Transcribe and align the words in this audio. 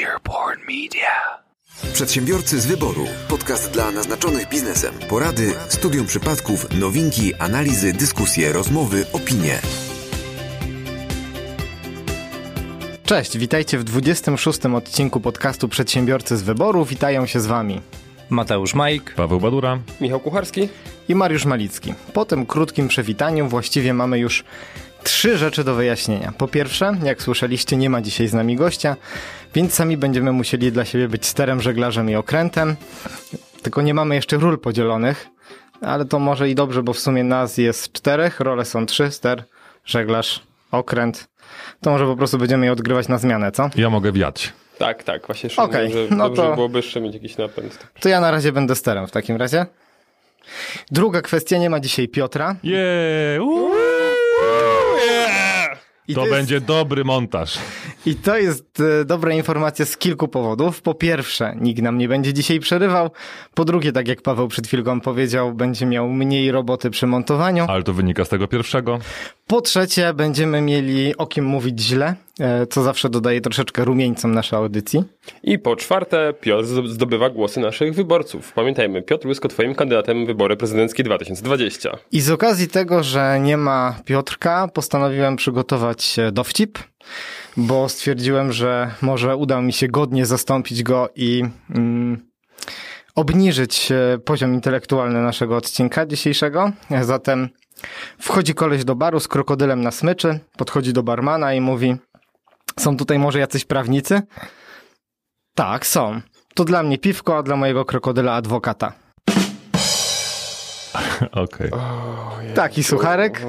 Earborn 0.00 0.60
Media. 0.60 1.42
Przedsiębiorcy 1.92 2.60
z 2.60 2.66
wyboru. 2.66 3.06
Podcast 3.28 3.70
dla 3.70 3.90
naznaczonych 3.90 4.48
biznesem. 4.48 4.94
Porady, 5.08 5.54
studium 5.68 6.06
przypadków, 6.06 6.80
nowinki, 6.80 7.34
analizy, 7.34 7.92
dyskusje, 7.92 8.52
rozmowy, 8.52 9.04
opinie. 9.12 9.58
Cześć, 13.04 13.38
witajcie 13.38 13.78
w 13.78 13.84
26. 13.84 14.66
odcinku 14.66 15.20
podcastu 15.20 15.68
Przedsiębiorcy 15.68 16.36
z 16.36 16.42
wyboru. 16.42 16.84
Witają 16.84 17.26
się 17.26 17.40
z 17.40 17.46
wami 17.46 17.80
Mateusz 18.30 18.74
Majk, 18.74 19.14
Paweł 19.14 19.40
Badura. 19.40 19.78
Michał 20.00 20.20
Kucharski. 20.20 20.68
i 21.08 21.14
Mariusz 21.14 21.44
Malicki. 21.44 21.94
Po 22.12 22.24
tym 22.24 22.46
krótkim 22.46 22.88
przywitaniu 22.88 23.48
właściwie 23.48 23.94
mamy 23.94 24.18
już 24.18 24.44
trzy 25.02 25.38
rzeczy 25.38 25.64
do 25.64 25.74
wyjaśnienia. 25.74 26.32
Po 26.38 26.48
pierwsze, 26.48 26.96
jak 27.04 27.22
słyszeliście, 27.22 27.76
nie 27.76 27.90
ma 27.90 28.00
dzisiaj 28.00 28.28
z 28.28 28.34
nami 28.34 28.56
gościa, 28.56 28.96
więc 29.54 29.74
sami 29.74 29.96
będziemy 29.96 30.32
musieli 30.32 30.72
dla 30.72 30.84
siebie 30.84 31.08
być 31.08 31.26
sterem, 31.26 31.60
żeglarzem 31.62 32.10
i 32.10 32.14
okrętem. 32.16 32.76
Tylko 33.62 33.82
nie 33.82 33.94
mamy 33.94 34.14
jeszcze 34.14 34.36
ról 34.36 34.58
podzielonych, 34.58 35.26
ale 35.80 36.04
to 36.04 36.18
może 36.18 36.50
i 36.50 36.54
dobrze, 36.54 36.82
bo 36.82 36.92
w 36.92 36.98
sumie 36.98 37.24
nas 37.24 37.58
jest 37.58 37.92
czterech, 37.92 38.40
role 38.40 38.64
są 38.64 38.86
trzy, 38.86 39.10
ster, 39.10 39.44
żeglarz, 39.84 40.42
okręt. 40.70 41.28
To 41.80 41.90
może 41.90 42.04
po 42.06 42.16
prostu 42.16 42.38
będziemy 42.38 42.66
je 42.66 42.72
odgrywać 42.72 43.08
na 43.08 43.18
zmianę, 43.18 43.52
co? 43.52 43.70
Ja 43.76 43.90
mogę 43.90 44.12
wiać. 44.12 44.52
Tak, 44.78 45.02
tak, 45.02 45.26
właśnie 45.26 45.50
szukam, 45.50 45.64
Okej, 45.70 45.92
że 45.92 45.98
no 46.10 46.16
dobrze 46.28 46.42
to- 46.42 46.54
byłoby 46.54 46.78
jeszcze 46.78 47.00
mieć 47.00 47.14
jakiś 47.14 47.36
napęd. 47.36 47.78
To 48.00 48.08
ja 48.08 48.20
na 48.20 48.30
razie 48.30 48.52
będę 48.52 48.74
sterem 48.74 49.06
w 49.06 49.10
takim 49.10 49.36
razie. 49.36 49.66
Druga 50.90 51.22
kwestia, 51.22 51.58
nie 51.58 51.70
ma 51.70 51.80
dzisiaj 51.80 52.08
Piotra. 52.08 52.56
Jeee! 52.62 53.38
I 56.08 56.14
To 56.14 56.20
jest- 56.20 56.32
będzie 56.32 56.60
dobry 56.60 57.04
montaż. 57.04 57.58
I 58.06 58.14
to 58.14 58.36
jest 58.36 58.80
e, 59.00 59.04
dobra 59.04 59.32
informacja 59.32 59.84
z 59.86 59.96
kilku 59.96 60.28
powodów. 60.28 60.82
Po 60.82 60.94
pierwsze, 60.94 61.54
nikt 61.60 61.82
nam 61.82 61.98
nie 61.98 62.08
będzie 62.08 62.32
dzisiaj 62.34 62.60
przerywał. 62.60 63.10
Po 63.54 63.64
drugie, 63.64 63.92
tak 63.92 64.08
jak 64.08 64.22
Paweł 64.22 64.48
przed 64.48 64.66
chwilką 64.66 65.00
powiedział, 65.00 65.54
będzie 65.54 65.86
miał 65.86 66.08
mniej 66.08 66.52
roboty 66.52 66.90
przy 66.90 67.06
montowaniu. 67.06 67.64
Ale 67.68 67.82
to 67.82 67.92
wynika 67.92 68.24
z 68.24 68.28
tego 68.28 68.48
pierwszego. 68.48 68.98
Po 69.52 69.60
trzecie, 69.60 70.14
będziemy 70.14 70.60
mieli 70.60 71.16
o 71.16 71.26
kim 71.26 71.44
mówić 71.44 71.80
źle, 71.80 72.14
e, 72.40 72.66
co 72.66 72.82
zawsze 72.82 73.08
dodaje 73.08 73.40
troszeczkę 73.40 73.84
rumieńcom 73.84 74.34
naszej 74.34 74.58
audycji. 74.58 75.04
I 75.42 75.58
po 75.58 75.76
czwarte, 75.76 76.34
Piotr 76.40 76.64
zdo- 76.64 76.88
zdobywa 76.88 77.30
głosy 77.30 77.60
naszych 77.60 77.94
wyborców. 77.94 78.52
Pamiętajmy, 78.52 79.02
Piotr 79.02 79.26
Łysko 79.26 79.48
twoim 79.48 79.74
kandydatem 79.74 80.24
w 80.24 80.26
wybory 80.26 80.56
prezydenckie 80.56 81.02
2020. 81.02 81.96
I 82.12 82.20
z 82.20 82.30
okazji 82.30 82.68
tego, 82.68 83.02
że 83.02 83.40
nie 83.40 83.56
ma 83.56 84.00
Piotrka, 84.04 84.68
postanowiłem 84.68 85.36
przygotować 85.36 86.16
dowcip, 86.32 86.78
bo 87.56 87.88
stwierdziłem, 87.88 88.52
że 88.52 88.90
może 89.02 89.36
uda 89.36 89.60
mi 89.60 89.72
się 89.72 89.88
godnie 89.88 90.26
zastąpić 90.26 90.82
go 90.82 91.08
i 91.16 91.42
mm, 91.70 92.28
obniżyć 93.14 93.92
e, 93.92 94.18
poziom 94.24 94.54
intelektualny 94.54 95.22
naszego 95.22 95.56
odcinka 95.56 96.06
dzisiejszego. 96.06 96.72
Zatem 97.02 97.48
wchodzi 98.18 98.54
koleś 98.54 98.84
do 98.84 98.94
baru 98.94 99.20
z 99.20 99.28
krokodylem 99.28 99.82
na 99.82 99.90
smyczy, 99.90 100.38
podchodzi 100.56 100.92
do 100.92 101.02
barmana 101.02 101.54
i 101.54 101.60
mówi: 101.60 101.96
Są 102.80 102.96
tutaj 102.96 103.18
może 103.18 103.38
jacyś 103.38 103.64
prawnicy? 103.64 104.22
Tak, 105.54 105.86
są. 105.86 106.20
To 106.54 106.64
dla 106.64 106.82
mnie 106.82 106.98
piwko, 106.98 107.36
a 107.38 107.42
dla 107.42 107.56
mojego 107.56 107.84
krokodyla 107.84 108.34
adwokata. 108.34 108.92
Okej. 111.32 111.70
Taki 112.54 112.84
sucharek. 112.84 113.42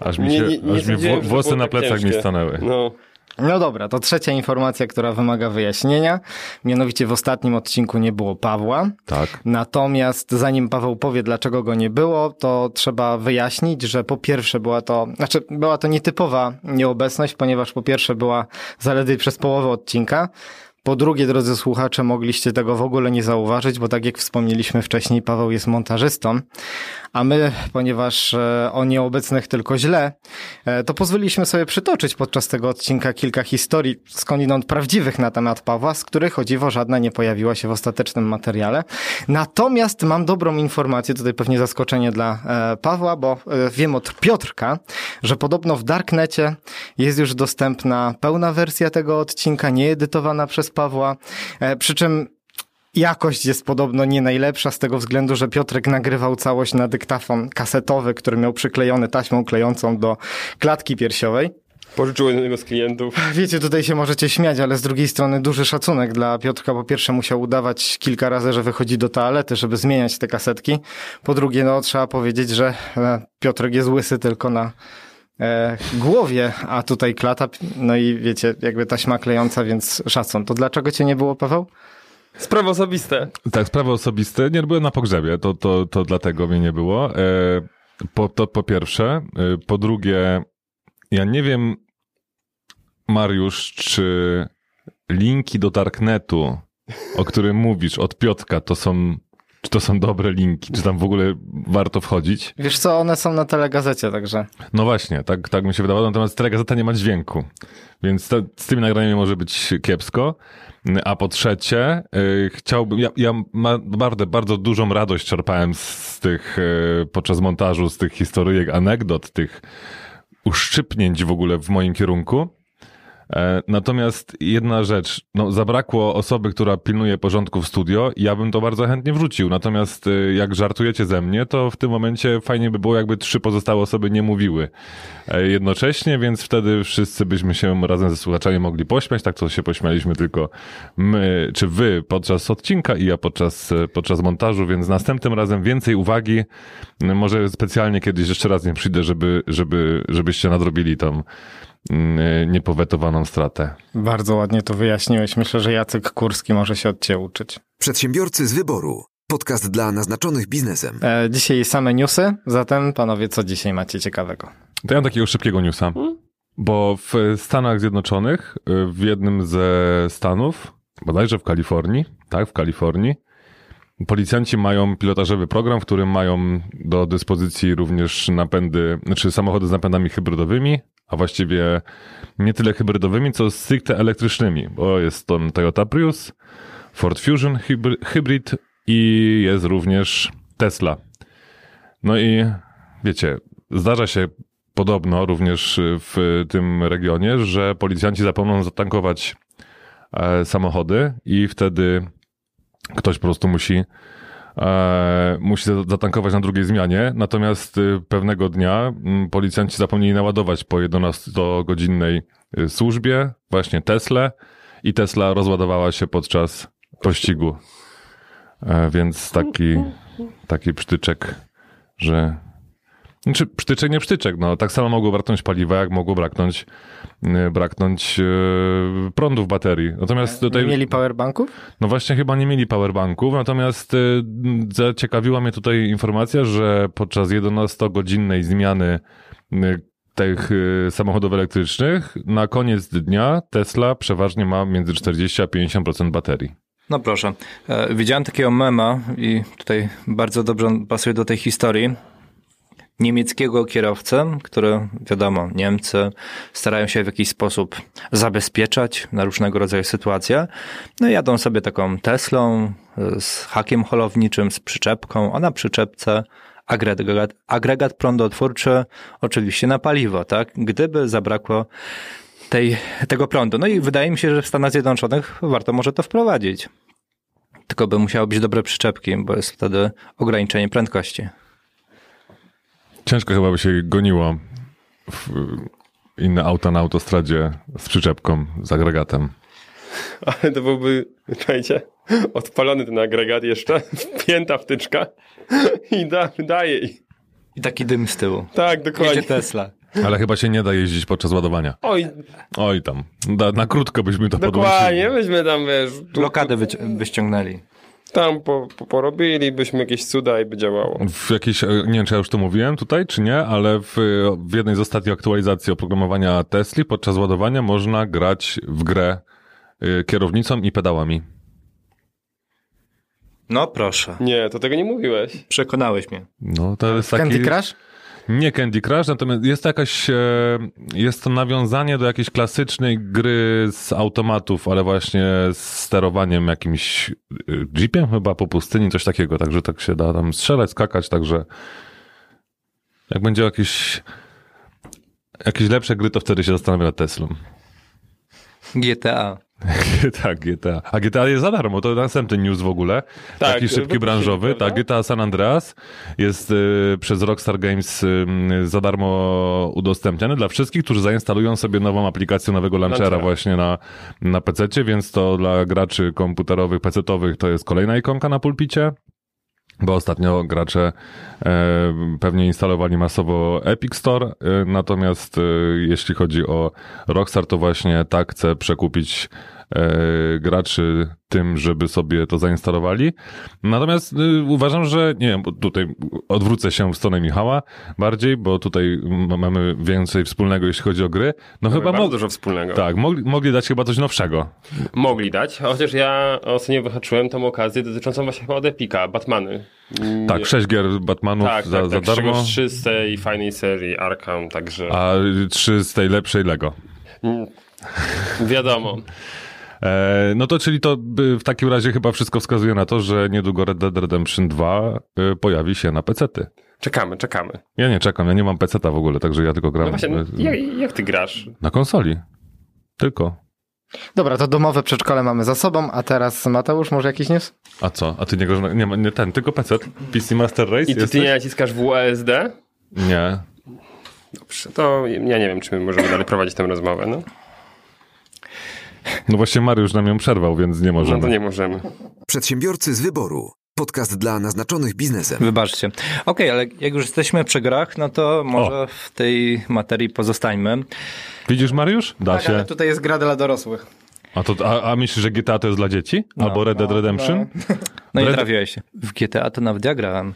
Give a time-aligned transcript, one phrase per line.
[0.00, 2.20] Aż mi, się, Nie- nie- nie aż mi wło- włosy na tak plecach mi ciężkie.
[2.20, 2.58] stanęły.
[2.62, 2.90] No,
[3.38, 6.20] No dobra, to trzecia informacja, która wymaga wyjaśnienia.
[6.64, 8.90] Mianowicie w ostatnim odcinku nie było Pawła.
[9.06, 9.40] Tak.
[9.44, 14.82] Natomiast zanim Paweł powie, dlaczego go nie było, to trzeba wyjaśnić, że po pierwsze była
[14.82, 18.46] to, znaczy była to nietypowa nieobecność, ponieważ po pierwsze była
[18.78, 20.28] zaledwie przez połowę odcinka.
[20.84, 25.22] Po drugie, drodzy słuchacze, mogliście tego w ogóle nie zauważyć, bo tak jak wspomnieliśmy wcześniej,
[25.22, 26.40] Paweł jest montażystą,
[27.12, 30.12] a my, ponieważ e, o nieobecnych tylko źle,
[30.64, 35.94] e, to pozwoliliśmy sobie przytoczyć podczas tego odcinka kilka historii skądinąd prawdziwych na temat Pawła,
[35.94, 38.84] z których o dziwo żadna nie pojawiła się w ostatecznym materiale.
[39.28, 43.36] Natomiast mam dobrą informację, tutaj pewnie zaskoczenie dla e, Pawła, bo
[43.72, 44.78] wiem od Piotrka,
[45.22, 46.56] że podobno w Darknecie
[46.98, 51.16] jest już dostępna pełna wersja tego odcinka, nieedytowana przez Pawła,
[51.60, 52.28] e, przy czym
[52.94, 58.14] Jakość jest podobno nie najlepsza z tego względu, że Piotrek nagrywał całość na dyktafon kasetowy,
[58.14, 60.16] który miał przyklejony taśmą klejącą do
[60.58, 61.50] klatki piersiowej.
[61.96, 63.14] pożyczyłem jednego z klientów.
[63.34, 66.74] Wiecie, tutaj się możecie śmiać, ale z drugiej strony duży szacunek dla Piotrka.
[66.74, 70.78] Po pierwsze musiał udawać kilka razy, że wychodzi do toalety, żeby zmieniać te kasetki.
[71.22, 74.72] Po drugie, no trzeba powiedzieć, że e, Piotrek jest łysy tylko na
[75.94, 80.44] głowie, a tutaj klata, no i wiecie, jakby taśma klejąca, więc szacun.
[80.44, 81.66] To dlaczego cię nie było, Paweł?
[82.38, 83.28] Sprawy osobiste.
[83.52, 84.50] Tak, sprawy osobiste.
[84.50, 87.16] Nie byłem na pogrzebie, to, to, to dlatego mnie nie było.
[87.16, 87.22] E,
[88.14, 89.26] po, to po pierwsze.
[89.36, 90.42] E, po drugie,
[91.10, 91.76] ja nie wiem,
[93.08, 94.46] Mariusz, czy
[95.12, 96.58] linki do Darknetu,
[97.16, 99.16] o którym mówisz, od Piotka, to są,
[99.64, 101.34] czy to są dobre linki, czy tam w ogóle
[101.66, 102.54] warto wchodzić?
[102.58, 104.46] Wiesz co, one są na telegazecie, także...
[104.72, 107.44] No właśnie, tak, tak mi się wydawało, natomiast telegazeta nie ma dźwięku,
[108.02, 110.34] więc to, z tymi nagraniami może być kiepsko.
[111.04, 116.58] A po trzecie, y, chciałbym, ja, ja ma, bardzo, bardzo dużą radość czerpałem z, tych,
[116.58, 119.62] y, podczas montażu, z tych historyjek, anegdot, tych
[120.44, 122.48] uszczypnięć w ogóle w moim kierunku.
[123.34, 128.60] E, Natomiast jedna rzecz, no zabrakło osoby, która pilnuje porządku w studio ja bym to
[128.60, 129.48] bardzo chętnie wrzucił.
[129.48, 133.40] Natomiast y, jak żartujecie ze mnie, to w tym momencie fajnie by było, jakby trzy
[133.40, 134.68] pozostałe osoby nie mówiły
[135.28, 139.22] e, jednocześnie, więc wtedy wszyscy byśmy się razem ze słuchaczami mogli pośmiać.
[139.22, 140.48] Tak to się pośmialiśmy tylko
[140.96, 145.94] my, czy wy podczas odcinka i ja podczas, e, podczas montażu, więc następnym razem więcej
[145.94, 146.42] uwagi.
[147.00, 151.24] Może specjalnie kiedyś jeszcze raz nie przyjdę, żeby, żeby, żebyście nadrobili tą mm,
[152.46, 153.74] niepowetowaną stratę.
[153.94, 155.36] Bardzo ładnie to wyjaśniłeś.
[155.36, 157.60] Myślę, że Jacek Kurski może się od ciebie uczyć.
[157.78, 159.04] Przedsiębiorcy z wyboru.
[159.26, 160.98] Podcast dla naznaczonych biznesem.
[161.02, 164.48] E, dzisiaj same newsy, zatem panowie, co dzisiaj macie ciekawego?
[164.86, 165.92] To ja mam takiego szybkiego newsa,
[166.56, 169.66] bo w Stanach Zjednoczonych, y, w jednym ze
[170.08, 170.72] stanów,
[171.06, 173.14] bodajże w Kalifornii, tak, w Kalifornii,
[174.06, 180.10] Policjanci mają pilotażowy program, w którym mają do dyspozycji również napędy, znaczy samochody z napędami
[180.10, 181.80] hybrydowymi, a właściwie
[182.38, 186.32] nie tyle hybrydowymi, co stricte elektrycznymi, bo jest to Toyota Prius,
[186.92, 187.58] Ford Fusion
[188.04, 188.54] Hybrid
[188.86, 190.96] i jest również Tesla.
[192.02, 192.44] No i
[193.04, 193.36] wiecie,
[193.70, 194.28] zdarza się
[194.74, 199.36] podobno również w tym regionie, że policjanci zapomną zatankować
[200.12, 202.06] e, samochody i wtedy
[202.96, 203.84] ktoś po prostu musi
[204.58, 207.12] e, musi za- zatankować na drugiej zmianie.
[207.14, 212.22] Natomiast y, pewnego dnia mm, policjanci zapomnieli naładować po 11-godzinnej
[212.58, 214.30] y, służbie właśnie Tesla
[214.82, 216.68] i Tesla rozładowała się podczas
[217.02, 217.56] pościgu.
[218.62, 219.76] E, więc taki,
[220.46, 221.34] taki przytyczek,
[221.96, 222.36] że
[223.24, 224.36] znaczy, przytyczek, nie przytyczek.
[224.38, 226.66] No, tak samo mogło braknąć paliwa, jak mogło braknąć,
[227.46, 229.92] y, braknąć y, prądu w baterii.
[230.00, 230.62] Natomiast tutaj...
[230.62, 231.50] Nie mieli powerbanków?
[231.80, 234.22] No właśnie chyba nie mieli powerbanków, natomiast y,
[234.72, 239.00] zaciekawiła mnie tutaj informacja, że podczas 11-godzinnej zmiany
[240.14, 240.50] tych
[240.90, 246.64] samochodów elektrycznych na koniec dnia Tesla przeważnie ma między 40 a 50% baterii.
[246.90, 247.32] No proszę.
[247.68, 251.94] E, widziałem takiego mema i tutaj bardzo dobrze on pasuje do tej historii.
[253.00, 256.10] Niemieckiego kierowcę, który, wiadomo, Niemcy
[256.52, 257.76] starają się w jakiś sposób
[258.12, 260.46] zabezpieczać na różnego rodzaju sytuacje.
[261.00, 266.24] No i jadą sobie taką Teslą e, z hakiem holowniczym, z przyczepką, a na przyczepce
[266.66, 268.84] agregat, agregat prądotwórczy,
[269.20, 270.52] oczywiście na paliwo, tak?
[270.56, 271.66] Gdyby zabrakło
[272.48, 272.76] tej,
[273.08, 273.58] tego prądu.
[273.58, 276.68] No i wydaje mi się, że w Stanach Zjednoczonych warto może to wprowadzić.
[277.66, 281.28] Tylko by musiały być dobre przyczepki, bo jest wtedy ograniczenie prędkości.
[283.06, 284.36] Ciężko chyba by się goniło
[285.10, 285.28] w
[286.18, 289.28] inne auta na autostradzie z przyczepką, z agregatem.
[290.42, 291.82] Ale to byłby, słuchajcie,
[292.34, 293.80] odpalony ten agregat jeszcze,
[294.20, 295.06] wpięta wtyczka
[295.90, 296.78] i da, daje.
[297.56, 298.46] I taki dym z tyłu.
[298.54, 299.14] Tak, dokładnie.
[299.14, 299.70] Jedzie Tesla.
[300.06, 301.74] Ale chyba się nie da jeździć podczas ładowania.
[301.82, 302.06] Oj,
[302.56, 305.10] Oj tam, da, na krótko byśmy to dokładnie, podłączyli.
[305.10, 307.58] myśmy tam, wiesz, tu, Blokadę wyci- wyściągnęli.
[308.14, 310.98] Tam po, po, porobili, byśmy jakieś cuda i by działało.
[311.08, 313.96] W jakiejś, e, nie wiem czy ja już to mówiłem tutaj, czy nie, ale w,
[314.38, 319.18] w jednej z ostatnich aktualizacji oprogramowania Tesli podczas ładowania można grać w grę
[319.82, 321.22] y, kierownicą i pedałami.
[323.48, 324.16] No proszę.
[324.20, 325.44] Nie, to tego nie mówiłeś.
[325.48, 326.26] Przekonałeś mnie.
[326.40, 327.22] No to jest taki...
[327.22, 327.74] Candy Crush?
[328.28, 330.14] Nie Candy Crush, natomiast jest to jakaś, e,
[330.94, 335.22] jest to nawiązanie do jakiejś klasycznej gry z automatów, ale właśnie
[335.52, 337.14] z sterowaniem jakimś e,
[337.78, 341.44] jeepem chyba po pustyni, coś takiego, także tak się da tam strzelać, skakać, także
[343.10, 344.02] jak będzie jakieś
[345.46, 347.28] jakieś lepsze gry, to wtedy się zastanawiam nad Teslą.
[348.74, 349.38] GTA.
[350.22, 350.82] Tak, GTA.
[350.92, 353.02] A GTA jest za darmo, to następny news w ogóle.
[353.38, 354.54] Tak, Taki szybki branżowy.
[354.54, 355.74] Tak, GTA San Andreas
[356.18, 358.26] jest y, przez Rockstar Games y,
[358.64, 363.78] za darmo udostępniany dla wszystkich, którzy zainstalują sobie nową aplikację nowego launchera właśnie na,
[364.22, 368.92] na PC, więc to dla graczy komputerowych, PC-owych to jest kolejna ikonka na pulpicie.
[369.80, 370.92] Bo ostatnio gracze
[371.46, 375.42] e, pewnie instalowali masowo Epic Store, e, natomiast e,
[375.88, 376.70] jeśli chodzi o
[377.08, 379.28] Rockstar, to właśnie tak chce przekupić
[380.40, 383.12] graczy tym, żeby sobie to zainstalowali.
[383.62, 385.86] Natomiast e, uważam, że nie wiem, tutaj
[386.28, 387.62] odwrócę się w stronę Michała
[387.98, 388.98] bardziej, bo tutaj
[389.38, 391.34] mamy więcej wspólnego, jeśli chodzi o gry.
[391.62, 392.74] No Mamy chyba bardzo mo- dużo wspólnego.
[392.74, 394.48] tak, mogli, mogli dać chyba coś nowszego.
[394.94, 399.64] Mogli dać, chociaż ja ostatnio wyhaczyłem tą okazję dotyczącą właśnie chyba od Epika, Batmany.
[400.28, 403.18] Tak, sześć gier Batmanów tak, za, tak, za tak, z darmo, czego trzy z tej
[403.18, 405.12] fajnej serii Arkham, także a
[405.50, 406.72] trzy z tej lepszej Lego.
[407.22, 407.46] mm,
[408.46, 408.96] wiadomo.
[409.84, 410.96] E, no to czyli to
[411.38, 414.98] w takim razie chyba wszystko wskazuje na to, że niedługo Red Dead Redemption 2
[415.32, 416.46] y, pojawi się na PC-ty.
[416.80, 417.50] Czekamy, czekamy.
[417.76, 420.08] Ja nie czekam, ja nie mam PC-ta w ogóle, także ja tylko gram No właśnie,
[420.08, 421.48] no, jak, jak ty grasz?
[421.62, 422.16] na konsoli.
[422.96, 423.36] Tylko.
[424.14, 427.54] Dobra, to domowe przedszkole mamy za sobą, a teraz Mateusz, może jakiś news?
[427.80, 428.16] A co?
[428.18, 428.46] A ty nie.
[428.74, 429.78] Nie, ma- nie ten, tylko PC?
[430.12, 432.28] PC Master Race I ty, ty nie naciskasz WASD?
[432.92, 433.38] Nie.
[434.34, 437.22] Dobrze, to ja nie wiem, czy my możemy dalej prowadzić tę rozmowę, no.
[439.28, 441.16] No właśnie Mariusz nam ją przerwał, więc nie możemy.
[441.16, 441.80] No to nie możemy.
[442.26, 443.50] Przedsiębiorcy z wyboru.
[443.78, 445.38] Podcast dla naznaczonych biznesem.
[445.40, 445.90] Wybaczcie.
[446.26, 450.82] Okej, ale jak już jesteśmy przy grach, no to może w tej materii pozostańmy.
[451.48, 452.14] Widzisz Mariusz?
[452.20, 452.52] Da Tak, się.
[452.52, 453.86] ale tutaj jest gra dla dorosłych.
[454.34, 456.24] A, to, a, a myślisz, że GTA to jest dla dzieci?
[456.38, 457.46] Albo Red Dead Redemption?
[458.14, 458.80] No i Red- trafiłeś się.
[458.94, 460.34] W GTA to nawet ja grałem.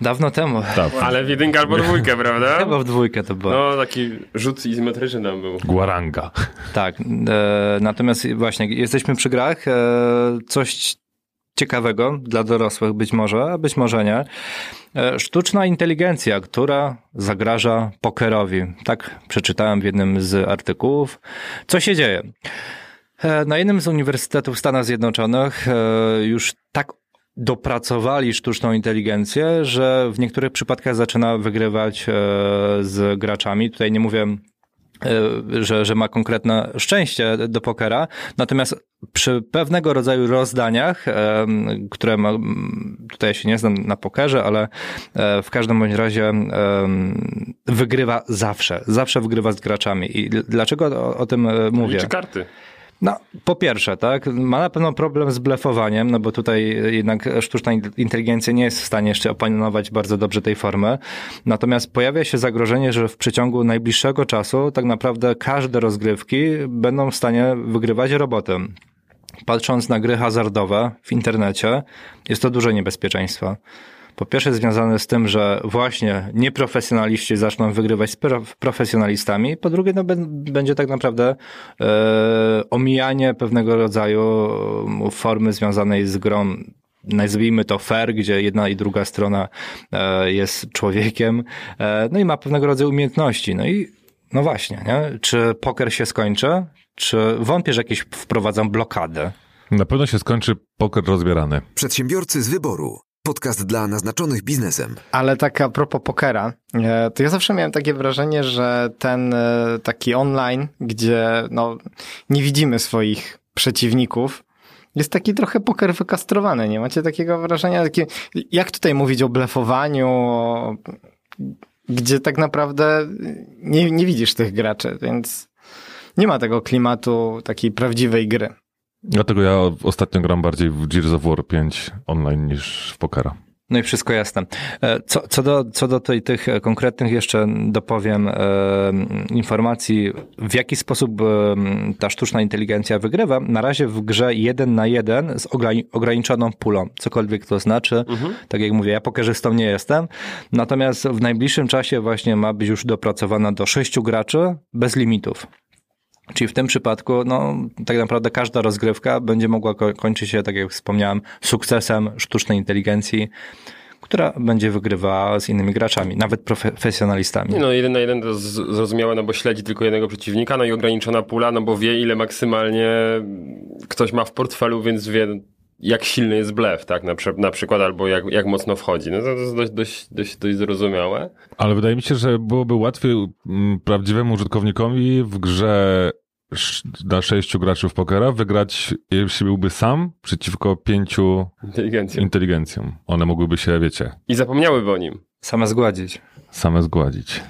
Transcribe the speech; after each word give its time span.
Dawno 0.00 0.30
temu. 0.30 0.62
Tak. 0.76 0.92
Ale 1.00 1.24
w 1.24 1.28
jedynkę 1.28 1.60
albo 1.60 1.76
dwójkę, 1.76 2.16
prawda? 2.16 2.56
Chyba 2.58 2.78
w 2.78 2.84
dwójkę 2.84 3.22
to 3.22 3.34
było. 3.34 3.52
No, 3.52 3.76
taki 3.76 4.10
rzut 4.34 4.66
izometryczny 4.66 5.22
tam 5.22 5.40
był. 5.40 5.58
Guaranga. 5.64 6.30
Tak. 6.74 6.94
E, 7.00 7.78
natomiast 7.80 8.34
właśnie, 8.34 8.66
jesteśmy 8.66 9.16
przy 9.16 9.30
grach. 9.30 9.68
E, 9.68 9.72
coś 10.48 10.96
ciekawego 11.58 12.18
dla 12.22 12.44
dorosłych 12.44 12.92
być 12.92 13.12
może, 13.12 13.42
a 13.42 13.58
być 13.58 13.76
może 13.76 14.04
nie. 14.04 14.24
E, 14.96 15.18
sztuczna 15.18 15.66
inteligencja, 15.66 16.40
która 16.40 16.96
zagraża 17.14 17.90
pokerowi. 18.00 18.62
Tak 18.84 19.20
przeczytałem 19.28 19.80
w 19.80 19.84
jednym 19.84 20.20
z 20.20 20.48
artykułów. 20.48 21.20
Co 21.66 21.80
się 21.80 21.94
dzieje? 21.96 22.22
E, 23.18 23.44
na 23.44 23.58
jednym 23.58 23.80
z 23.80 23.88
uniwersytetów 23.88 24.56
w 24.56 24.58
Stanach 24.58 24.84
Zjednoczonych 24.84 25.68
e, 25.68 25.72
już 26.24 26.54
tak 26.72 26.92
dopracowali 27.36 28.34
sztuczną 28.34 28.72
inteligencję, 28.72 29.64
że 29.64 30.10
w 30.12 30.18
niektórych 30.18 30.52
przypadkach 30.52 30.94
zaczyna 30.94 31.38
wygrywać 31.38 32.06
z 32.80 33.18
graczami. 33.18 33.70
Tutaj 33.70 33.92
nie 33.92 34.00
mówię 34.00 34.36
E, 35.04 35.64
że, 35.64 35.84
że 35.84 35.94
ma 35.94 36.08
konkretne 36.08 36.70
szczęście 36.78 37.36
do 37.48 37.60
pokera. 37.60 38.08
Natomiast 38.38 38.76
przy 39.12 39.42
pewnego 39.42 39.92
rodzaju 39.92 40.26
rozdaniach, 40.26 41.04
które 41.90 42.16
ma, 42.16 42.32
tutaj 43.10 43.34
się 43.34 43.48
nie 43.48 43.58
znam 43.58 43.74
na 43.74 43.96
pokerze, 43.96 44.44
ale 44.44 44.68
e, 45.14 45.42
w 45.42 45.50
każdym 45.50 45.78
bądź 45.78 45.94
razie 45.94 46.32
wygrywa 47.66 48.22
zawsze. 48.28 48.84
Zawsze 48.86 49.20
wygrywa 49.20 49.52
z 49.52 49.60
graczami. 49.60 50.18
I 50.18 50.30
dlaczego 50.30 50.86
o, 50.86 51.16
o 51.16 51.26
tym 51.26 51.48
e, 51.48 51.70
mówię? 51.70 51.94
Liczy 51.94 52.08
karty. 52.08 52.44
No, 53.02 53.16
po 53.44 53.54
pierwsze, 53.56 53.96
tak, 53.96 54.26
ma 54.26 54.58
na 54.60 54.70
pewno 54.70 54.92
problem 54.92 55.30
z 55.30 55.38
blefowaniem, 55.38 56.10
no 56.10 56.20
bo 56.20 56.32
tutaj 56.32 56.82
jednak 56.90 57.28
sztuczna 57.40 57.72
inteligencja 57.96 58.52
nie 58.52 58.64
jest 58.64 58.80
w 58.80 58.84
stanie 58.84 59.08
jeszcze 59.08 59.30
opanować 59.30 59.90
bardzo 59.90 60.16
dobrze 60.16 60.42
tej 60.42 60.54
formy. 60.54 60.98
Natomiast 61.46 61.92
pojawia 61.92 62.24
się 62.24 62.38
zagrożenie, 62.38 62.92
że 62.92 63.08
w 63.08 63.16
przeciągu 63.16 63.64
najbliższego 63.64 64.26
czasu 64.26 64.70
tak 64.70 64.84
naprawdę 64.84 65.34
każde 65.34 65.80
rozgrywki 65.80 66.44
będą 66.68 67.10
w 67.10 67.16
stanie 67.16 67.56
wygrywać 67.64 68.10
robotem. 68.10 68.74
Patrząc 69.46 69.88
na 69.88 70.00
gry 70.00 70.16
hazardowe 70.16 70.90
w 71.02 71.12
internecie, 71.12 71.82
jest 72.28 72.42
to 72.42 72.50
duże 72.50 72.74
niebezpieczeństwo. 72.74 73.56
Po 74.20 74.26
pierwsze 74.26 74.54
związane 74.54 74.98
z 74.98 75.06
tym, 75.06 75.28
że 75.28 75.60
właśnie 75.64 76.30
nieprofesjonaliści 76.34 77.36
zaczną 77.36 77.72
wygrywać 77.72 78.10
z 78.10 78.16
profesjonalistami, 78.58 79.56
po 79.56 79.70
drugie 79.70 79.92
no, 79.92 80.04
będzie 80.26 80.74
tak 80.74 80.88
naprawdę 80.88 81.36
e, 81.80 82.70
omijanie 82.70 83.34
pewnego 83.34 83.76
rodzaju 83.76 84.50
formy 85.10 85.52
związanej 85.52 86.06
z 86.06 86.18
grą 86.18 86.56
nazwijmy 87.04 87.64
to 87.64 87.78
fair, 87.78 88.14
gdzie 88.14 88.42
jedna 88.42 88.68
i 88.68 88.76
druga 88.76 89.04
strona 89.04 89.48
e, 89.92 90.32
jest 90.32 90.72
człowiekiem, 90.72 91.44
e, 91.78 92.08
no 92.12 92.18
i 92.18 92.24
ma 92.24 92.36
pewnego 92.36 92.66
rodzaju 92.66 92.90
umiejętności. 92.90 93.54
No 93.54 93.66
i 93.66 93.86
no 94.32 94.42
właśnie, 94.42 94.84
nie? 94.86 95.18
czy 95.18 95.54
poker 95.60 95.92
się 95.92 96.06
skończy, 96.06 96.64
czy 96.94 97.36
wątpię, 97.38 97.72
że 97.72 97.80
jakieś 97.80 98.00
wprowadzą 98.00 98.70
blokadę? 98.70 99.32
Na 99.70 99.84
pewno 99.84 100.06
się 100.06 100.18
skończy 100.18 100.56
poker 100.76 101.04
rozbierany. 101.04 101.60
Przedsiębiorcy 101.74 102.42
z 102.42 102.48
wyboru. 102.48 103.09
Podcast 103.22 103.66
dla 103.66 103.86
naznaczonych 103.86 104.42
biznesem. 104.42 104.94
Ale 105.12 105.36
tak 105.36 105.60
a 105.60 105.68
propos 105.68 106.00
pokera, 106.04 106.52
e, 106.74 107.10
to 107.10 107.22
ja 107.22 107.28
zawsze 107.28 107.54
miałem 107.54 107.72
takie 107.72 107.94
wrażenie, 107.94 108.44
że 108.44 108.90
ten 108.98 109.34
e, 109.34 109.78
taki 109.82 110.14
online, 110.14 110.68
gdzie 110.80 111.44
no, 111.50 111.76
nie 112.30 112.42
widzimy 112.42 112.78
swoich 112.78 113.38
przeciwników, 113.54 114.44
jest 114.94 115.12
taki 115.12 115.34
trochę 115.34 115.60
poker 115.60 115.94
wykastrowany. 115.94 116.68
Nie 116.68 116.80
macie 116.80 117.02
takiego 117.02 117.38
wrażenia? 117.38 117.84
Jak 118.52 118.70
tutaj 118.70 118.94
mówić 118.94 119.22
o 119.22 119.28
blefowaniu, 119.28 120.08
gdzie 121.88 122.20
tak 122.20 122.38
naprawdę 122.38 123.08
nie, 123.62 123.90
nie 123.90 124.06
widzisz 124.06 124.34
tych 124.34 124.52
graczy, 124.52 124.98
więc 125.02 125.48
nie 126.16 126.26
ma 126.26 126.38
tego 126.38 126.62
klimatu 126.62 127.40
takiej 127.44 127.72
prawdziwej 127.72 128.28
gry. 128.28 128.54
Dlatego 129.02 129.42
ja 129.42 129.56
ostatnio 129.82 130.20
gram 130.20 130.42
bardziej 130.42 130.70
w 130.70 130.86
Gears 130.86 131.12
of 131.12 131.22
War 131.22 131.46
5 131.46 131.90
online 132.06 132.46
niż 132.46 132.92
w 132.94 132.98
pokera. 132.98 133.34
No 133.70 133.78
i 133.78 133.82
wszystko 133.82 134.12
jasne. 134.12 134.46
E, 134.82 135.00
co, 135.00 135.28
co, 135.28 135.42
do, 135.42 135.64
co 135.64 135.88
do 135.88 136.00
tej, 136.00 136.22
tych 136.22 136.46
konkretnych 136.62 137.12
jeszcze 137.12 137.46
dopowiem 137.66 138.28
e, 138.28 138.34
informacji, 139.30 140.12
w 140.38 140.54
jaki 140.54 140.76
sposób 140.76 141.20
e, 141.20 141.24
ta 141.98 142.10
sztuczna 142.10 142.42
inteligencja 142.42 142.98
wygrywa. 142.98 143.40
Na 143.40 143.60
razie 143.60 143.86
w 143.86 144.00
grze 144.00 144.34
jeden 144.34 144.74
na 144.74 144.86
jeden 144.86 145.38
z 145.38 145.48
ograniczoną 145.92 146.50
pulą, 146.52 146.88
cokolwiek 146.98 147.46
to 147.46 147.58
znaczy. 147.58 148.04
Mhm. 148.08 148.34
Tak 148.48 148.60
jak 148.60 148.72
mówię, 148.72 148.92
ja 148.92 149.00
pokerzystą 149.00 149.52
nie 149.52 149.64
jestem. 149.64 150.08
Natomiast 150.52 151.08
w 151.08 151.20
najbliższym 151.20 151.68
czasie 151.68 152.00
właśnie 152.00 152.36
ma 152.36 152.52
być 152.52 152.68
już 152.68 152.84
dopracowana 152.84 153.52
do 153.52 153.66
sześciu 153.66 154.02
graczy 154.02 154.56
bez 154.72 154.96
limitów. 154.96 155.46
Czyli 156.34 156.48
w 156.48 156.52
tym 156.52 156.66
przypadku, 156.66 157.24
no, 157.24 157.56
tak 157.86 157.96
naprawdę 157.96 158.30
każda 158.30 158.62
rozgrywka 158.62 159.20
będzie 159.20 159.48
mogła 159.48 159.74
kończyć 159.74 160.30
się, 160.30 160.42
tak 160.42 160.54
jak 160.54 160.70
wspomniałem, 160.70 161.20
sukcesem 161.40 162.10
sztucznej 162.16 162.58
inteligencji, 162.58 163.28
która 164.00 164.32
będzie 164.36 164.70
wygrywała 164.70 165.40
z 165.40 165.48
innymi 165.48 165.72
graczami, 165.72 166.16
nawet 166.16 166.40
profesjonalistami. 166.40 167.54
No, 167.58 167.72
jeden 167.72 167.92
na 167.92 167.98
jeden 167.98 168.22
to 168.22 168.34
zrozumiałe, 168.34 169.14
no 169.14 169.22
bo 169.22 169.32
śledzi 169.32 169.62
tylko 169.62 169.84
jednego 169.84 170.08
przeciwnika, 170.08 170.56
no 170.56 170.64
i 170.64 170.72
ograniczona 170.72 171.22
pula, 171.22 171.52
no 171.52 171.62
bo 171.62 171.78
wie, 171.78 172.00
ile 172.00 172.16
maksymalnie 172.16 172.88
ktoś 173.88 174.12
ma 174.12 174.24
w 174.24 174.32
portfelu, 174.32 174.82
więc 174.82 175.08
wie, 175.08 175.26
jak 175.80 176.04
silny 176.04 176.36
jest 176.36 176.52
blef, 176.52 176.84
tak, 176.84 177.02
na, 177.04 177.14
na 177.36 177.50
przykład, 177.50 177.80
albo 177.80 178.08
jak, 178.08 178.24
jak 178.30 178.46
mocno 178.46 178.76
wchodzi. 178.76 179.10
No 179.10 179.18
to, 179.18 179.24
to 179.24 179.30
jest 179.30 179.56
dość, 179.56 179.70
dość, 179.72 180.08
dość, 180.10 180.36
dość 180.36 180.56
zrozumiałe. 180.56 181.30
Ale 181.56 181.74
wydaje 181.74 181.96
mi 181.96 182.02
się, 182.02 182.14
że 182.14 182.38
byłoby 182.38 182.74
łatwiej 182.74 183.26
mm, 183.46 183.80
prawdziwemu 183.80 184.34
użytkownikowi 184.34 185.22
w 185.22 185.38
grze 185.38 186.10
na 187.04 187.22
sześciu 187.22 187.58
graczy 187.58 187.88
w 187.88 187.94
pokera 187.94 188.32
wygrać, 188.32 188.94
jeśli 189.10 189.46
byłby 189.46 189.70
sam 189.70 190.12
przeciwko 190.22 190.76
pięciu 190.76 191.46
inteligencjom. 191.64 192.24
inteligencjom. 192.24 192.96
One 193.06 193.26
mogłyby 193.26 193.56
się, 193.56 193.80
wiecie... 193.80 194.10
I 194.28 194.34
zapomniałyby 194.34 194.90
o 194.90 194.96
nim. 194.96 195.20
Same 195.40 195.66
zgładzić. 195.66 196.20
Same 196.50 196.82
zgładzić. 196.82 197.40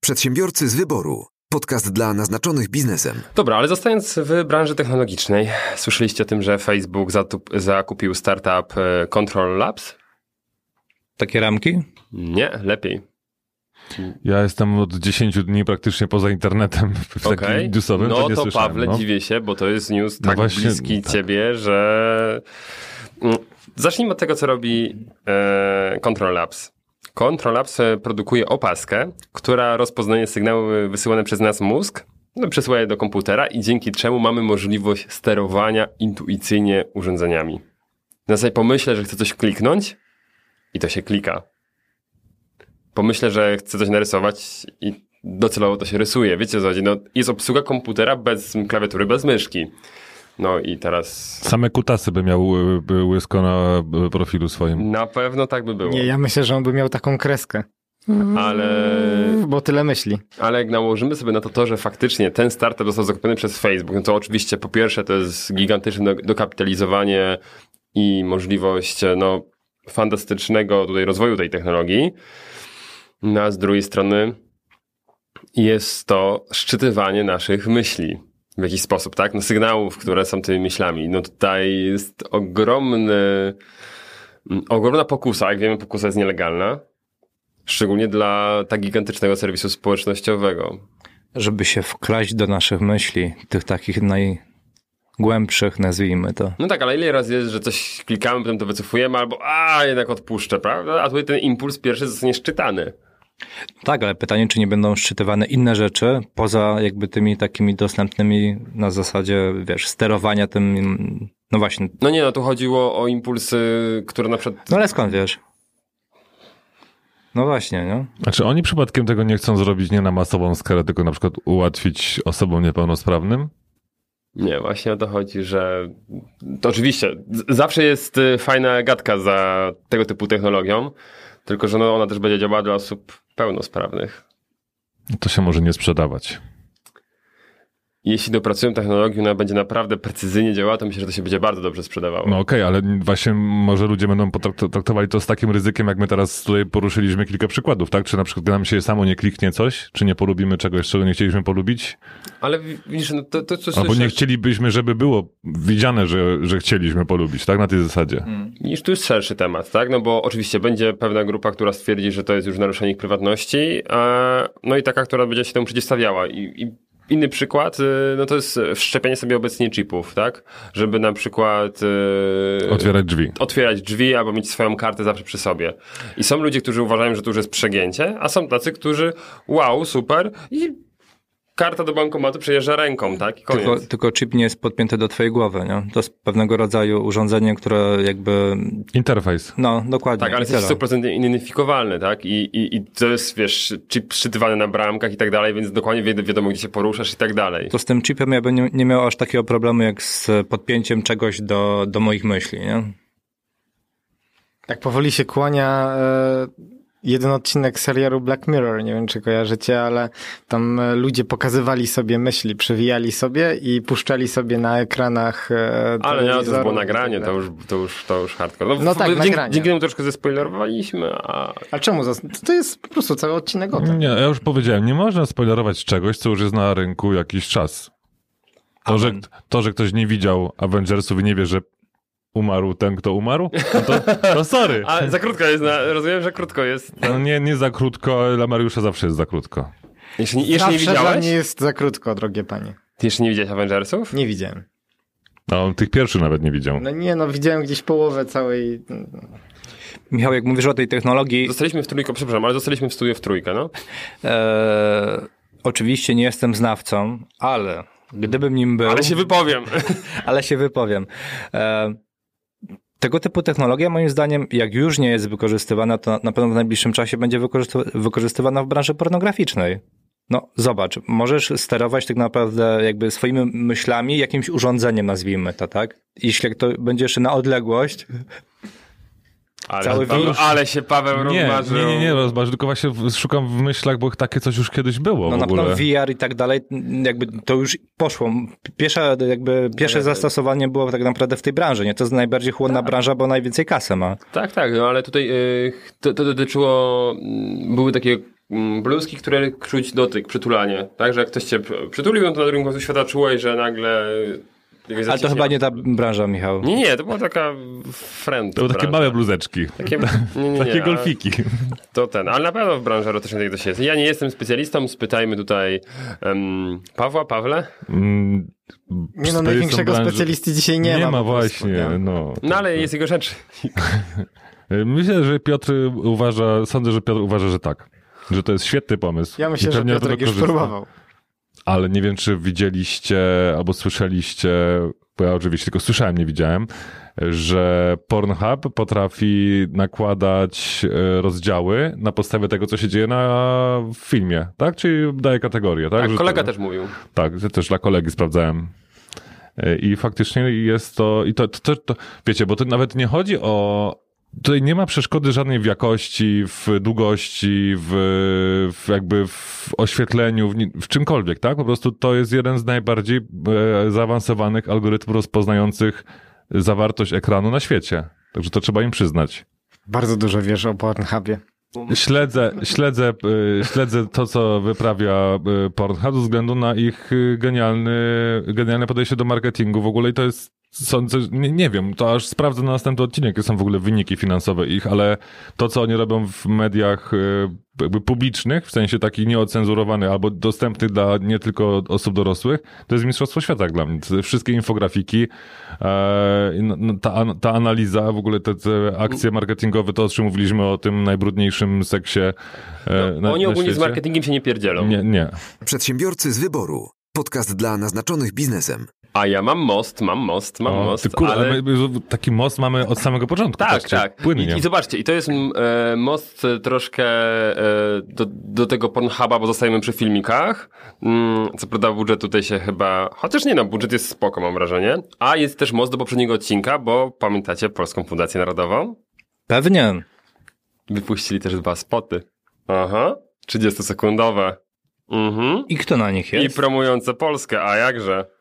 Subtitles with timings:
[0.00, 1.24] Przedsiębiorcy z wyboru.
[1.50, 3.22] Podcast dla naznaczonych biznesem.
[3.34, 7.08] Dobra, ale zostając w branży technologicznej, słyszeliście o tym, że Facebook
[7.54, 9.96] zakupił startup e, Control Labs?
[11.16, 11.82] Takie ramki?
[12.12, 13.00] Nie, lepiej.
[14.24, 17.36] Ja jestem od 10 dni praktycznie poza internetem w okay.
[17.36, 18.08] takim newsowym.
[18.08, 18.98] No to, to Pawle, no.
[18.98, 21.12] dziwię się, bo to jest news no tak właśnie, bliski tak.
[21.12, 22.42] ciebie, że...
[23.22, 23.36] Mm,
[23.76, 26.77] zacznijmy od tego, co robi e, Control Labs.
[27.18, 32.06] Control Labs e, produkuje opaskę, która rozpoznaje sygnały wysyłane przez nas mózg,
[32.36, 37.60] no, przesyła je do komputera i dzięki czemu mamy możliwość sterowania intuicyjnie urządzeniami.
[38.28, 39.96] Na zasadzie pomyślę, że chcę coś kliknąć
[40.74, 41.42] i to się klika
[42.94, 44.92] pomyślę, że chcę coś narysować i
[45.24, 46.36] docelowo to się rysuje.
[46.36, 46.82] Wiecie co chodzi?
[46.82, 49.66] No, jest obsługa komputera bez klawiatury, bez myszki.
[50.38, 51.38] No i teraz...
[51.42, 52.52] Same kutasy by miał
[52.82, 54.90] by łysko na profilu swoim.
[54.90, 55.90] Na pewno tak by było.
[55.90, 57.64] Nie, ja myślę, że on by miał taką kreskę.
[58.36, 58.68] Ale...
[59.48, 60.18] Bo tyle myśli.
[60.38, 63.96] Ale jak nałożymy sobie na to to, że faktycznie ten startup został zakupiony przez Facebook,
[63.96, 67.38] no to oczywiście po pierwsze to jest gigantyczne dokapitalizowanie
[67.94, 69.44] i możliwość no,
[69.88, 72.12] fantastycznego tutaj rozwoju tej technologii.
[73.22, 74.34] No a z drugiej strony
[75.56, 78.27] jest to szczytywanie naszych myśli
[78.58, 79.34] w jakiś sposób, tak?
[79.34, 81.08] No sygnałów, które są tymi myślami.
[81.08, 83.54] No tutaj jest ogromny,
[84.50, 85.50] mm, ogromna pokusa.
[85.50, 86.80] Jak wiemy, pokusa jest nielegalna.
[87.64, 90.78] Szczególnie dla tak gigantycznego serwisu społecznościowego.
[91.34, 96.52] Żeby się wklaść do naszych myśli, tych takich najgłębszych, nazwijmy to.
[96.58, 100.10] No tak, ale ile razy jest, że coś klikamy, potem to wycofujemy, albo a, jednak
[100.10, 101.02] odpuszczę, prawda?
[101.02, 102.92] A tutaj ten impuls pierwszy zostanie szczytany.
[103.84, 108.90] Tak, ale pytanie, czy nie będą szczytywane inne rzeczy poza jakby tymi takimi dostępnymi na
[108.90, 110.76] zasadzie, wiesz, sterowania tym
[111.52, 111.88] No właśnie.
[112.02, 113.58] No nie, no tu chodziło o impulsy,
[114.06, 114.70] które na przykład...
[114.70, 115.38] No ale skąd wiesz?
[117.34, 118.06] No właśnie, nie?
[118.22, 122.20] Znaczy oni przypadkiem tego nie chcą zrobić nie na masową skalę, tylko na przykład ułatwić
[122.24, 123.48] osobom niepełnosprawnym?
[124.34, 125.88] Nie, właśnie o to chodzi, że
[126.60, 127.16] to oczywiście
[127.48, 130.90] zawsze jest y, fajna gadka za tego typu technologią,
[131.48, 134.24] tylko że no ona też będzie działała dla osób pełnosprawnych.
[135.20, 136.40] To się może nie sprzedawać
[138.04, 141.62] jeśli dopracują technologię, ona będzie naprawdę precyzyjnie działała, to myślę, że to się będzie bardzo
[141.62, 142.28] dobrze sprzedawało.
[142.28, 144.30] No okej, okay, ale właśnie może ludzie będą
[144.72, 148.04] traktowali to z takim ryzykiem, jak my teraz tutaj poruszyliśmy kilka przykładów, tak?
[148.04, 151.12] Czy na przykład nam się samo nie kliknie coś, czy nie polubimy czegoś, czego nie
[151.12, 151.98] chcieliśmy polubić?
[152.40, 157.06] Ale widzisz, no to, to co Albo nie chcielibyśmy, żeby było widziane, że, że chcieliśmy
[157.06, 157.58] polubić, tak?
[157.58, 158.20] Na tej zasadzie.
[158.20, 158.52] Hmm.
[158.60, 159.90] Widzisz, tu jest szerszy temat, tak?
[159.90, 163.82] No bo oczywiście będzie pewna grupa, która stwierdzi, że to jest już naruszenie ich prywatności,
[163.88, 167.84] a, no i taka, która będzie się temu przeciwstawiała i, i Inny przykład, y,
[168.16, 170.42] no to jest wszczepianie sobie obecnie chipów, tak?
[170.74, 171.82] Żeby na przykład...
[172.62, 173.32] Yy, otwierać drzwi.
[173.38, 175.74] Otwierać drzwi albo mieć swoją kartę zawsze przy sobie.
[176.16, 179.12] I są ludzie, którzy uważają, że to już jest przegięcie, a są tacy, którzy
[179.48, 180.87] wow, super i
[181.58, 183.40] karta do bankomatu przejeżdża ręką, tak?
[183.40, 183.64] I koniec.
[183.64, 185.92] Tylko, tylko chip nie jest podpięty do twojej głowy, nie?
[185.92, 188.56] To jest pewnego rodzaju urządzenie, które jakby...
[188.94, 189.52] Interfejs.
[189.58, 190.26] No, dokładnie.
[190.26, 192.24] Tak, ale jest 100% identyfikowalny, tak?
[192.24, 196.02] I, i, I to jest, wiesz, chip przytywany na bramkach i tak dalej, więc dokładnie
[196.02, 197.68] wi wiadomo, gdzie się poruszasz i tak dalej.
[197.70, 201.02] To z tym chipem ja bym nie, nie miał aż takiego problemu, jak z podpięciem
[201.02, 202.82] czegoś do, do moich myśli, nie?
[204.66, 205.96] Tak powoli się kłania...
[205.96, 210.08] E jeden odcinek serialu Black Mirror, nie wiem czy kojarzycie, ale
[210.48, 216.24] tam e, ludzie pokazywali sobie myśli, przewijali sobie i puszczali sobie na ekranach e, Ale
[216.24, 218.74] nie, to było nagranie, to już, to już, to już hardcore.
[218.74, 219.54] No, no tak, dzięki, nagranie.
[219.54, 221.54] Dzięki temu troszkę zespoilerowaliśmy, a...
[221.70, 222.02] A czemu?
[222.46, 223.98] To jest po prostu cały odcinek o tym.
[223.98, 227.90] Nie, ja już powiedziałem, nie można spoilerować czegoś, co już jest na rynku jakiś czas.
[228.84, 229.12] To, że,
[229.48, 231.60] to, że ktoś nie widział Avengersów i nie wie, że
[232.34, 234.00] umarł ten, kto umarł, no to,
[234.34, 234.82] to sorry.
[234.86, 236.92] A za krótko jest, na, rozumiem, że krótko jest.
[237.00, 239.72] No nie, nie za krótko, dla Mariusza zawsze jest za krótko.
[240.18, 241.24] Jeszcze, jeszcze nie widziałeś?
[241.24, 242.74] nie jest za krótko, drogie panie.
[242.96, 244.12] Ty jeszcze nie widziałeś Avengersów?
[244.12, 244.64] Nie widziałem.
[245.48, 246.80] No, tych pierwszych nawet nie widział.
[246.80, 248.84] No nie, no widziałem gdzieś połowę całej...
[250.10, 251.46] Michał, jak mówisz o tej technologii...
[251.46, 253.70] Zostaliśmy w trójkę, przepraszam, ale zostaliśmy w studiu w trójkę, no?
[254.24, 255.20] Eee,
[255.62, 258.90] oczywiście nie jestem znawcą, ale gdybym nim był...
[258.90, 259.64] Ale się wypowiem.
[260.26, 261.06] ale się wypowiem.
[261.52, 261.94] Eee,
[262.98, 266.92] tego typu technologia, moim zdaniem, jak już nie jest wykorzystywana, to na pewno w najbliższym
[266.92, 267.40] czasie będzie
[267.94, 269.78] wykorzystywana w branży pornograficznej.
[270.30, 276.00] No, zobacz, możesz sterować tak naprawdę jakby swoimi myślami jakimś urządzeniem, nazwijmy to, tak?
[276.22, 278.06] Jeśli to będziesz na odległość,
[279.68, 281.76] ale, Cały Paweł, ale się Paweł nie, rozmarzył.
[281.76, 285.30] Nie, nie, nie rozmarzył, tylko właśnie szukam w myślach, bo takie coś już kiedyś było
[285.30, 286.60] No na pewno VR i tak dalej,
[287.02, 288.32] jakby to już poszło.
[288.76, 291.94] Pierwsze, jakby, pierwsze zastosowanie było tak naprawdę w tej branży, nie?
[291.94, 292.90] To jest najbardziej chłodna tak.
[292.90, 294.16] branża, bo najwięcej kasy ma.
[294.32, 298.16] Tak, tak, no ale tutaj yy, to, to dotyczyło, mm, były takie
[298.50, 300.88] mm, bluzki, które czuć dotyk, przytulanie.
[300.96, 304.06] Tak, że jak ktoś cię przytulił, no to na drugim końcu świata czułeś, że nagle
[305.10, 306.62] ale to chyba nie ta branża, Michał.
[306.62, 307.52] Nie, nie, to była taka
[307.92, 308.54] friend.
[308.54, 309.66] To były takie małe bluzeczki.
[309.66, 309.98] Takie,
[310.36, 311.30] nie, nie, takie golfiki.
[311.92, 313.80] To ten, ale na pewno w branży erotycznej to się jest.
[313.80, 315.80] Ja nie jestem specjalistą, spytajmy tutaj
[316.22, 317.66] um, Pawła, Pawle.
[317.88, 318.50] Mm,
[319.16, 320.10] nie no, największego branży...
[320.10, 321.04] specjalisty dzisiaj nie, nie ma.
[321.06, 321.98] Nie ma właśnie, nie?
[321.98, 322.34] no.
[322.42, 323.34] No ale jest jego rzecz.
[324.70, 327.90] Myślę, że Piotr uważa, sądzę, że Piotr uważa, że tak.
[328.30, 329.40] Że to jest świetny pomysł.
[329.40, 330.86] Ja myślę, że Piotr już próbował
[331.68, 333.20] ale nie wiem, czy widzieliście
[333.56, 334.50] albo słyszeliście,
[335.18, 336.66] bo ja oczywiście tylko słyszałem, nie widziałem,
[337.22, 344.76] że Pornhub potrafi nakładać e, rozdziały na podstawie tego, co się dzieje na filmie, tak?
[344.76, 346.00] Czyli daje kategorię, tak?
[346.00, 346.82] Tak, kolega to, też mówił.
[347.14, 348.68] Tak, też dla kolegi sprawdzałem.
[349.56, 351.94] E, I faktycznie jest to, i to, to, to, to
[352.26, 354.07] wiecie, bo to nawet nie chodzi o
[354.42, 357.90] Tutaj nie ma przeszkody żadnej w jakości, w długości, w,
[358.72, 361.56] w jakby w oświetleniu, w, w, czymkolwiek, tak?
[361.56, 363.18] Po prostu to jest jeden z najbardziej
[363.86, 366.04] e, zaawansowanych algorytmów rozpoznających
[366.50, 368.04] zawartość ekranu na świecie.
[368.32, 369.46] Także to trzeba im przyznać.
[369.86, 371.38] Bardzo dużo wiesz o Pornhubie.
[371.94, 373.12] Śledzę, śledzę,
[373.60, 375.12] e, śledzę to, co wyprawia
[375.66, 377.92] e, Pornhub ze względu na ich genialny,
[378.46, 382.26] genialne podejście do marketingu w ogóle i to jest Sądzę, nie, nie wiem, to aż
[382.26, 385.16] sprawdzę na następny odcinek, jakie są w ogóle wyniki finansowe ich, ale
[385.56, 387.16] to, co oni robią w mediach e,
[387.80, 393.04] jakby publicznych, w sensie takich nieocenzurowanych albo dostępnych dla nie tylko osób dorosłych, to jest
[393.04, 394.00] mistrzostwo świata dla mnie.
[394.22, 395.26] Wszystkie infografiki,
[395.80, 400.24] e, no, no, ta, ta analiza, w ogóle te, te akcje marketingowe, to o czym
[400.24, 402.34] mówiliśmy o tym najbrudniejszym seksie e,
[403.14, 403.74] no, na, Oni na ogólnie świecie.
[403.74, 404.86] z marketingiem się nie pierdzielą.
[404.86, 405.30] Nie, nie.
[405.64, 406.88] Przedsiębiorcy z wyboru.
[407.12, 408.86] Podcast dla naznaczonych biznesem.
[409.12, 411.02] A ja mam most, mam most, mam O, most.
[411.02, 411.62] ty kurde, ale...
[412.08, 413.58] taki most mamy od samego początku.
[413.58, 414.16] Tak, patrzcie, tak.
[414.16, 414.54] Płynnie.
[414.54, 415.52] I, I zobaczcie, i to jest mm,
[415.92, 420.70] e, most e, troszkę e, do, do tego Pornhuba, bo zostajemy przy filmikach.
[421.02, 423.10] Mm, co prawda budżet tutaj się chyba...
[423.14, 424.96] Chociaż nie no, budżet jest spoko, mam wrażenie.
[425.18, 428.94] A jest też most do poprzedniego odcinka, bo pamiętacie Polską Fundację Narodową?
[429.46, 430.02] Pewnie.
[430.90, 432.22] Wypuścili też dwa spoty.
[432.68, 433.16] Aha,
[433.48, 434.52] 30-sekundowe.
[435.10, 435.64] Mhm.
[435.68, 436.56] I kto na nich I jest?
[436.56, 438.37] promujące Polskę, a jakże?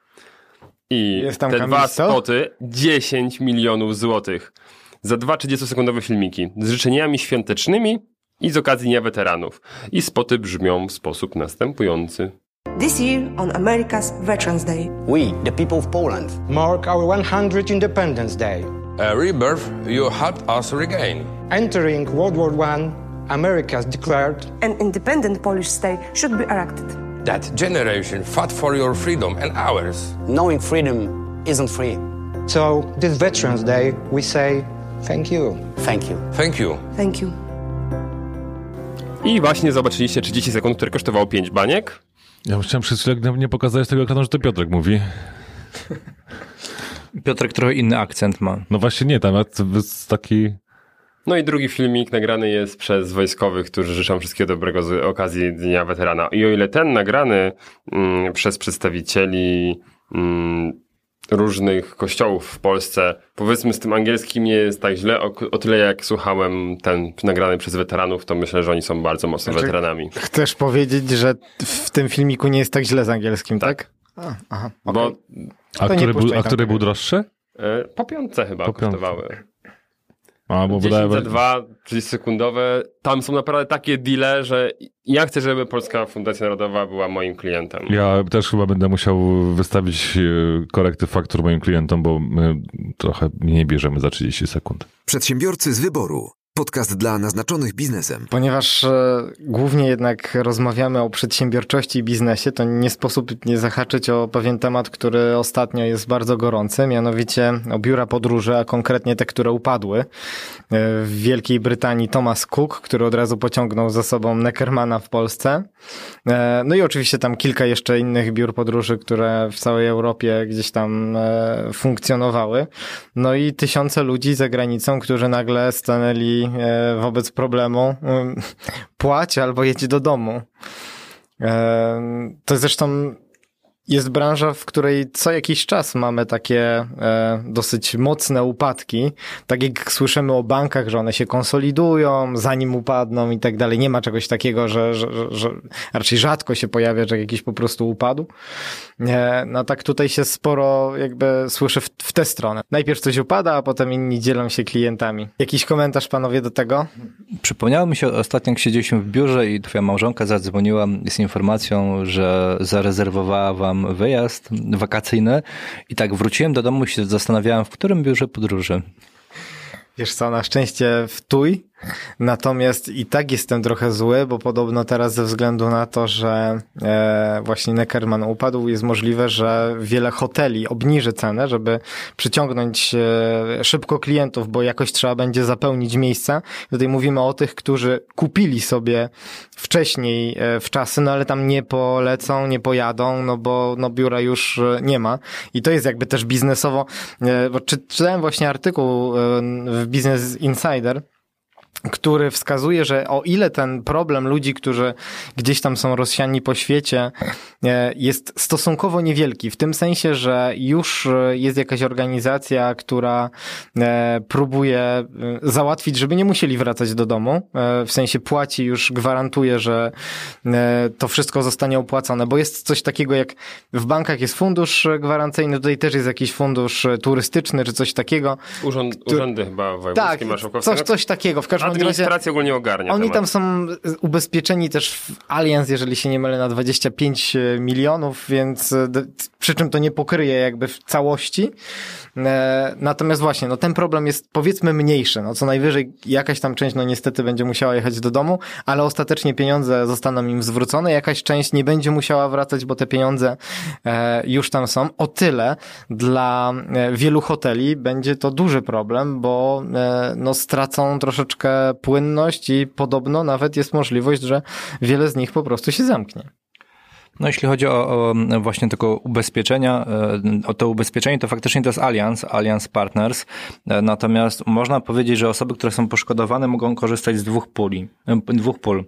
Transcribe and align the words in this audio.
I 0.90 1.22
Jest 1.24 1.40
tam 1.40 1.52
te 1.52 1.60
dwa 1.60 1.88
spoty 1.88 2.50
10 2.62 3.40
milionów 3.40 3.98
złotych. 3.98 4.54
Za 5.02 5.18
dwa 5.18 5.36
30-sekundowe 5.36 6.02
filmiki 6.02 6.50
z 6.58 6.70
życzeniami 6.70 7.20
świątecznymi 7.20 8.00
i 8.42 8.50
z 8.50 8.58
okazji 8.58 8.88
Dnia 8.88 9.02
Weteranów. 9.02 9.62
I 9.92 10.02
spoty 10.02 10.40
brzmią 10.40 10.88
w 10.88 10.92
sposób 10.92 11.36
następujący. 11.36 12.32
This 12.80 13.00
year, 13.00 13.24
on 13.38 13.50
America's 13.50 14.22
Veterans 14.22 14.64
Day, 14.64 14.90
We, 15.08 15.44
the 15.44 15.52
people 15.52 15.78
of 15.78 15.88
Poland, 15.88 16.50
mark 16.50 16.88
our 16.88 17.26
100 17.26 17.70
Independence 17.72 18.38
Day. 18.38 18.64
A 19.00 19.16
rebirth 19.16 19.70
you 19.88 20.10
helped 20.10 20.50
us 20.60 20.74
regain. 20.74 21.26
Entering 21.50 22.10
World 22.10 22.38
War 22.38 22.54
I, 22.78 22.92
America 23.30 23.84
declared 23.84 24.46
an 24.62 24.78
independent 24.80 25.42
Polish 25.42 25.68
state 25.68 26.00
should 26.14 26.38
be 26.38 26.44
erected. 26.44 27.07
That 27.28 27.52
generation 27.56 28.24
fought 28.24 28.54
for 28.54 28.76
your 28.78 28.96
freedom 28.96 29.36
and 29.42 29.52
ours. 29.58 30.16
knowing 30.28 30.62
freedom 30.62 31.10
isn't 31.46 31.70
free. 31.70 31.98
so 32.48 32.84
this 33.00 33.18
Veterans 33.18 33.64
Day 33.64 33.94
we 34.12 34.22
say 34.22 34.66
thank 35.04 35.32
you. 35.32 35.58
Thank 35.76 36.10
you. 36.10 36.18
Thank 36.32 36.60
you. 36.60 36.78
Thank 36.98 37.22
you. 37.22 37.32
I 39.26 39.42
właśnie 39.42 39.72
zobaczyliście 39.72 40.22
30 40.22 40.52
sekund, 40.52 40.78
które 40.78 40.92
kosztowało 40.92 41.26
5 41.26 41.50
baniek. 41.50 42.00
Ja 42.46 42.60
chciałem 42.60 42.82
przez 42.82 43.02
chwilę 43.02 43.34
nie 43.38 43.50
pokazać 43.50 43.88
tego 43.88 44.02
ekranu, 44.02 44.24
że 44.24 44.30
to 44.30 44.40
Piotrek 44.40 44.70
mówi. 44.70 45.00
Piotrek 47.24 47.54
trochę 47.54 47.74
inny 47.74 48.00
akcent 48.00 48.42
ma. 48.42 48.58
No 48.70 48.80
właśnie 48.80 49.08
nie, 49.08 49.20
tam 49.20 49.36
jest 49.74 50.10
taki... 50.10 50.50
No 51.28 51.38
i 51.38 51.44
drugi 51.44 51.68
filmik 51.68 52.12
nagrany 52.12 52.50
jest 52.50 52.78
przez 52.78 53.12
wojskowych, 53.14 53.66
którzy 53.66 53.94
życzą 53.94 54.20
wszystkiego 54.20 54.48
dobrego 54.48 54.84
z 54.84 55.06
okazji 55.06 55.54
Dnia 55.54 55.86
Weterana. 55.86 56.28
I 56.32 56.46
o 56.46 56.50
ile 56.50 56.68
ten 56.68 56.94
nagrany 56.94 57.52
mm, 57.92 58.34
przez 58.34 58.58
przedstawicieli 58.58 59.80
mm, 60.16 60.74
różnych 61.32 61.96
kościołów 61.96 62.48
w 62.48 62.60
Polsce, 62.60 63.16
powiedzmy 63.36 63.74
z 63.74 63.80
tym 63.80 63.94
angielskim 63.94 64.44
nie 64.44 64.54
jest 64.54 64.82
tak 64.82 64.96
źle, 64.96 65.22
o, 65.22 65.34
o 65.52 65.58
tyle 65.58 65.78
jak 65.78 66.06
słuchałem 66.06 66.78
ten 66.78 67.14
nagrany 67.24 67.58
przez 67.58 67.76
weteranów, 67.76 68.26
to 68.26 68.36
myślę, 68.36 68.64
że 68.64 68.72
oni 68.72 68.82
są 68.82 69.04
bardzo 69.04 69.28
mocno 69.28 69.54
Znaczy- 69.54 69.68
weteranami. 69.68 70.10
Chcesz 70.16 70.56
powiedzieć, 70.56 71.10
że 71.10 71.34
w 71.66 71.90
tym 71.90 72.10
filmiku 72.10 72.48
nie 72.48 72.60
jest 72.60 72.74
tak 72.74 72.84
źle 72.84 73.06
z 73.06 73.10
angielskim, 73.10 73.60
tak? 73.60 73.92
A, 74.16 74.36
aha, 74.50 74.72
Bo 74.86 74.92
okej. 74.92 75.18
A 75.80 75.90
który, 75.90 76.14
był, 76.14 76.40
a 76.40 76.44
który 76.44 76.68
był 76.68 76.80
droższy? 76.80 77.24
e, 77.60 77.84
po 77.84 78.06
piątce 78.06 78.46
chyba 78.46 78.66
Po 78.66 78.74
piątce. 78.74 78.98
A, 80.48 80.68
bo 80.68 80.80
10 80.80 80.84
wydaje 80.84 81.10
za 81.10 81.22
2, 81.22 81.66
30 81.86 82.10
sekundowe. 82.10 82.84
Tam 83.02 83.22
są 83.22 83.34
naprawdę 83.34 83.66
takie 83.66 83.98
deale, 83.98 84.44
że 84.44 84.72
ja 85.06 85.26
chcę, 85.26 85.42
żeby 85.42 85.66
Polska 85.66 86.06
Fundacja 86.06 86.44
Narodowa 86.44 86.86
była 86.86 87.08
moim 87.08 87.36
klientem. 87.36 87.86
Ja 87.90 88.24
też 88.32 88.50
chyba 88.50 88.66
będę 88.66 88.88
musiał 88.88 89.44
wystawić 89.54 90.18
e, 90.18 90.22
korekty 90.72 91.08
faktur 91.08 91.44
moim 91.44 91.60
klientom, 91.60 92.04
bo 92.04 92.20
my 92.20 92.56
trochę 92.98 93.30
nie 93.42 93.66
bierzemy 93.66 94.00
za 94.00 94.10
30 94.10 94.48
sekund. 94.48 94.86
Przedsiębiorcy 95.06 95.74
z 95.74 95.80
wyboru. 95.80 96.37
Podcast 96.58 96.98
dla 96.98 97.20
naznaczonych 97.20 97.74
biznesem. 97.74 98.28
Ponieważ 98.30 98.84
e, 98.84 99.24
głównie 99.40 99.88
jednak 99.88 100.36
rozmawiamy 100.36 101.02
o 101.02 101.10
przedsiębiorczości 101.10 102.00
i 102.00 102.04
biznesie, 102.04 102.52
to 102.52 102.64
nie 102.64 102.90
sposób 102.90 103.46
nie 103.46 103.58
zahaczyć 103.58 104.10
o 104.10 104.28
pewien 104.28 104.60
temat, 104.60 104.90
który 104.90 105.38
ostatnio 105.38 105.86
jest 105.86 106.08
bardzo 106.08 106.38
gorący, 106.38 106.88
mianowicie 106.88 107.54
o 107.72 107.80
biura 107.80 108.06
podróży, 108.06 108.58
a 108.58 108.66
konkretnie 108.66 109.16
te, 109.16 109.26
które 109.26 109.52
upadły. 109.52 110.00
E, 110.00 110.06
W 111.04 111.22
Wielkiej 111.22 111.60
Brytanii 111.60 112.10
Thomas 112.10 112.46
Cook, 112.46 112.82
który 112.82 113.06
od 113.06 113.14
razu 113.14 113.38
pociągnął 113.38 113.90
za 113.90 114.04
sobą 114.04 114.36
Neckermana 114.36 115.00
w 115.00 115.10
Polsce. 115.10 115.64
E, 116.28 116.64
No 116.66 116.76
i 116.76 116.82
oczywiście 116.82 117.18
tam 117.18 117.36
kilka 117.36 117.66
jeszcze 117.66 118.00
innych 118.00 118.34
biur 118.34 118.54
podróży, 118.54 118.98
które 118.98 119.50
w 119.52 119.60
całej 119.60 119.88
Europie 119.88 120.46
gdzieś 120.50 120.72
tam 120.72 121.18
e, 121.18 121.70
funkcjonowały. 121.74 122.68
No 123.16 123.34
i 123.34 123.54
tysiące 123.54 124.04
ludzi 124.04 124.36
za 124.36 124.50
granicą, 124.50 125.00
którzy 125.00 125.30
nagle 125.30 125.72
stanęli 125.72 126.47
e, 126.60 126.96
wobec 127.02 127.32
problemu 127.32 127.96
mm, 128.02 128.42
płać 128.98 129.38
albo 129.38 129.64
jedź 129.64 129.88
do 129.88 130.00
domu. 130.00 130.42
E, 131.42 132.38
To 132.46 132.58
zresztą 132.58 133.16
jest 133.88 134.10
branża, 134.10 134.54
w 134.54 134.66
której 134.66 135.12
co 135.14 135.32
jakiś 135.32 135.66
czas 135.66 135.96
mamy 135.96 136.26
takie 136.26 136.62
e, 137.02 137.44
dosyć 137.46 137.96
mocne 137.96 138.44
upadki. 138.44 139.12
Tak 139.48 139.64
jak 139.64 139.92
słyszymy 139.92 140.34
o 140.34 140.44
bankach, 140.44 140.90
że 140.90 141.00
one 141.00 141.14
się 141.14 141.26
konsolidują, 141.26 142.38
zanim 142.38 142.76
upadną 142.76 143.32
i 143.32 143.40
tak 143.40 143.58
dalej. 143.58 143.80
Nie 143.80 143.90
ma 143.90 144.02
czegoś 144.02 144.28
takiego, 144.28 144.68
że, 144.68 144.94
że, 144.94 145.08
że, 145.32 145.50
raczej 145.94 146.18
rzadko 146.18 146.56
się 146.56 146.68
pojawia, 146.68 147.08
że 147.08 147.20
jakiś 147.20 147.42
po 147.42 147.54
prostu 147.54 147.90
upadł. 147.90 148.28
E, 149.00 149.46
no 149.48 149.64
tak 149.64 149.84
tutaj 149.84 150.10
się 150.10 150.26
sporo 150.26 150.98
jakby 150.98 151.46
słyszy 151.50 151.82
w, 151.82 151.90
w 151.98 152.14
tę 152.14 152.26
stronę. 152.26 152.62
Najpierw 152.72 153.00
coś 153.00 153.18
upada, 153.18 153.54
a 153.54 153.62
potem 153.62 153.94
inni 153.94 154.20
dzielą 154.20 154.50
się 154.50 154.64
klientami. 154.64 155.28
Jakiś 155.40 155.66
komentarz 155.66 156.08
panowie 156.08 156.42
do 156.42 156.52
tego? 156.52 156.86
Przypomniało 157.42 157.86
mi 157.86 157.96
się 157.96 158.08
ostatnio, 158.08 158.52
jak 158.52 158.60
siedzieliśmy 158.60 159.00
w 159.00 159.06
biurze 159.12 159.48
i 159.48 159.62
twoja 159.62 159.82
małżonka 159.82 160.26
zadzwoniła 160.26 160.88
z 161.10 161.20
informacją, 161.20 162.06
że 162.06 162.58
zarezerwowała 162.60 163.54
wam 163.54 163.77
wyjazd 163.86 164.50
wakacyjny 164.78 165.42
i 165.90 165.96
tak 165.96 166.16
wróciłem 166.16 166.54
do 166.54 166.64
domu 166.64 166.84
i 166.84 166.88
się 166.88 167.06
zastanawiałem, 167.06 167.66
w 167.66 167.70
którym 167.70 168.04
biurze 168.04 168.28
podróży. 168.28 168.82
Wiesz 169.98 170.14
co, 170.14 170.32
na 170.32 170.44
szczęście 170.44 171.06
w 171.08 171.22
Tuj, 171.22 171.66
natomiast 172.20 172.90
i 172.90 173.06
tak 173.06 173.32
jestem 173.32 173.64
trochę 173.64 173.92
zły, 173.92 174.26
bo 174.28 174.40
podobno 174.40 174.86
teraz 174.86 175.14
ze 175.14 175.24
względu 175.24 175.70
na 175.70 175.86
to, 175.86 176.08
że 176.08 176.60
e, 176.82 177.42
właśnie 177.46 177.74
Neckerman 177.74 178.24
upadł, 178.24 178.68
jest 178.68 178.84
możliwe, 178.84 179.30
że 179.30 179.76
wiele 179.80 180.12
hoteli 180.12 180.68
obniży 180.68 181.14
cenę, 181.14 181.48
żeby 181.48 181.80
przyciągnąć 182.18 182.96
e, 182.96 183.64
szybko 183.64 184.00
klientów, 184.00 184.48
bo 184.48 184.62
jakoś 184.62 184.92
trzeba 184.92 185.16
będzie 185.16 185.46
zapełnić 185.46 185.96
miejsca. 185.96 186.42
Tutaj 186.70 186.88
mówimy 186.88 187.22
o 187.22 187.34
tych, 187.34 187.56
którzy 187.56 188.00
kupili 188.16 188.62
sobie 188.62 189.10
wcześniej 189.56 190.38
e, 190.40 190.60
w 190.60 190.70
czasy, 190.70 191.02
no 191.02 191.12
ale 191.12 191.26
tam 191.26 191.48
nie 191.48 191.64
polecą, 191.64 192.48
nie 192.48 192.60
pojadą, 192.60 193.24
no 193.24 193.38
bo 193.38 193.76
no 193.78 193.90
biura 193.90 194.22
już 194.22 194.58
e, 194.58 194.80
nie 194.82 195.00
ma. 195.00 195.20
I 195.54 195.62
to 195.62 195.72
jest 195.72 195.86
jakby 195.86 196.06
też 196.06 196.26
biznesowo, 196.26 196.86
e, 197.22 197.50
bo 197.50 197.60
czy, 197.60 197.78
czytałem 197.78 198.22
właśnie 198.22 198.50
artykuł 198.50 199.18
e, 199.18 199.22
w 199.66 199.88
Business 199.88 200.38
Insider, 200.38 201.02
który 201.92 202.32
wskazuje, 202.32 202.86
że 202.86 203.08
o 203.08 203.22
ile 203.22 203.50
ten 203.50 203.84
problem 203.84 204.28
ludzi, 204.28 204.54
którzy 204.54 204.94
gdzieś 205.36 205.62
tam 205.62 205.78
są 205.78 205.96
rozsiani 205.96 206.42
po 206.42 206.56
świecie, 206.56 207.12
e, 207.66 207.94
jest 207.96 208.34
stosunkowo 208.38 209.02
niewielki, 209.02 209.52
w 209.52 209.58
tym 209.58 209.74
sensie, 209.74 210.16
że 210.16 210.54
już 210.58 211.06
e, 211.06 211.38
jest 211.38 211.58
jakaś 211.58 211.82
organizacja, 211.82 212.76
która 212.76 213.30
e, 213.78 214.22
próbuje 214.28 215.06
załatwić, 215.44 215.98
żeby 215.98 216.16
nie 216.16 216.26
musieli 216.26 216.58
wracać 216.58 216.94
do 216.94 217.06
domu, 217.06 217.50
w 217.86 217.92
sensie 217.92 218.20
płaci, 218.20 218.64
już 218.64 218.92
gwarantuje, 218.92 219.60
że 219.60 219.92
to 220.98 221.08
wszystko 221.08 221.44
zostanie 221.44 221.80
opłacone, 221.80 222.28
bo 222.28 222.38
jest 222.38 222.68
coś 222.68 222.82
takiego 222.82 223.16
jak 223.16 223.34
w 223.74 223.86
bankach 223.86 224.22
jest 224.22 224.34
fundusz 224.34 224.88
gwarancyjny, 225.00 225.58
tutaj 225.58 225.78
też 225.78 225.94
jest 225.94 226.08
jakiś 226.08 226.34
fundusz 226.34 226.88
turystyczny 227.04 227.64
czy 227.64 227.74
coś 227.74 227.94
takiego. 227.94 228.38
Urząd, 228.64 228.96
urzędy 229.06 229.46
chyba 229.46 229.78
wojewódzkie, 229.78 230.02
Tak, 230.02 230.26
marszałkowskie. 230.26 230.76
coś, 230.76 230.82
coś 230.82 231.06
takiego. 231.06 231.42
W 231.42 231.48
każdym 231.48 231.67
Administracja 231.72 232.32
ogólnie 232.32 232.56
ogarnia 232.56 232.94
oni 232.94 233.02
temat. 233.04 233.14
tam 233.14 233.28
są 233.28 233.68
ubezpieczeni 234.02 234.70
też 234.70 234.94
w 234.94 235.12
Allianz, 235.28 235.70
jeżeli 235.70 235.96
się 235.96 236.10
nie 236.10 236.20
mylę, 236.20 236.38
na 236.38 236.50
25 236.50 237.38
milionów, 237.60 238.26
więc 238.30 238.74
e, 238.74 238.88
przy 239.40 239.56
czym 239.56 239.70
to 239.70 239.80
nie 239.80 239.92
pokryje 239.92 240.34
jakby 240.36 240.68
w 240.68 240.80
całości. 240.84 241.52
E, 242.18 242.76
Natomiast 242.80 243.22
właśnie, 243.22 243.48
no 243.48 243.58
ten 243.58 243.74
problem 243.74 244.08
jest 244.08 244.30
powiedzmy 244.32 244.74
mniejszy, 244.74 245.22
no 245.22 245.34
co 245.36 245.46
najwyżej 245.46 245.94
jakaś 246.06 246.40
tam 246.40 246.56
część 246.56 246.76
no 246.76 246.84
niestety 246.84 247.24
będzie 247.24 247.46
musiała 247.46 247.76
jechać 247.76 248.00
do 248.00 248.12
domu, 248.12 248.40
ale 248.66 248.84
ostatecznie 248.84 249.34
pieniądze 249.34 249.88
zostaną 249.88 250.26
im 250.26 250.44
zwrócone, 250.44 250.92
jakaś 250.92 251.24
część 251.24 251.54
nie 251.54 251.64
będzie 251.64 251.92
musiała 251.92 252.30
wracać, 252.30 252.66
bo 252.66 252.76
te 252.76 252.88
pieniądze 252.88 253.38
e, 253.86 254.24
już 254.28 254.50
tam 254.50 254.68
są. 254.68 254.90
O 254.98 255.08
tyle 255.08 255.56
dla 255.90 256.54
e, 256.74 256.92
wielu 256.92 257.22
hoteli 257.22 257.76
będzie 257.76 258.16
to 258.16 258.32
duży 258.32 258.62
problem, 258.62 259.22
bo 259.22 259.64
e, 259.74 260.14
no 260.18 260.34
stracą 260.34 261.00
troszeczkę 261.00 261.47
płynność 261.82 262.50
i 262.50 262.68
podobno 262.68 263.24
nawet 263.24 263.58
jest 263.58 263.74
możliwość, 263.74 264.22
że 264.22 264.42
wiele 264.82 265.08
z 265.08 265.16
nich 265.16 265.32
po 265.32 265.44
prostu 265.44 265.72
się 265.72 265.84
zamknie. 265.84 266.24
No 267.20 267.28
jeśli 267.28 267.48
chodzi 267.48 267.68
o, 267.68 267.90
o 267.90 268.14
właśnie 268.40 268.70
tylko 268.70 268.98
ubezpieczenia, 268.98 269.86
o 270.46 270.54
to 270.54 270.70
ubezpieczenie, 270.70 271.20
to 271.20 271.28
faktycznie 271.28 271.62
to 271.62 271.70
jest 271.70 271.80
Allianz, 271.80 272.24
Allianz 272.24 272.68
Partners. 272.68 273.26
Natomiast 273.66 274.48
można 274.48 274.82
powiedzieć, 274.82 275.18
że 275.18 275.30
osoby, 275.30 275.56
które 275.56 275.72
są 275.72 275.88
poszkodowane 275.88 276.48
mogą 276.48 276.76
korzystać 276.76 277.18
z 277.18 277.24
dwóch 277.24 277.48
puli, 277.48 277.88
dwóch 278.28 278.60
pól. 278.60 278.86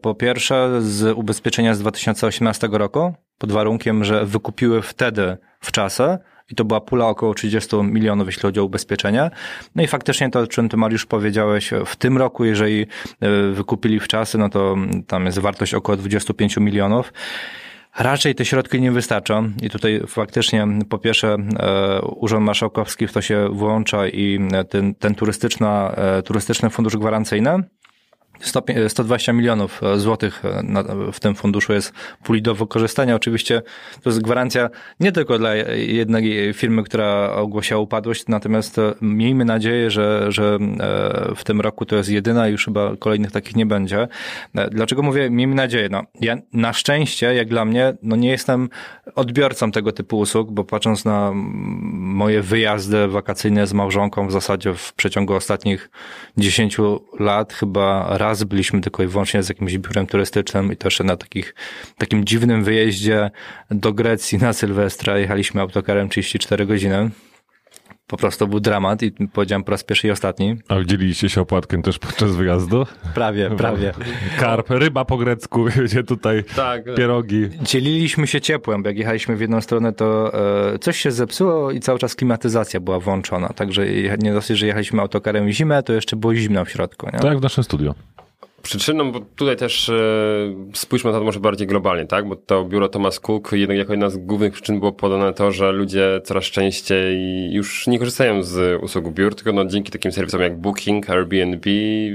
Po 0.00 0.14
pierwsze 0.14 0.82
z 0.82 1.18
ubezpieczenia 1.18 1.74
z 1.74 1.78
2018 1.78 2.68
roku, 2.72 3.14
pod 3.38 3.52
warunkiem, 3.52 4.04
że 4.04 4.26
wykupiły 4.26 4.82
wtedy 4.82 5.36
w 5.60 5.72
czasie 5.72 6.18
i 6.50 6.54
to 6.54 6.64
była 6.64 6.80
pula 6.80 7.08
około 7.08 7.34
30 7.34 7.76
milionów, 7.76 8.26
jeśli 8.26 8.42
chodzi 8.42 8.60
o 8.60 8.64
ubezpieczenie. 8.64 9.30
No 9.74 9.82
i 9.82 9.86
faktycznie 9.86 10.30
to, 10.30 10.40
o 10.40 10.46
czym 10.46 10.68
ty 10.68 10.76
Mariusz 10.76 11.06
powiedziałeś, 11.06 11.70
w 11.86 11.96
tym 11.96 12.18
roku, 12.18 12.44
jeżeli 12.44 12.82
e, 12.82 12.86
wykupili 13.52 14.00
w 14.00 14.08
czasy, 14.08 14.38
no 14.38 14.48
to 14.48 14.76
tam 15.06 15.26
jest 15.26 15.38
wartość 15.38 15.74
około 15.74 15.96
25 15.96 16.56
milionów. 16.56 17.12
Raczej 17.98 18.34
te 18.34 18.44
środki 18.44 18.80
nie 18.80 18.92
wystarczą 18.92 19.52
i 19.62 19.70
tutaj 19.70 20.00
faktycznie 20.06 20.66
po 20.88 20.98
pierwsze 20.98 21.36
e, 21.58 22.00
Urząd 22.02 22.46
Marszałkowski 22.46 23.06
w 23.06 23.12
to 23.12 23.22
się 23.22 23.48
włącza 23.48 24.08
i 24.08 24.40
ten, 24.70 24.94
ten 24.94 25.14
turystyczna, 25.14 25.94
e, 25.96 26.22
turystyczny 26.22 26.70
fundusz 26.70 26.96
gwarancyjny 26.96 27.64
120 28.40 29.32
milionów 29.32 29.82
e, 29.82 29.98
złotych 29.98 30.44
e, 30.44 31.12
w 31.12 31.20
tym 31.20 31.34
funduszu 31.34 31.72
jest 31.72 31.92
puli 32.22 32.42
do 32.42 32.54
wykorzystania. 32.54 33.14
Oczywiście 33.14 33.62
to 34.02 34.10
jest 34.10 34.22
gwarancja 34.22 34.70
nie 35.00 35.12
tylko 35.12 35.38
dla 35.38 35.54
jednej 35.76 36.52
firmy, 36.52 36.82
która 36.82 37.32
ogłosiła 37.32 37.80
upadłość, 37.80 38.24
natomiast 38.28 38.78
e, 38.78 38.94
miejmy 39.02 39.44
nadzieję, 39.44 39.90
że, 39.90 40.32
że 40.32 40.58
w 41.36 41.44
tym 41.44 41.60
roku 41.60 41.86
to 41.86 41.96
jest 41.96 42.08
jedyna 42.08 42.48
już 42.48 42.64
chyba 42.64 42.96
kolejnych 42.96 43.32
takich 43.32 43.56
nie 43.56 43.66
będzie. 43.66 44.08
Dlaczego 44.70 45.02
mówię 45.02 45.30
miejmy 45.30 45.54
nadzieję? 45.54 45.88
No, 45.90 46.02
ja 46.20 46.36
na 46.52 46.72
szczęście, 46.72 47.34
jak 47.34 47.48
dla 47.48 47.64
mnie, 47.64 47.94
no 48.02 48.16
nie 48.16 48.30
jestem 48.30 48.68
odbiorcą 49.14 49.70
tego 49.70 49.92
typu 49.92 50.18
usług, 50.18 50.52
bo 50.52 50.64
patrząc 50.64 51.04
na 51.04 51.32
moje 51.34 52.42
wyjazdy 52.42 53.08
wakacyjne 53.08 53.66
z 53.66 53.72
małżonką 53.72 54.26
w 54.26 54.32
zasadzie 54.32 54.74
w 54.74 54.92
przeciągu 54.92 55.34
ostatnich 55.34 55.90
10 56.36 56.76
lat 57.18 57.52
chyba 57.52 58.16
raz 58.24 58.44
byliśmy 58.44 58.80
tylko 58.80 59.02
i 59.02 59.06
wyłącznie 59.06 59.42
z 59.42 59.48
jakimś 59.48 59.78
biurem 59.78 60.06
turystycznym 60.06 60.72
i 60.72 60.76
to 60.76 60.86
jeszcze 60.86 61.04
na 61.04 61.16
takich, 61.16 61.54
takim 61.98 62.24
dziwnym 62.24 62.64
wyjeździe 62.64 63.30
do 63.70 63.92
Grecji 63.92 64.38
na 64.38 64.52
Sylwestra 64.52 65.18
jechaliśmy 65.18 65.60
autokarem 65.60 66.08
34 66.08 66.66
godziny. 66.66 67.10
Po 68.06 68.16
prostu 68.16 68.48
był 68.48 68.60
dramat 68.60 69.02
i 69.02 69.12
powiedziałem 69.32 69.64
po 69.64 69.70
raz 69.70 69.84
pierwszy 69.84 70.08
i 70.08 70.10
ostatni. 70.10 70.56
A 70.68 70.82
dzieliliście 70.84 71.28
się 71.28 71.40
opłatkiem 71.40 71.82
też 71.82 71.98
podczas 71.98 72.36
wyjazdu? 72.36 72.86
Prawie, 73.14 73.50
prawie. 73.56 73.92
Karp, 74.38 74.70
ryba 74.70 75.04
po 75.04 75.16
grecku, 75.16 75.64
wiecie, 75.82 76.02
tutaj 76.02 76.44
tak, 76.44 76.84
tak. 76.84 76.94
pierogi. 76.94 77.48
Dzieliliśmy 77.62 78.26
się 78.26 78.40
ciepłem, 78.40 78.82
bo 78.82 78.88
jak 78.88 78.98
jechaliśmy 78.98 79.36
w 79.36 79.40
jedną 79.40 79.60
stronę, 79.60 79.92
to 79.92 80.34
e, 80.74 80.78
coś 80.78 80.96
się 81.00 81.10
zepsuło 81.10 81.70
i 81.70 81.80
cały 81.80 81.98
czas 81.98 82.14
klimatyzacja 82.14 82.80
była 82.80 83.00
włączona. 83.00 83.48
Także 83.48 83.86
nie 84.18 84.32
dosyć, 84.32 84.58
że 84.58 84.66
jechaliśmy 84.66 85.00
autokarem 85.00 85.50
zimę, 85.50 85.82
to 85.82 85.92
jeszcze 85.92 86.16
było 86.16 86.34
zimno 86.34 86.64
w 86.64 86.70
środku. 86.70 87.06
Nie? 87.12 87.18
Tak, 87.18 87.38
w 87.38 87.42
naszym 87.42 87.64
studio 87.64 87.94
przyczyną, 88.64 89.12
bo 89.12 89.20
tutaj 89.20 89.56
też 89.56 89.88
e, 89.88 89.94
spójrzmy 90.72 91.12
na 91.12 91.18
to 91.18 91.24
może 91.24 91.40
bardziej 91.40 91.66
globalnie, 91.66 92.06
tak? 92.06 92.28
Bo 92.28 92.36
to 92.36 92.64
biuro 92.64 92.88
Thomas 92.88 93.20
Cook 93.20 93.52
jednak 93.52 93.78
jako 93.78 93.92
jedna 93.92 94.10
z 94.10 94.16
głównych 94.16 94.52
przyczyn 94.52 94.78
było 94.78 94.92
podane 94.92 95.32
to, 95.32 95.52
że 95.52 95.72
ludzie 95.72 96.20
coraz 96.24 96.44
częściej 96.44 97.18
już 97.52 97.86
nie 97.86 97.98
korzystają 97.98 98.42
z 98.42 98.82
usług 98.82 99.08
biur, 99.08 99.34
tylko 99.34 99.52
no, 99.52 99.64
dzięki 99.64 99.92
takim 99.92 100.12
serwisom 100.12 100.40
jak 100.40 100.60
Booking, 100.60 101.10
Airbnb, 101.10 101.70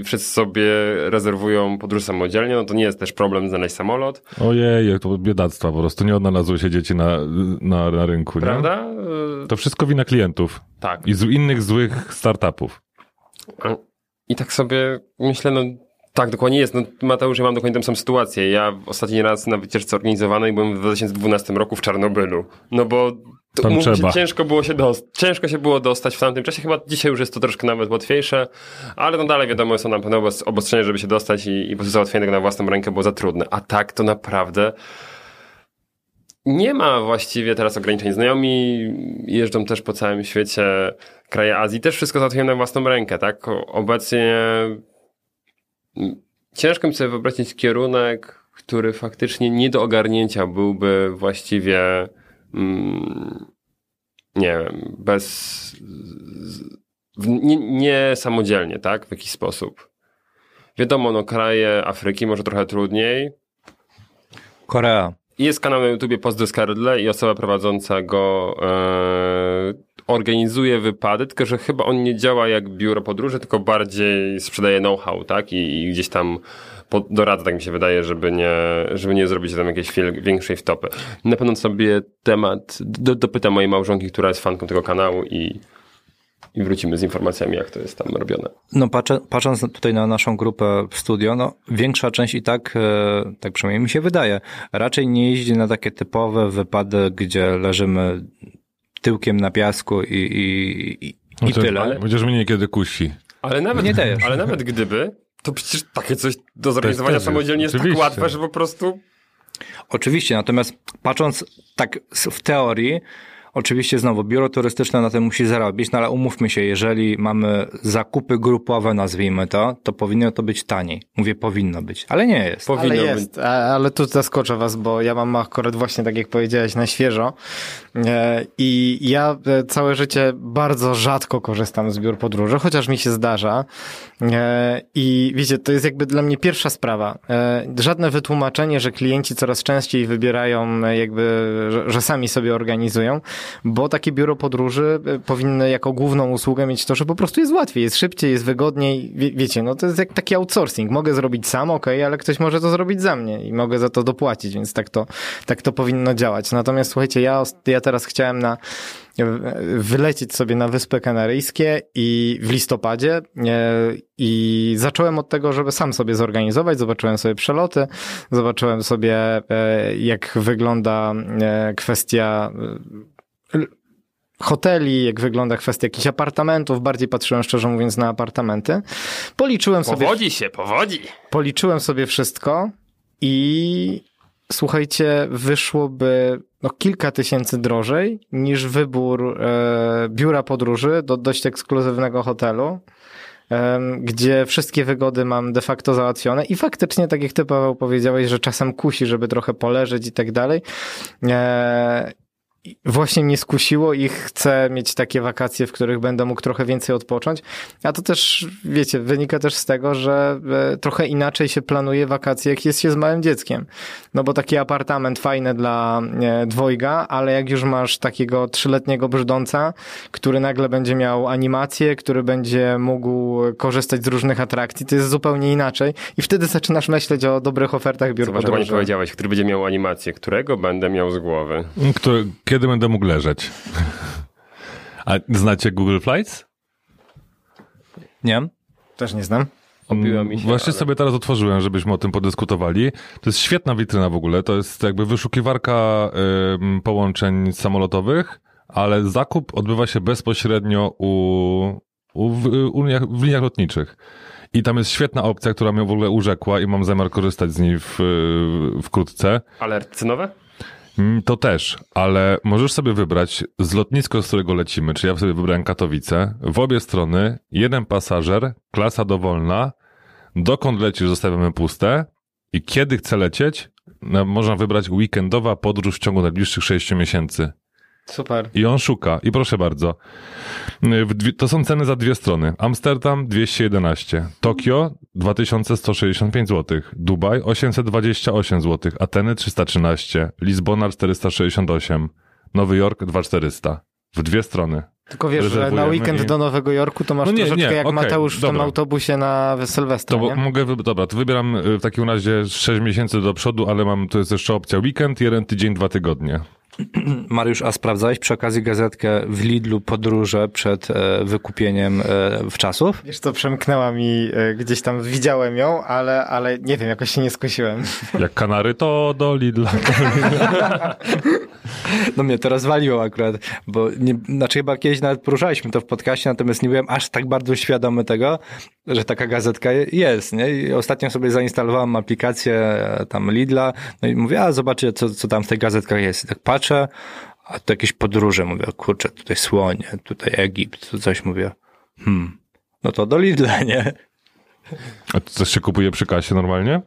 wszyscy 0.05 0.33
sobie 0.33 0.63
rezerwują 1.09 1.77
podróż 1.77 2.03
samodzielnie, 2.03 2.55
no 2.55 2.63
to 2.63 2.73
nie 2.73 2.83
jest 2.83 2.99
też 2.99 3.13
problem 3.13 3.49
znaleźć 3.49 3.75
samolot. 3.75 4.21
Ojej, 4.41 4.99
to 4.99 5.17
biedactwa, 5.17 5.71
po 5.71 5.79
prostu 5.79 6.05
nie 6.05 6.15
odnalazły 6.15 6.59
się 6.59 6.69
dzieci 6.69 6.95
na, 6.95 7.17
na, 7.61 7.91
na 7.91 8.05
rynku, 8.05 8.39
Prawda? 8.39 8.85
Nie? 8.85 9.47
To 9.47 9.55
wszystko 9.55 9.85
wina 9.85 10.05
klientów. 10.05 10.61
Tak. 10.79 11.07
I 11.07 11.13
z 11.13 11.23
innych 11.23 11.61
złych 11.61 12.13
startupów. 12.13 12.81
I 14.27 14.35
tak 14.35 14.53
sobie 14.53 14.99
myślę, 15.19 15.51
no 15.51 15.61
tak, 16.13 16.29
dokładnie 16.29 16.59
jest. 16.59 16.73
No, 16.73 16.81
Mateusz, 17.01 17.37
ja 17.37 17.43
mam 17.43 17.55
dokładnie 17.55 17.79
tę 17.79 17.83
samą 17.83 17.95
sytuację. 17.95 18.49
Ja 18.49 18.73
ostatni 18.85 19.21
raz 19.21 19.47
na 19.47 19.57
wycieczce 19.57 19.95
organizowanej 19.95 20.53
byłem 20.53 20.75
w 20.75 20.79
2012 20.79 21.53
roku 21.53 21.75
w 21.75 21.81
Czarnobylu. 21.81 22.45
No 22.71 22.85
bo 22.85 23.11
Tam 23.61 23.79
trzeba. 23.79 24.11
ciężko 24.11 24.45
było 24.45 24.63
się 24.63 24.73
dostać. 24.73 25.09
Ciężko 25.17 25.47
się 25.47 25.57
było 25.57 25.79
dostać 25.79 26.15
w 26.15 26.19
tamtym 26.19 26.43
czasie. 26.43 26.61
Chyba 26.61 26.79
dzisiaj 26.87 27.11
już 27.11 27.19
jest 27.19 27.33
to 27.33 27.39
troszkę 27.39 27.67
nawet 27.67 27.89
łatwiejsze, 27.89 28.47
ale 28.95 29.17
no 29.17 29.25
dalej 29.25 29.47
wiadomo, 29.47 29.77
są 29.77 29.89
na 29.89 29.99
pewno 29.99 30.23
obostrzenia, 30.45 30.83
żeby 30.83 30.99
się 30.99 31.07
dostać 31.07 31.47
i, 31.47 31.51
i 31.51 31.71
po 31.71 31.77
prostu 31.77 31.91
załatwienie 31.91 32.21
tego 32.21 32.31
na 32.31 32.39
własną 32.39 32.69
rękę 32.69 32.91
było 32.91 33.03
za 33.03 33.11
trudne. 33.11 33.45
A 33.51 33.61
tak 33.61 33.93
to 33.93 34.03
naprawdę 34.03 34.73
nie 36.45 36.73
ma 36.73 37.01
właściwie 37.01 37.55
teraz 37.55 37.77
ograniczeń. 37.77 38.13
Znajomi 38.13 38.79
jeżdżą 39.27 39.65
też 39.65 39.81
po 39.81 39.93
całym 39.93 40.23
świecie, 40.23 40.63
kraje 41.29 41.57
Azji, 41.57 41.79
też 41.79 41.95
wszystko 41.95 42.19
załatwiają 42.19 42.45
na 42.45 42.55
własną 42.55 42.83
rękę, 42.83 43.17
tak? 43.17 43.47
Obecnie 43.67 44.35
ciężko 46.55 46.87
mi 46.87 46.93
sobie 46.93 47.09
wyobrazić 47.09 47.55
kierunek, 47.55 48.39
który 48.51 48.93
faktycznie 48.93 49.49
nie 49.49 49.69
do 49.69 49.83
ogarnięcia 49.83 50.47
byłby 50.47 51.09
właściwie 51.15 52.07
mm, 52.53 53.45
nie 54.35 54.57
wiem, 54.57 54.95
bez 54.97 55.75
nie, 57.27 57.57
nie 57.57 58.11
samodzielnie, 58.15 58.79
tak? 58.79 59.05
W 59.05 59.11
jakiś 59.11 59.31
sposób. 59.31 59.89
Wiadomo, 60.77 61.11
no 61.11 61.23
kraje 61.23 61.83
Afryki 61.85 62.27
może 62.27 62.43
trochę 62.43 62.65
trudniej. 62.65 63.31
Korea. 64.67 65.13
Jest 65.39 65.59
kanał 65.59 65.81
na 65.81 65.87
YouTubie 65.87 66.17
Post 66.17 66.39
i 66.99 67.09
osoba 67.09 67.35
prowadząca 67.35 68.01
go 68.01 68.55
e, 68.61 69.73
organizuje 70.09 70.79
wypady, 70.79 71.27
tylko 71.27 71.45
że 71.45 71.57
chyba 71.57 71.83
on 71.83 72.03
nie 72.03 72.15
działa 72.15 72.47
jak 72.47 72.69
biuro 72.69 73.01
podróży, 73.01 73.39
tylko 73.39 73.59
bardziej 73.59 74.39
sprzedaje 74.39 74.79
know-how, 74.79 75.23
tak? 75.23 75.53
I, 75.53 75.83
I, 75.83 75.89
gdzieś 75.89 76.09
tam 76.09 76.39
doradza, 77.09 77.45
tak 77.45 77.55
mi 77.55 77.61
się 77.61 77.71
wydaje, 77.71 78.03
żeby 78.03 78.31
nie, 78.31 78.51
żeby 78.91 79.15
nie 79.15 79.27
zrobić 79.27 79.55
tam 79.55 79.67
jakiejś 79.67 79.91
większej 80.21 80.55
wtopy. 80.55 80.87
Na 81.25 81.35
pewno 81.35 81.55
sobie 81.55 82.01
temat 82.23 82.77
do, 82.81 83.15
dopytam 83.15 83.53
mojej 83.53 83.67
małżonki, 83.67 84.11
która 84.11 84.27
jest 84.27 84.43
fanką 84.43 84.67
tego 84.67 84.81
kanału 84.81 85.23
i 85.23 85.59
i 86.55 86.63
wrócimy 86.63 86.97
z 86.97 87.03
informacjami, 87.03 87.57
jak 87.57 87.69
to 87.69 87.79
jest 87.79 87.97
tam 87.97 88.07
robione. 88.15 88.49
No 88.73 88.89
patrzę, 88.89 89.19
patrząc 89.29 89.61
tutaj 89.61 89.93
na 89.93 90.07
naszą 90.07 90.37
grupę 90.37 90.87
w 90.91 90.97
studio, 90.97 91.35
no 91.35 91.53
większa 91.71 92.11
część 92.11 92.35
i 92.35 92.41
tak, 92.41 92.73
e, 92.75 93.33
tak 93.39 93.53
przynajmniej 93.53 93.83
mi 93.83 93.89
się 93.89 94.01
wydaje, 94.01 94.41
raczej 94.73 95.07
nie 95.07 95.29
jeździ 95.29 95.53
na 95.53 95.67
takie 95.67 95.91
typowe 95.91 96.49
wypady, 96.49 97.11
gdzie 97.11 97.57
leżymy 97.57 98.25
tyłkiem 99.01 99.37
na 99.37 99.51
piasku 99.51 100.03
i, 100.03 100.15
i, 100.15 101.05
i, 101.05 101.17
i 101.49 101.53
tyle. 101.53 101.81
Ale, 101.81 101.99
chociaż 101.99 102.23
mnie 102.23 102.37
niekiedy 102.37 102.67
kusi. 102.67 103.11
Ale 103.41 103.61
nawet, 103.61 103.85
nie 103.85 104.17
ale 104.25 104.37
nawet 104.37 104.63
gdyby, 104.63 105.11
to 105.43 105.51
przecież 105.51 105.83
takie 105.93 106.15
coś 106.15 106.35
do 106.55 106.71
zorganizowania 106.71 107.19
samodzielnie 107.19 107.63
jest, 107.63 107.73
jest 107.73 107.85
tak 107.85 107.97
łatwe, 107.97 108.29
że 108.29 108.39
po 108.39 108.49
prostu... 108.49 108.99
Oczywiście, 109.89 110.35
natomiast 110.35 110.73
patrząc 111.01 111.45
tak 111.75 111.99
w 112.11 112.41
teorii, 112.41 113.01
Oczywiście 113.53 113.99
znowu 113.99 114.23
biuro 114.23 114.49
turystyczne 114.49 115.01
na 115.01 115.09
tym 115.09 115.23
musi 115.23 115.45
zarobić, 115.45 115.91
no 115.91 115.99
ale 115.99 116.09
umówmy 116.09 116.49
się, 116.49 116.61
jeżeli 116.61 117.17
mamy 117.17 117.67
zakupy 117.81 118.39
grupowe, 118.39 118.93
nazwijmy 118.93 119.47
to, 119.47 119.75
to 119.83 119.93
powinno 119.93 120.31
to 120.31 120.43
być 120.43 120.63
taniej. 120.63 121.01
Mówię 121.17 121.35
powinno 121.35 121.81
być, 121.81 122.05
ale 122.09 122.27
nie 122.27 122.45
jest. 122.45 122.67
Powinno 122.67 123.01
ale 123.01 123.03
jest, 123.03 123.35
być. 123.35 123.45
ale 123.45 123.91
tu 123.91 124.05
zaskoczę 124.05 124.57
was, 124.57 124.75
bo 124.75 125.01
ja 125.01 125.15
mam 125.15 125.35
akurat 125.35 125.75
właśnie, 125.75 126.03
tak 126.03 126.17
jak 126.17 126.27
powiedziałeś, 126.27 126.75
na 126.75 126.87
świeżo 126.87 127.33
i 128.57 128.99
ja 129.01 129.37
e, 129.45 129.63
całe 129.63 129.95
życie 129.95 130.33
bardzo 130.35 130.95
rzadko 130.95 131.41
korzystam 131.41 131.91
z 131.91 131.99
biur 131.99 132.17
podróży, 132.17 132.59
chociaż 132.59 132.87
mi 132.87 132.97
się 132.97 133.11
zdarza 133.11 133.65
e, 134.21 134.81
i 134.95 135.33
wiecie, 135.35 135.57
to 135.57 135.71
jest 135.71 135.85
jakby 135.85 136.05
dla 136.05 136.21
mnie 136.21 136.37
pierwsza 136.37 136.69
sprawa. 136.69 137.17
Żadne 137.79 138.09
wytłumaczenie, 138.09 138.79
że 138.79 138.91
klienci 138.91 139.35
coraz 139.35 139.63
częściej 139.63 140.07
wybierają 140.07 140.79
jakby, 140.81 141.49
że 141.87 142.01
sami 142.01 142.27
sobie 142.27 142.55
organizują, 142.55 143.21
bo 143.63 143.89
takie 143.89 144.11
biuro 144.11 144.35
podróży 144.35 144.99
e, 145.05 145.19
powinno 145.19 145.67
jako 145.67 145.93
główną 145.93 146.29
usługę 146.29 146.65
mieć 146.65 146.85
to, 146.85 146.95
że 146.95 147.05
po 147.05 147.15
prostu 147.15 147.39
jest 147.39 147.53
łatwiej, 147.53 147.83
jest 147.83 147.97
szybciej, 147.97 148.31
jest 148.31 148.45
wygodniej. 148.45 149.11
Wie, 149.15 149.31
wiecie, 149.31 149.63
no 149.63 149.75
to 149.75 149.85
jest 149.85 149.99
jak 149.99 150.13
taki 150.13 150.35
outsourcing. 150.35 150.91
Mogę 150.91 151.13
zrobić 151.13 151.47
sam, 151.47 151.71
ok, 151.71 151.87
ale 152.05 152.17
ktoś 152.17 152.39
może 152.39 152.61
to 152.61 152.69
zrobić 152.69 153.01
za 153.01 153.15
mnie 153.15 153.43
i 153.43 153.53
mogę 153.53 153.79
za 153.79 153.89
to 153.89 154.03
dopłacić, 154.03 154.53
więc 154.53 154.73
tak 154.73 154.89
to, 154.89 155.05
tak 155.45 155.61
to 155.61 155.71
powinno 155.71 156.13
działać. 156.13 156.51
Natomiast 156.51 156.91
słuchajcie, 156.91 157.21
ja, 157.21 157.43
ja 157.67 157.81
teraz 157.81 157.88
chciałem 157.97 158.39
na 158.39 158.57
wylecieć 159.77 160.35
sobie 160.35 160.55
na 160.55 160.67
Wyspy 160.67 161.01
Kanaryjskie 161.01 161.81
i 161.95 162.39
w 162.41 162.51
listopadzie 162.51 163.17
e, 163.17 163.21
i 164.17 164.73
zacząłem 164.77 165.19
od 165.19 165.29
tego, 165.29 165.53
żeby 165.53 165.71
sam 165.71 165.93
sobie 165.93 166.15
zorganizować, 166.15 166.79
zobaczyłem 166.79 167.17
sobie 167.17 167.35
przeloty, 167.35 167.87
zobaczyłem 168.31 168.83
sobie 168.83 169.41
e, 169.49 169.95
jak 169.97 170.31
wygląda 170.35 171.13
kwestia 171.77 172.51
hoteli, 174.41 175.05
jak 175.05 175.21
wygląda 175.21 175.57
kwestia 175.57 175.85
jakichś 175.85 176.07
apartamentów. 176.07 176.81
Bardziej 176.81 177.07
patrzyłem 177.07 177.43
szczerze 177.43 177.67
mówiąc 177.67 177.97
na 177.97 178.07
apartamenty. 178.07 178.81
Policzyłem 179.35 179.83
powodzi 179.83 179.97
sobie... 179.97 180.05
Powodzi 180.05 180.31
się, 180.31 180.49
powodzi. 180.49 181.01
Policzyłem 181.29 181.79
sobie 181.79 182.05
wszystko 182.05 182.69
i 183.21 184.03
słuchajcie, 184.51 185.27
wyszłoby 185.31 186.41
no, 186.63 186.69
kilka 186.69 187.11
tysięcy 187.11 187.57
drożej 187.57 188.19
niż 188.31 188.67
wybór 188.67 189.41
e, 189.41 190.07
biura 190.09 190.43
podróży 190.43 191.01
do 191.03 191.17
dość 191.17 191.45
ekskluzywnego 191.45 192.23
hotelu 192.23 192.79
gdzie 193.99 194.45
wszystkie 194.45 194.85
wygody 194.85 195.25
mam 195.25 195.53
de 195.53 195.61
facto 195.61 195.93
załatwione 195.93 196.45
i 196.45 196.55
faktycznie, 196.55 197.07
tak 197.07 197.23
jak 197.23 197.33
ty 197.33 197.45
Paweł 197.45 197.75
powiedziałeś, 197.75 198.27
że 198.27 198.39
czasem 198.39 198.73
kusi, 198.73 199.05
żeby 199.05 199.27
trochę 199.27 199.53
poleżeć 199.53 200.07
i 200.07 200.11
tak 200.11 200.31
dalej. 200.31 200.61
E, 201.23 202.11
właśnie 202.85 203.23
mnie 203.23 203.37
skusiło 203.37 203.93
i 203.93 204.09
chcę 204.09 204.69
mieć 204.71 204.93
takie 204.93 205.21
wakacje, 205.21 205.67
w 205.67 205.71
których 205.71 205.99
będę 205.99 206.25
mógł 206.25 206.41
trochę 206.41 206.65
więcej 206.65 206.95
odpocząć. 206.95 207.41
A 207.83 207.93
to 207.93 208.01
też, 208.01 208.47
wiecie, 208.65 208.99
wynika 208.99 209.39
też 209.39 209.53
z 209.55 209.65
tego, 209.65 209.95
że 209.95 210.39
e, 210.73 210.77
trochę 210.77 211.07
inaczej 211.07 211.47
się 211.49 211.61
planuje 211.61 212.07
wakacje, 212.07 212.49
jak 212.49 212.65
jest 212.65 212.79
się 212.79 212.91
z 212.91 212.95
małym 212.95 213.23
dzieckiem. 213.23 213.65
No 214.13 214.23
bo 214.23 214.33
taki 214.33 214.57
apartament 214.57 215.19
fajny 215.19 215.53
dla 215.53 216.01
e, 216.21 216.45
dwojga, 216.47 217.05
ale 217.09 217.31
jak 217.31 217.49
już 217.49 217.63
masz 217.63 217.97
takiego 217.97 218.47
trzyletniego 218.47 219.09
brzdąca, 219.09 219.73
który 220.11 220.39
nagle 220.39 220.69
będzie 220.69 220.95
miał 220.95 221.27
animację, 221.27 221.95
który 221.95 222.23
będzie 222.23 222.77
mógł 222.77 223.39
korzystać 223.57 224.03
z 224.03 224.07
różnych 224.07 224.39
atrakcji, 224.39 224.85
to 224.85 224.95
jest 224.95 225.09
zupełnie 225.09 225.51
inaczej. 225.51 225.93
I 226.17 226.21
wtedy 226.21 226.45
zaczynasz 226.45 226.89
myśleć 226.89 227.25
o 227.25 227.41
dobrych 227.41 227.73
ofertach 227.73 228.13
biur 228.13 228.25
Zobacz, 228.25 228.45
podróży. 228.45 228.71
powiedziałeś, 228.71 229.11
który 229.11 229.29
będzie 229.29 229.45
miał 229.45 229.65
animację, 229.65 230.13
którego 230.13 230.57
będę 230.57 230.89
miał 230.89 231.11
z 231.11 231.19
głowy. 231.19 231.63
Który, 231.95 232.25
kiedy 232.49 232.67
będę 232.67 232.89
mógł 232.89 233.05
leżeć. 233.05 233.51
A 235.05 235.13
znacie 235.29 235.71
Google 235.71 235.99
Flights? 235.99 236.45
Nie. 238.23 238.47
Też 238.97 239.13
nie 239.13 239.23
znam. 239.23 239.45
Się, 239.89 240.23
Właśnie 240.45 240.71
ale... 240.71 240.79
sobie 240.79 240.95
teraz 240.95 241.13
otworzyłem, 241.13 241.61
żebyśmy 241.61 241.93
o 241.93 241.97
tym 241.97 242.11
podyskutowali. 242.11 242.91
To 242.91 243.29
jest 243.29 243.39
świetna 243.39 243.75
witryna 243.75 244.09
w 244.09 244.15
ogóle. 244.15 244.43
To 244.43 244.55
jest 244.55 244.83
jakby 244.83 245.05
wyszukiwarka 245.05 246.09
y, 246.79 246.81
połączeń 246.81 247.53
samolotowych, 247.53 248.39
ale 248.67 249.03
zakup 249.03 249.57
odbywa 249.57 249.87
się 249.87 250.01
bezpośrednio 250.01 250.95
u, 250.97 251.09
u, 252.13 252.29
w, 252.29 252.45
u, 252.73 252.83
w 253.09 253.23
liniach 253.23 253.41
lotniczych. 253.41 253.97
I 254.53 254.63
tam 254.63 254.77
jest 254.77 254.91
świetna 254.91 255.23
opcja, 255.23 255.53
która 255.53 255.71
mnie 255.71 255.85
w 255.85 255.91
ogóle 255.91 256.09
urzekła 256.09 256.59
i 256.59 256.67
mam 256.67 256.83
zamiar 256.83 257.09
korzystać 257.09 257.51
z 257.51 257.59
niej 257.59 257.79
w, 257.79 257.99
wkrótce. 258.83 259.41
Alerty 259.59 259.95
cenowe? 259.95 260.29
Mm, 260.99 261.21
to 261.21 261.37
też, 261.37 261.77
ale 261.95 262.37
możesz 262.43 262.73
sobie 262.73 262.93
wybrać 262.93 263.43
z 263.59 263.73
lotniska, 263.73 264.21
z 264.21 264.27
którego 264.27 264.53
lecimy, 264.53 264.93
czy 264.93 265.07
ja 265.07 265.17
sobie 265.17 265.33
wybrałem 265.33 265.63
Katowice, 265.63 266.33
w 266.41 266.59
obie 266.59 266.79
strony 266.79 267.39
jeden 267.51 267.85
pasażer, 267.85 268.53
klasa 268.71 269.05
dowolna, 269.05 269.71
dokąd 270.35 270.81
lecisz 270.81 271.07
zostawiamy 271.07 271.51
puste. 271.51 272.05
I 272.53 272.61
kiedy 272.61 272.97
chce 272.97 273.17
lecieć, 273.17 273.69
no, 274.01 274.25
można 274.25 274.55
wybrać 274.55 274.89
weekendowa 274.89 275.55
podróż 275.55 275.95
w 275.95 275.99
ciągu 275.99 276.21
najbliższych 276.21 276.63
6 276.63 276.91
miesięcy. 276.91 277.51
Super. 278.09 278.49
I 278.53 278.65
on 278.65 278.79
szuka. 278.79 279.19
I 279.23 279.31
proszę 279.31 279.57
bardzo. 279.57 279.95
To 281.37 281.47
są 281.47 281.63
ceny 281.65 281.85
za 281.85 281.95
dwie 281.95 282.15
strony. 282.15 282.53
Amsterdam 282.57 283.27
211, 283.27 284.25
Tokio 284.41 284.91
2165 285.15 286.49
zł, 286.49 286.81
Dubaj 286.93 287.41
828 287.41 288.61
zł, 288.61 288.91
Ateny 288.99 289.35
313, 289.35 290.31
Lizbona 290.41 290.89
468, 290.89 292.09
Nowy 292.53 292.77
Jork 292.77 293.05
2400. 293.05 293.81
W 294.15 294.23
dwie 294.23 294.43
strony. 294.43 294.83
Tylko 295.09 295.29
wiesz, 295.29 295.45
że 295.45 295.71
na 295.71 295.85
weekend 295.85 296.21
i... 296.21 296.25
do 296.25 296.37
Nowego 296.37 296.71
Jorku 296.71 297.03
to 297.03 297.13
masz 297.13 297.25
no 297.25 297.31
nie, 297.31 297.45
troszeczkę 297.45 297.69
nie, 297.69 297.75
jak 297.75 297.87
okay, 297.87 298.03
Mateusz 298.03 298.37
w 298.37 298.41
dobra. 298.41 298.53
tym 298.53 298.61
autobusie 298.61 299.17
na 299.17 299.57
Sylwestra, 299.65 300.19
to 300.19 300.25
nie? 300.25 300.35
mogę, 300.35 300.75
dobra, 300.75 301.07
to 301.07 301.17
wybieram 301.17 301.55
y, 301.55 301.77
w 301.77 301.81
takim 301.81 302.03
razie 302.03 302.45
6 302.47 302.81
miesięcy 302.81 303.21
do 303.21 303.33
przodu, 303.33 303.69
ale 303.69 303.85
mam, 303.85 304.07
to 304.07 304.17
jest 304.17 304.31
jeszcze 304.31 304.53
opcja 304.53 304.79
weekend, 304.79 305.21
jeden 305.21 305.45
tydzień, 305.45 305.73
dwa 305.73 305.89
tygodnie. 305.89 306.39
Mariusz, 307.29 307.61
a 307.61 307.71
sprawdzałeś 307.71 308.19
przy 308.19 308.33
okazji 308.33 308.63
gazetkę 308.63 309.21
w 309.27 309.43
Lidlu 309.43 309.81
podróże 309.81 310.47
przed 310.47 310.91
e, 310.91 311.23
wykupieniem 311.23 312.01
e, 312.01 312.03
w 312.49 312.57
czasów? 312.57 313.01
Wiesz 313.05 313.19
co, 313.19 313.33
przemknęła 313.33 313.91
mi, 313.91 314.29
e, 314.33 314.55
gdzieś 314.55 314.81
tam 314.81 315.03
widziałem 315.03 315.57
ją, 315.57 315.83
ale, 315.83 316.25
ale 316.25 316.57
nie 316.57 316.77
wiem, 316.77 316.89
jakoś 316.89 317.11
się 317.11 317.21
nie 317.21 317.29
skusiłem. 317.29 317.83
Jak 318.19 318.33
kanary, 318.33 318.73
to 318.73 319.13
do 319.17 319.35
Lidla. 319.35 319.71
No 322.17 322.23
mnie 322.23 322.39
to 322.39 322.49
rozwaliło 322.49 323.03
akurat, 323.03 323.35
bo 323.67 323.89
nie, 323.99 324.15
znaczy 324.29 324.59
chyba 324.59 324.77
kiedyś 324.77 325.01
nawet 325.01 325.21
poruszaliśmy 325.21 325.71
to 325.71 325.81
w 325.81 325.85
podcaście, 325.85 326.29
natomiast 326.29 326.63
nie 326.63 326.69
byłem 326.69 326.85
aż 326.89 327.09
tak 327.09 327.27
bardzo 327.27 327.55
świadomy 327.55 328.03
tego, 328.03 328.39
że 328.87 329.05
taka 329.05 329.27
gazetka 329.27 329.71
jest, 329.71 330.33
nie? 330.33 330.49
I 330.49 330.73
ostatnio 330.73 331.09
sobie 331.09 331.31
zainstalowałem 331.31 331.95
aplikację 331.95 332.85
tam 333.09 333.31
Lidla, 333.31 333.73
no 334.01 334.07
i 334.07 334.15
mówię, 334.15 334.41
a 334.41 334.51
zobaczcie, 334.51 334.93
co, 334.93 335.09
co 335.09 335.27
tam 335.27 335.43
w 335.43 335.47
tych 335.47 335.59
gazetkach 335.59 336.01
jest. 336.01 336.25
I 336.25 336.27
tak 336.27 336.39
patrzę, 336.39 336.68
a 337.45 337.59
to 337.59 337.73
jakieś 337.73 337.93
podróże, 337.93 338.45
mówię, 338.45 338.65
kurczę, 338.77 339.09
tutaj 339.09 339.37
słonie, 339.37 339.87
tutaj 340.03 340.33
Egipt, 340.37 340.89
tu 340.89 340.99
coś 340.99 341.25
mówię, 341.25 341.51
hmm, 341.99 342.37
no 342.83 342.91
to 342.91 343.05
do 343.05 343.17
Lidla, 343.17 343.63
nie? 343.63 343.93
A 345.13 345.19
to 345.19 345.29
coś 345.29 345.49
się 345.49 345.59
kupuje 345.59 345.91
przy 345.91 346.05
kasie 346.05 346.35
normalnie? 346.35 346.81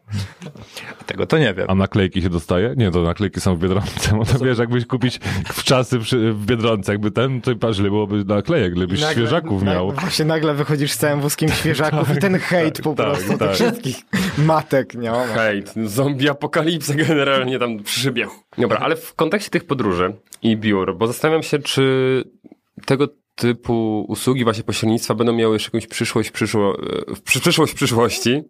Tego 1.07 1.27
to 1.27 1.38
nie 1.38 1.55
wiem. 1.55 1.66
A 1.68 1.75
naklejki 1.75 2.23
się 2.23 2.29
dostaje? 2.29 2.75
Nie, 2.77 2.90
to 2.90 3.03
naklejki 3.03 3.40
są 3.40 3.57
w 3.57 3.59
Biedronce. 3.59 4.16
Bo 4.18 4.25
to 4.25 4.38
wiesz, 4.45 4.59
jakbyś 4.59 4.87
kupić 4.87 5.21
w 5.45 5.64
czasy 5.64 5.99
w 6.33 6.47
Biedronce, 6.47 6.92
jakby 6.92 7.11
ten, 7.11 7.40
to 7.40 7.57
patrz, 7.57 7.79
ile 7.79 7.88
byłoby 7.88 8.25
naklejek, 8.25 8.75
gdybyś 8.75 9.01
nagle, 9.01 9.14
świeżaków 9.14 9.62
miał. 9.62 9.87
Nagle, 9.87 10.01
właśnie 10.01 10.25
nagle 10.25 10.55
wychodzisz 10.55 10.92
z 10.92 10.97
całym 10.97 11.21
wózkiem 11.21 11.49
świeżaków 11.49 12.09
tak, 12.09 12.16
i 12.16 12.21
ten 12.21 12.38
hejt 12.38 12.81
po 12.81 12.95
tak, 12.95 13.07
prostu 13.07 13.38
tak. 13.38 13.53
wszystkich 13.53 13.97
matek. 14.38 14.95
Nie? 14.95 15.11
Hejt, 15.35 15.75
zombie 15.85 16.29
apokalipsa 16.29 16.95
generalnie 16.95 17.59
tam 17.59 17.83
przybieł. 17.83 18.31
Dobra, 18.59 18.79
ale 18.79 18.97
w 18.97 19.14
kontekście 19.14 19.51
tych 19.51 19.64
podróży 19.64 20.16
i 20.42 20.57
biur, 20.57 20.97
bo 20.97 21.07
zastanawiam 21.07 21.42
się, 21.42 21.59
czy 21.59 22.25
tego 22.87 23.09
typu 23.42 24.05
usługi 24.09 24.44
właśnie 24.44 24.64
pośrednictwa 24.64 25.14
będą 25.14 25.33
miały 25.33 25.55
jeszcze 25.55 25.68
jakąś 25.68 25.87
przyszłość, 25.87 26.31
przyszło, 26.31 26.76
przyszłość 27.24 27.74
przyszłości, 27.74 28.42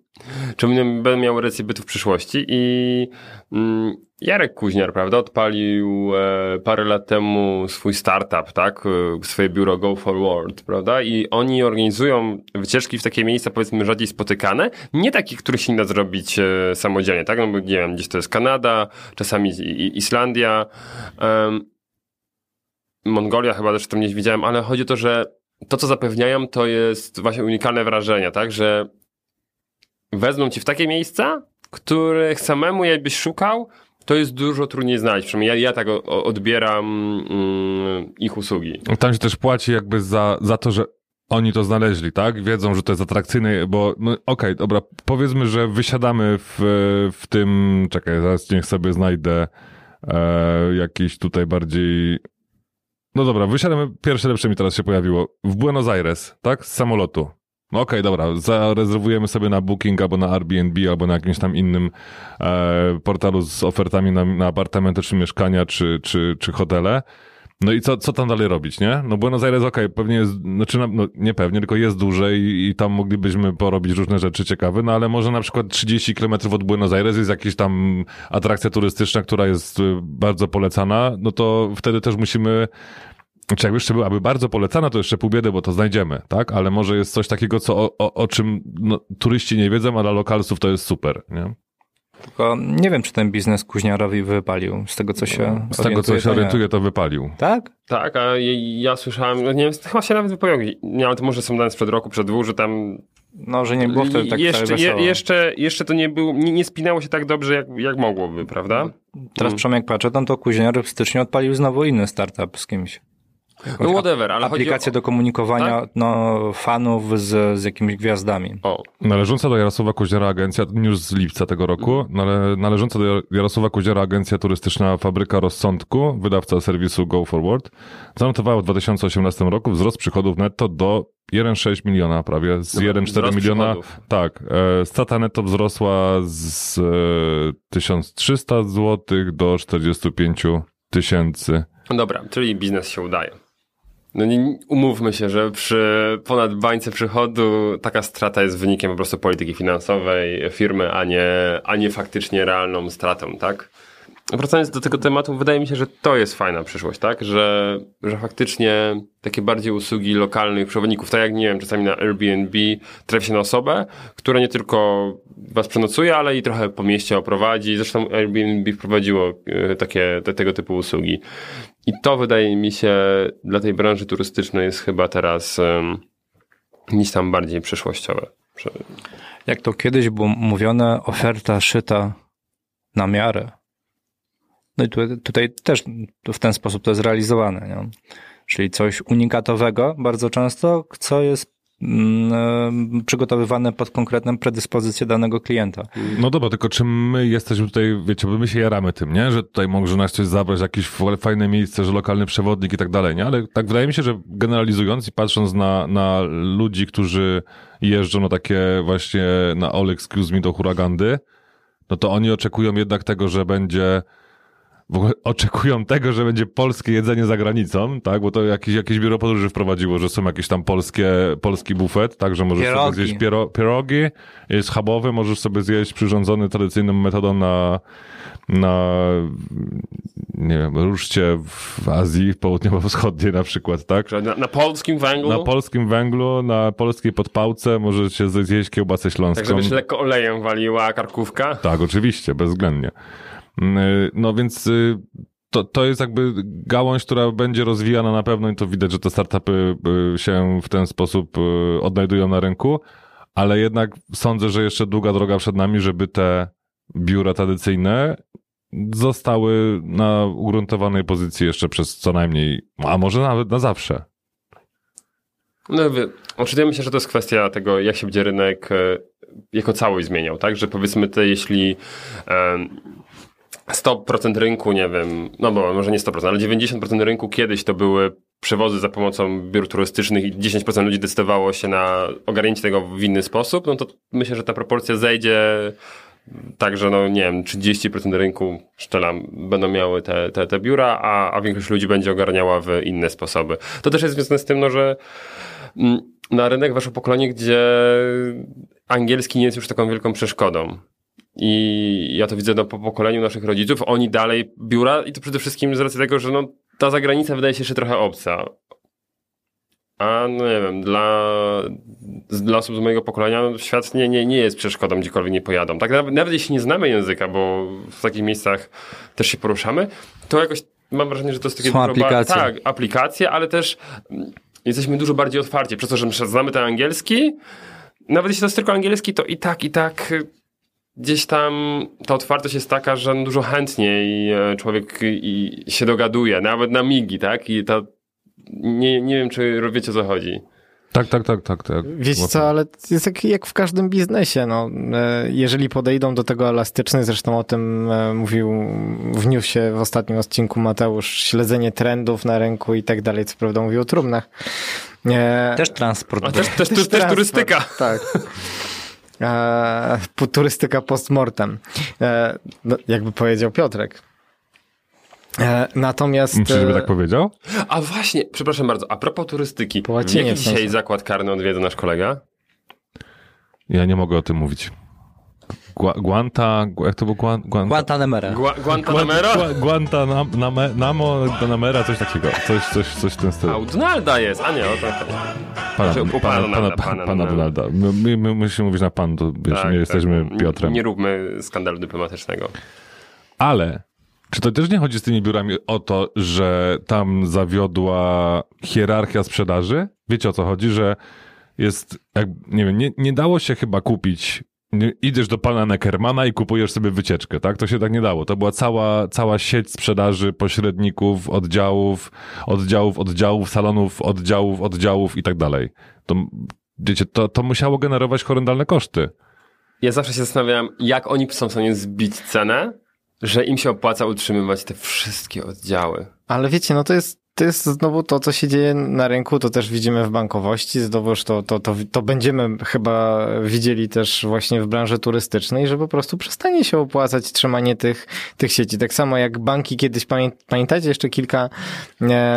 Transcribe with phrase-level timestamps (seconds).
[0.57, 2.45] czy będą miały rację bytu w przyszłości.
[2.49, 3.09] I
[3.53, 9.79] mm, Jarek Kuźniar, prawda, odpalił e, parę lat temu swój startup, tak, e, swoje biuro
[9.79, 15.37] Go Forward, prawda, i oni organizują wycieczki w takie miejsca, powiedzmy, rzadziej spotykane, nie takie,
[15.37, 18.29] które się nie da zrobić e, samodzielnie, tak, no bo nie wiem, gdzieś to jest
[18.29, 19.51] Kanada, czasami
[19.97, 20.67] Islandia,
[23.05, 25.25] Mongolia chyba też tam nie widziałem, ale chodzi o to, że
[25.69, 28.89] to, co zapewniają, to jest właśnie unikalne wrażenie, tak, że
[30.13, 33.69] wezmą cię w takie miejsca, których samemu jakbyś szukał,
[34.05, 35.27] to jest dużo trudniej znaleźć.
[35.27, 36.87] Przynajmniej ja, ja tak odbieram
[37.31, 38.81] mm, ich usługi.
[38.99, 40.85] Tam się też płaci jakby za, za to, że
[41.29, 42.45] oni to znaleźli, tak?
[42.45, 46.59] Wiedzą, że to jest atrakcyjne, bo no, okej, okay, dobra, powiedzmy, że wysiadamy w,
[47.13, 49.49] w tym, czekaj, zaraz niech sobie znajdę
[50.07, 52.19] e, jakiś tutaj bardziej
[53.15, 55.29] no dobra, wysiadamy, pierwsze lepsze mi teraz się pojawiło.
[55.45, 56.67] W Buenos Aires, tak?
[56.67, 57.31] Z samolotu.
[57.73, 61.57] No okej, okay, dobra, zarezerwujemy sobie na Booking albo na Airbnb albo na jakimś tam
[61.57, 61.91] innym
[62.41, 67.03] e, portalu z ofertami na, na apartamenty, czy mieszkania, czy, czy, czy hotele.
[67.63, 69.03] No i co, co tam dalej robić, nie?
[69.05, 72.69] No Buenos Aires, okej, okay, pewnie jest, znaczy no, nie pewnie, tylko jest duże i,
[72.69, 76.65] i, tam moglibyśmy porobić różne rzeczy ciekawe, no ale może na przykład 30 km od
[76.65, 82.01] Buenos Aires jest jakaś tam atrakcja turystyczna, która jest y, bardzo polecana, no to wtedy
[82.01, 82.69] też musimy
[83.57, 86.53] czy jakby jeszcze byłaby bardzo polecana, to jeszcze pół biedy, bo to znajdziemy, tak?
[86.53, 90.03] Ale może jest coś takiego, co o, o, o czym no, turyści nie wiedzą, a
[90.03, 91.55] dla lokalsów to jest super, nie?
[92.25, 94.85] Tylko nie wiem, czy ten biznes Kuźniarowi wypalił.
[94.87, 97.31] Z tego, co się Z tego, co się orientuje, to wypalił.
[97.39, 97.71] Tak?
[97.89, 101.43] Tak, a ja, słyszałem, no nie wiem, chyba się nawet wypowiedział, nie, ale to może
[101.43, 102.99] są dane sprzed roku, przed dwóch, że tam
[103.35, 106.65] No, że nie było wtedy tak jeszcze, je, jeszcze, jeszcze to nie, było, nie, nie
[106.65, 108.91] spinało się tak dobrze, jak, jak mogłoby, prawda?
[109.37, 113.01] Teraz przynajmniej jak patrzę, tam to Kuźniar w styczniu odpalił znowu inny startup z kimś.
[113.81, 114.93] No whatever, ale Aplikację o...
[114.93, 115.91] do komunikowania tak?
[115.95, 118.55] no, fanów z, z jakimiś gwiazdami.
[118.63, 118.83] O.
[119.01, 124.03] Należąca do Jarosława Koziera agencja, już z lipca tego roku, nale, należąca do Jarosława Koziera
[124.03, 127.71] agencja turystyczna Fabryka Rozsądku, wydawca serwisu Go Forward,
[128.17, 133.65] zanotowała w 2018 roku wzrost przychodów netto do 1,6 miliona prawie, z 1,4 miliona.
[133.65, 134.01] Przychodów.
[134.09, 134.45] Tak,
[134.81, 136.83] e, strata netto wzrosła z e,
[137.71, 138.99] 1300 zł
[139.33, 140.43] do 45
[140.91, 141.65] tysięcy.
[141.91, 143.42] Dobra, czyli biznes się udaje.
[144.15, 149.19] No nie, umówmy się, że przy ponad bańce przychodu taka strata jest wynikiem po prostu
[149.19, 151.25] polityki finansowej firmy, a nie,
[151.65, 153.69] a nie faktycznie realną stratą, tak?
[154.33, 157.25] Wracając do tego tematu, wydaje mi się, że to jest fajna przyszłość, tak?
[157.25, 162.59] Że, że faktycznie takie bardziej usługi lokalnych przewodników, tak jak nie wiem, czasami na Airbnb
[163.07, 163.87] trafi się na osobę,
[164.17, 165.13] która nie tylko
[165.53, 167.77] was przenocuje, ale i trochę po mieście oprowadzi.
[167.77, 171.21] Zresztą Airbnb wprowadziło e, takie, te, tego typu usługi.
[171.87, 172.97] I to wydaje mi się
[173.45, 175.99] dla tej branży turystycznej jest chyba teraz um,
[176.93, 178.27] niż tam bardziej przyszłościowe.
[179.47, 182.15] Jak to kiedyś było mówione, oferta szyta
[182.97, 183.51] na miarę.
[184.79, 185.85] No i tutaj, tutaj też
[186.33, 187.69] w ten sposób to jest realizowane.
[187.69, 187.91] Nie?
[188.47, 191.62] Czyli coś unikatowego bardzo często, co jest
[193.07, 195.83] przygotowywane pod konkretną predyspozycję danego klienta.
[196.19, 199.31] No dobra, tylko czy my jesteśmy tutaj, wiecie, bo my się jaramy tym, nie?
[199.31, 203.17] Że tutaj może nas coś zabrać, jakieś fajne miejsce, że lokalny przewodnik i tak dalej,
[203.17, 203.27] nie?
[203.27, 206.21] Ale tak wydaje mi się, że generalizując i patrząc na, na
[206.57, 207.43] ludzi, którzy
[207.81, 209.25] jeżdżą na takie właśnie
[209.57, 211.19] na All Excuse Me do huragandy,
[211.91, 214.03] no to oni oczekują jednak tego, że będzie
[214.93, 218.23] w ogóle oczekują tego, że będzie polskie jedzenie za granicą, tak?
[218.23, 221.07] Bo to jakieś, jakieś biuro podróży wprowadziło, że są jakieś tam polskie,
[221.41, 222.37] polski bufet, tak?
[222.37, 222.85] Że możesz pierogi.
[222.85, 224.05] sobie zjeść piero, pierogi,
[224.49, 227.81] jest schabowy, możesz sobie zjeść przyrządzony tradycyjną metodą na,
[228.49, 228.97] na
[230.35, 234.13] nie wiem, ruszcie w Azji Południowo-Wschodniej na przykład, tak?
[234.13, 235.29] Na, na, polskim węglu?
[235.29, 239.43] Na polskim węglu, na polskiej podpałce możecie zjeść kiełbasę śląską.
[239.43, 241.55] Tak, żeby się lekko olejem waliła karkówka?
[241.55, 242.91] Tak, oczywiście, bezwzględnie.
[243.61, 244.99] Mm, y, no więc y,
[245.51, 249.11] to, to jest jakby gałąź, która będzie rozwijana na pewno i to widać, że te
[249.11, 249.77] startupy
[250.15, 251.37] y, się w ten sposób
[251.81, 252.81] odnajdują na rynku,
[253.35, 256.49] ale jednak sądzę, że jeszcze długa droga przed nami, żeby te
[256.97, 258.17] biura tradycyjne
[258.95, 264.05] zostały na ugruntowanej pozycji jeszcze przez co najmniej, a może nawet na zawsze.
[265.69, 265.83] No,
[266.37, 268.69] oczywiście myślę, że to jest kwestia tego, jak się będzie rynek
[269.53, 270.57] jako całość zmieniał, tak?
[270.57, 271.77] Że powiedzmy te, jeśli
[273.69, 278.17] 100% rynku, nie wiem, no bo może nie 100%, ale 90% rynku kiedyś to były
[278.41, 283.23] przewozy za pomocą biur turystycznych i 10% ludzi decydowało się na ogarnięcie tego w inny
[283.23, 285.73] sposób, no to myślę, że ta proporcja zejdzie
[286.59, 291.31] tak, że no nie wiem, 30% rynku, szczelam, będą miały te, te, te biura, a,
[291.31, 293.57] a większość ludzi będzie ogarniała w inne sposoby.
[293.83, 294.97] To też jest związane z tym, no, że
[295.77, 295.99] mm,
[296.31, 297.61] na rynek weszło pokolenie, gdzie
[298.89, 300.79] angielski nie jest już taką wielką przeszkodą.
[301.37, 303.83] I ja to widzę no, po pokoleniu naszych rodziców.
[303.87, 307.55] Oni dalej biura i to przede wszystkim z racji tego, że no, ta zagranica wydaje
[307.55, 308.45] się jeszcze trochę obca.
[309.99, 311.33] A no nie wiem, dla,
[312.31, 315.79] dla osób z mojego pokolenia świat nie, nie, nie jest przeszkodą, gdziekolwiek nie pojadą.
[315.79, 318.71] Tak nawet, nawet jeśli nie znamy języka, bo w takich miejscach
[319.15, 319.87] też się poruszamy,
[320.29, 321.71] to jakoś mam wrażenie, że to jest takie...
[321.71, 322.35] Są aplikacje.
[322.35, 323.77] Tak, aplikacje, ale też
[324.65, 325.77] jesteśmy dużo bardziej otwarci.
[325.77, 327.37] Przez to, że znamy ten angielski,
[328.09, 330.15] nawet jeśli to jest tylko angielski, to i tak, i tak
[330.97, 331.53] gdzieś tam
[332.07, 335.01] ta otwartość jest taka, że dużo chętniej e, człowiek
[335.69, 337.51] się dogaduje, nawet na migi, tak?
[337.51, 337.83] I to
[338.53, 340.41] nie, nie wiem, czy wiecie o co chodzi.
[340.93, 341.63] Tak, tak, tak, tak.
[341.63, 341.97] tak.
[341.97, 344.47] Wiecie co, ale jest jak, jak w każdym biznesie.
[344.47, 344.71] No.
[344.93, 348.53] E, jeżeli podejdą do tego elastycznie, zresztą o tym e, mówił
[349.15, 353.61] w newsie w ostatnim odcinku Mateusz, śledzenie trendów na rynku i tak dalej, co prawda
[353.61, 354.29] mówił o trumnach.
[355.57, 356.25] Też transport.
[356.25, 357.65] A też, też, też, też turystyka.
[357.79, 358.01] Tak.
[359.23, 359.99] e,
[360.33, 361.59] turystyka postmortem,
[362.01, 364.03] e, no, jakby powiedział Piotrek.
[365.39, 366.39] E, natomiast...
[366.39, 367.31] Myślisz, żeby tak powiedział?
[367.69, 369.83] A właśnie, przepraszam bardzo, a propos turystyki.
[369.83, 372.21] Po łacinie Jaki dzisiaj zakład karny odwiedza nasz kolega?
[373.69, 374.71] Ja nie mogę o tym mówić.
[375.83, 377.15] Gua, Guanta, jak to było?
[377.15, 378.33] Guan, Guanta, Guantanamera.
[378.33, 379.35] Gua, Guantanamera?
[379.35, 382.29] Gua, Guantanamo, Guantanamera, coś takiego.
[382.47, 383.53] Coś, coś, coś w tym stylu.
[383.53, 384.87] A u Donalda jest, a nie, o to...
[385.77, 387.63] Pana, znaczy, pana, Donalda, pana, pana, pana Donalda.
[387.73, 389.81] My, my, my musimy mówić na pan, to wiesz, tak, nie tak.
[389.81, 390.73] jesteśmy Piotrem.
[390.73, 392.49] Nie róbmy skandalu dyplomatycznego.
[393.39, 393.83] Ale
[394.31, 399.89] czy to też nie chodzi z tymi biurami o to, że tam zawiodła hierarchia sprzedaży?
[400.09, 400.97] Wiecie o co chodzi, że
[401.59, 404.45] jest, jak, nie wiem, nie, nie dało się chyba kupić
[405.03, 407.57] idziesz do pana Neckermana i kupujesz sobie wycieczkę, tak?
[407.57, 408.25] To się tak nie dało.
[408.25, 412.11] To była cała, cała sieć sprzedaży pośredników, oddziałów,
[412.47, 415.69] oddziałów, oddziałów, salonów, oddziałów, oddziałów i tak dalej.
[416.07, 416.15] To,
[416.79, 419.09] wiecie, to, to musiało generować horrendalne koszty.
[419.83, 422.73] Ja zawsze się zastanawiam, jak oni są w stanie zbić cenę,
[423.23, 426.07] że im się opłaca utrzymywać te wszystkie oddziały.
[426.27, 429.51] Ale wiecie, no to jest to jest znowu to, co się dzieje na rynku, to
[429.51, 434.67] też widzimy w bankowości, znowuż to, to, to, to będziemy chyba widzieli też właśnie w
[434.67, 438.07] branży turystycznej, że po prostu przestanie się opłacać trzymanie tych,
[438.37, 438.79] tych sieci.
[438.79, 440.07] Tak samo jak banki kiedyś,
[440.47, 441.51] pamiętacie jeszcze kilka,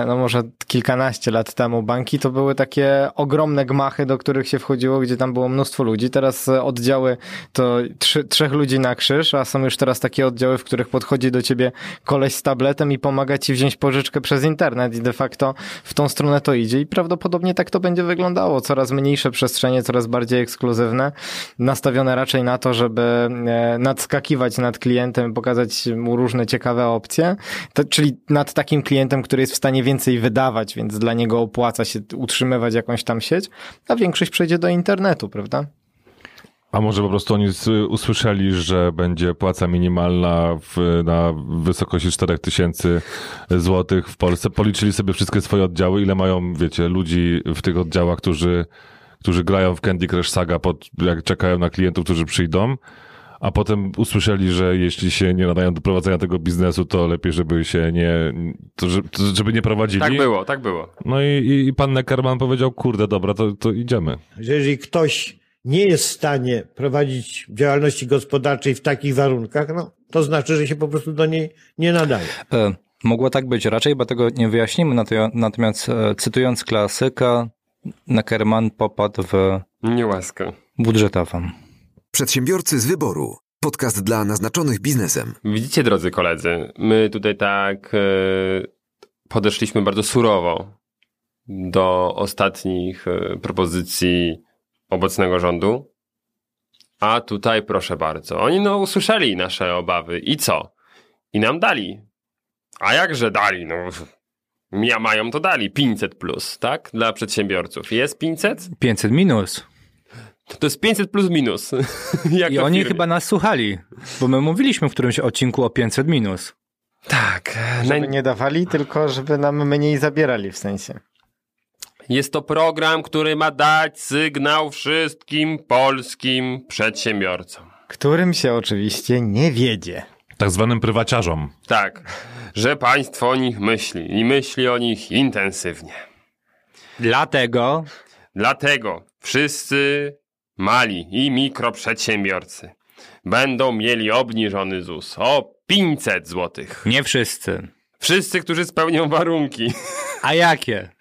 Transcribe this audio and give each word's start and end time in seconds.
no 0.08 0.18
może 0.18 0.44
kilkanaście 0.68 1.32
lat 1.32 1.54
temu, 1.54 1.84
banki 1.84 2.20
to 2.20 2.32
były 2.32 2.56
takie 2.56 3.10
ogromne 3.16 3.66
gmachy, 3.66 4.06
do 4.06 4.18
których 4.18 4.48
się 4.48 4.60
wchodziło, 4.60 5.00
gdzie 5.00 5.18
tam 5.18 5.34
było 5.34 5.50
mnóstwo 5.50 5.84
ludzi. 5.84 6.10
Teraz 6.10 6.50
oddziały 6.50 7.18
to 7.54 7.78
trzy, 8.00 8.24
trzech 8.24 8.52
ludzi 8.52 8.80
na 8.80 8.96
krzyż, 8.96 9.34
a 9.34 9.46
są 9.46 9.64
już 9.64 9.78
teraz 9.78 10.00
takie 10.00 10.28
oddziały, 10.28 10.58
w 10.58 10.64
których 10.64 10.90
podchodzi 10.90 11.32
do 11.32 11.42
ciebie 11.42 11.72
koleś 12.04 12.36
z 12.36 12.42
tabletem 12.42 12.92
i 12.92 13.00
pomaga 13.00 13.38
ci 13.38 13.54
wziąć 13.54 13.76
pożyczkę 13.76 14.22
przez 14.22 14.44
internet 14.44 14.85
internet 14.86 14.96
i 14.96 15.02
de 15.02 15.14
facto 15.14 15.54
w 15.84 15.94
tą 15.94 16.10
stronę 16.10 16.42
to 16.42 16.54
idzie 16.54 16.82
i 16.82 16.86
prawdopodobnie 16.86 17.54
tak 17.54 17.70
to 17.70 17.80
będzie 17.80 18.04
wyglądało. 18.04 18.62
Coraz 18.62 18.92
mniejsze 18.92 19.32
przestrzenie, 19.32 19.84
coraz 19.84 20.08
bardziej 20.08 20.42
ekskluzywne, 20.42 21.12
nastawione 21.60 22.16
raczej 22.16 22.44
na 22.44 22.58
to, 22.58 22.74
żeby 22.74 23.02
e, 23.02 23.78
nadskakiwać 23.80 24.58
nad 24.58 24.80
klientem, 24.80 25.34
pokazać 25.34 25.86
mu 25.96 26.16
różne 26.16 26.46
ciekawe 26.46 26.88
opcje, 26.88 27.36
to, 27.74 27.84
czyli 27.84 28.18
nad 28.30 28.54
takim 28.54 28.82
klientem, 28.82 29.22
który 29.22 29.42
jest 29.42 29.54
w 29.54 29.58
stanie 29.58 29.84
więcej 29.84 30.20
wydawać, 30.20 30.76
więc 30.76 31.00
dla 31.00 31.14
niego 31.14 31.42
opłaca 31.42 31.86
się 31.86 32.00
utrzymywać 32.16 32.74
jakąś 32.74 33.04
tam 33.04 33.22
sieć, 33.22 33.50
a 33.88 33.96
większość 33.96 34.32
przejdzie 34.32 34.58
do 34.58 34.68
internetu, 34.68 35.30
prawda? 35.30 35.66
A 36.76 36.82
może 36.82 37.02
po 37.02 37.10
prostu 37.10 37.34
oni 37.34 37.48
usłyszeli, 37.90 38.52
że 38.52 38.92
będzie 38.92 39.34
płaca 39.34 39.68
minimalna 39.68 40.58
w, 40.62 41.02
na 41.06 41.34
wysokości 41.64 42.12
4000 42.12 43.02
złotych 43.50 44.10
w 44.10 44.18
Polsce. 44.18 44.50
Policzyli 44.50 44.94
sobie 44.94 45.14
wszystkie 45.14 45.42
swoje 45.42 45.64
oddziały, 45.64 46.02
ile 46.02 46.16
mają, 46.16 46.54
wiecie, 46.54 46.88
ludzi 46.88 47.42
w 47.46 47.62
tych 47.62 47.78
oddziałach, 47.78 48.18
którzy, 48.18 48.66
którzy 49.20 49.44
grają 49.44 49.76
w 49.76 49.82
Candy 49.82 50.08
Crush 50.08 50.30
Saga, 50.30 50.60
pod, 50.60 50.90
jak 51.02 51.24
czekają 51.24 51.60
na 51.60 51.70
klientów, 51.70 52.06
którzy 52.06 52.26
przyjdą. 52.26 52.76
A 53.40 53.52
potem 53.52 53.92
usłyszeli, 53.98 54.52
że 54.52 54.78
jeśli 54.78 55.12
się 55.12 55.34
nie 55.34 55.48
nadają 55.48 55.74
do 55.74 55.82
prowadzenia 55.82 56.18
tego 56.18 56.40
biznesu, 56.40 56.86
to 56.86 57.08
lepiej, 57.08 57.34
żeby 57.34 57.66
się 57.66 57.92
nie, 57.92 58.10
to, 58.76 58.88
żeby 59.34 59.54
nie 59.54 59.62
prowadzili. 59.62 60.02
Tak 60.02 60.18
było, 60.18 60.46
tak 60.46 60.62
było. 60.62 60.90
No 61.06 61.22
i, 61.22 61.66
i 61.68 61.74
pan 61.74 61.94
Neckerman 61.94 62.38
powiedział, 62.38 62.72
kurde, 62.72 63.08
dobra, 63.08 63.34
to, 63.34 63.52
to 63.52 63.72
idziemy. 63.72 64.18
Jeżeli 64.38 64.78
ktoś 64.78 65.45
nie 65.66 65.86
jest 65.86 66.04
w 66.04 66.12
stanie 66.12 66.64
prowadzić 66.76 67.48
działalności 67.50 68.08
gospodarczej 68.08 68.76
w 68.76 68.82
takich 68.82 69.16
warunkach, 69.16 69.68
no 69.76 69.92
to 70.12 70.24
znaczy, 70.24 70.56
że 70.56 70.68
się 70.68 70.76
po 70.76 70.88
prostu 70.88 71.14
do 71.14 71.26
niej 71.26 71.50
nie 71.78 71.94
nadaje. 71.94 72.28
E, 72.54 72.76
mogło 73.04 73.30
tak 73.30 73.48
być 73.48 73.66
raczej, 73.66 73.96
bo 73.96 74.06
tego 74.06 74.30
nie 74.30 74.50
wyjaśnimy, 74.50 75.04
natomiast 75.34 75.90
e, 75.90 76.16
cytując 76.16 76.64
klasyka, 76.64 77.50
Neckerman 78.08 78.72
popadł 78.72 79.24
w 79.24 79.60
niełaskę 79.84 80.52
budżetową. 80.78 81.50
Przedsiębiorcy 82.12 82.80
z 82.80 82.86
wyboru. 82.86 83.36
Podcast 83.60 84.04
dla 84.04 84.26
naznaczonych 84.26 84.80
biznesem. 84.80 85.34
Widzicie, 85.44 85.84
drodzy 85.84 86.12
koledzy, 86.12 86.72
my 86.78 87.10
tutaj 87.10 87.38
tak 87.38 87.94
e, 87.94 87.98
podeszliśmy 89.30 89.82
bardzo 89.82 90.04
surowo 90.04 90.72
do 91.48 92.16
ostatnich 92.16 93.08
e, 93.08 93.38
propozycji 93.38 94.44
obecnego 94.96 95.40
rządu. 95.40 95.92
A 97.00 97.22
tutaj 97.22 97.64
proszę 97.64 97.98
bardzo, 97.98 98.42
oni 98.42 98.60
no 98.60 98.78
usłyszeli 98.78 99.36
nasze 99.36 99.76
obawy 99.76 100.20
i 100.20 100.38
co? 100.38 100.74
I 101.34 101.40
nam 101.40 101.60
dali. 101.60 102.02
A 102.80 102.94
jakże 102.94 103.32
dali? 103.32 103.66
No, 103.66 103.76
ja 104.72 105.00
mają 105.00 105.32
to 105.32 105.40
dali. 105.40 105.70
500 105.70 106.16
plus, 106.16 106.60
tak? 106.60 106.90
Dla 106.94 107.14
przedsiębiorców. 107.14 107.92
Jest 107.92 108.20
500? 108.20 108.70
500 108.80 109.12
minus. 109.12 109.66
To, 110.60 110.66
jest 110.66 110.80
500 110.80 111.12
plus 111.12 111.30
minus. 111.30 111.72
I 112.52 112.60
oni 112.60 112.84
chyba 112.84 113.08
nas 113.08 113.24
słuchali, 113.24 113.78
bo 114.22 114.28
my 114.28 114.42
mówiliśmy 114.42 114.90
w 114.90 114.92
którymś 114.92 115.20
odcinku 115.20 115.64
o 115.64 115.70
500 115.70 116.08
minus. 116.08 116.54
Tak. 117.08 117.60
Żeby 117.84 118.08
nie 118.08 118.24
dawali, 118.24 118.68
tylko 118.68 119.10
żeby 119.10 119.38
nam 119.38 119.68
mniej 119.68 119.98
zabierali 119.98 120.52
w 120.52 120.58
sensie. 120.58 121.00
Jest 122.10 122.34
to 122.34 122.42
program, 122.42 123.04
który 123.04 123.36
ma 123.36 123.52
dać 123.52 124.00
sygnał 124.00 124.72
wszystkim 124.72 125.60
polskim 125.60 126.66
przedsiębiorcom. 126.68 127.70
Którym 127.88 128.34
się 128.34 128.54
oczywiście 128.54 129.22
nie 129.22 129.52
wiedzie. 129.52 130.06
Tak 130.38 130.52
zwanym 130.52 130.80
prywaciarzom. 130.80 131.50
Tak, 131.68 132.04
że 132.56 132.76
państwo 132.76 133.30
o 133.30 133.36
nich 133.36 133.60
myśli 133.60 134.20
i 134.20 134.26
myśli 134.26 134.68
o 134.68 134.78
nich 134.78 135.12
intensywnie. 135.12 135.94
Dlatego. 137.00 137.84
Dlatego 138.36 139.06
wszyscy 139.20 140.12
mali 140.58 141.26
i 141.26 141.32
mikroprzedsiębiorcy 141.32 142.70
będą 143.26 143.72
mieli 143.72 144.12
obniżony 144.12 144.82
ZUS 144.82 145.16
o 145.18 145.52
500 145.68 146.28
zł. 146.28 146.66
Nie 146.86 147.04
wszyscy. 147.04 147.68
Wszyscy, 148.00 148.40
którzy 148.40 148.66
spełnią 148.66 149.10
warunki. 149.10 149.74
A 150.22 150.34
jakie? 150.34 150.95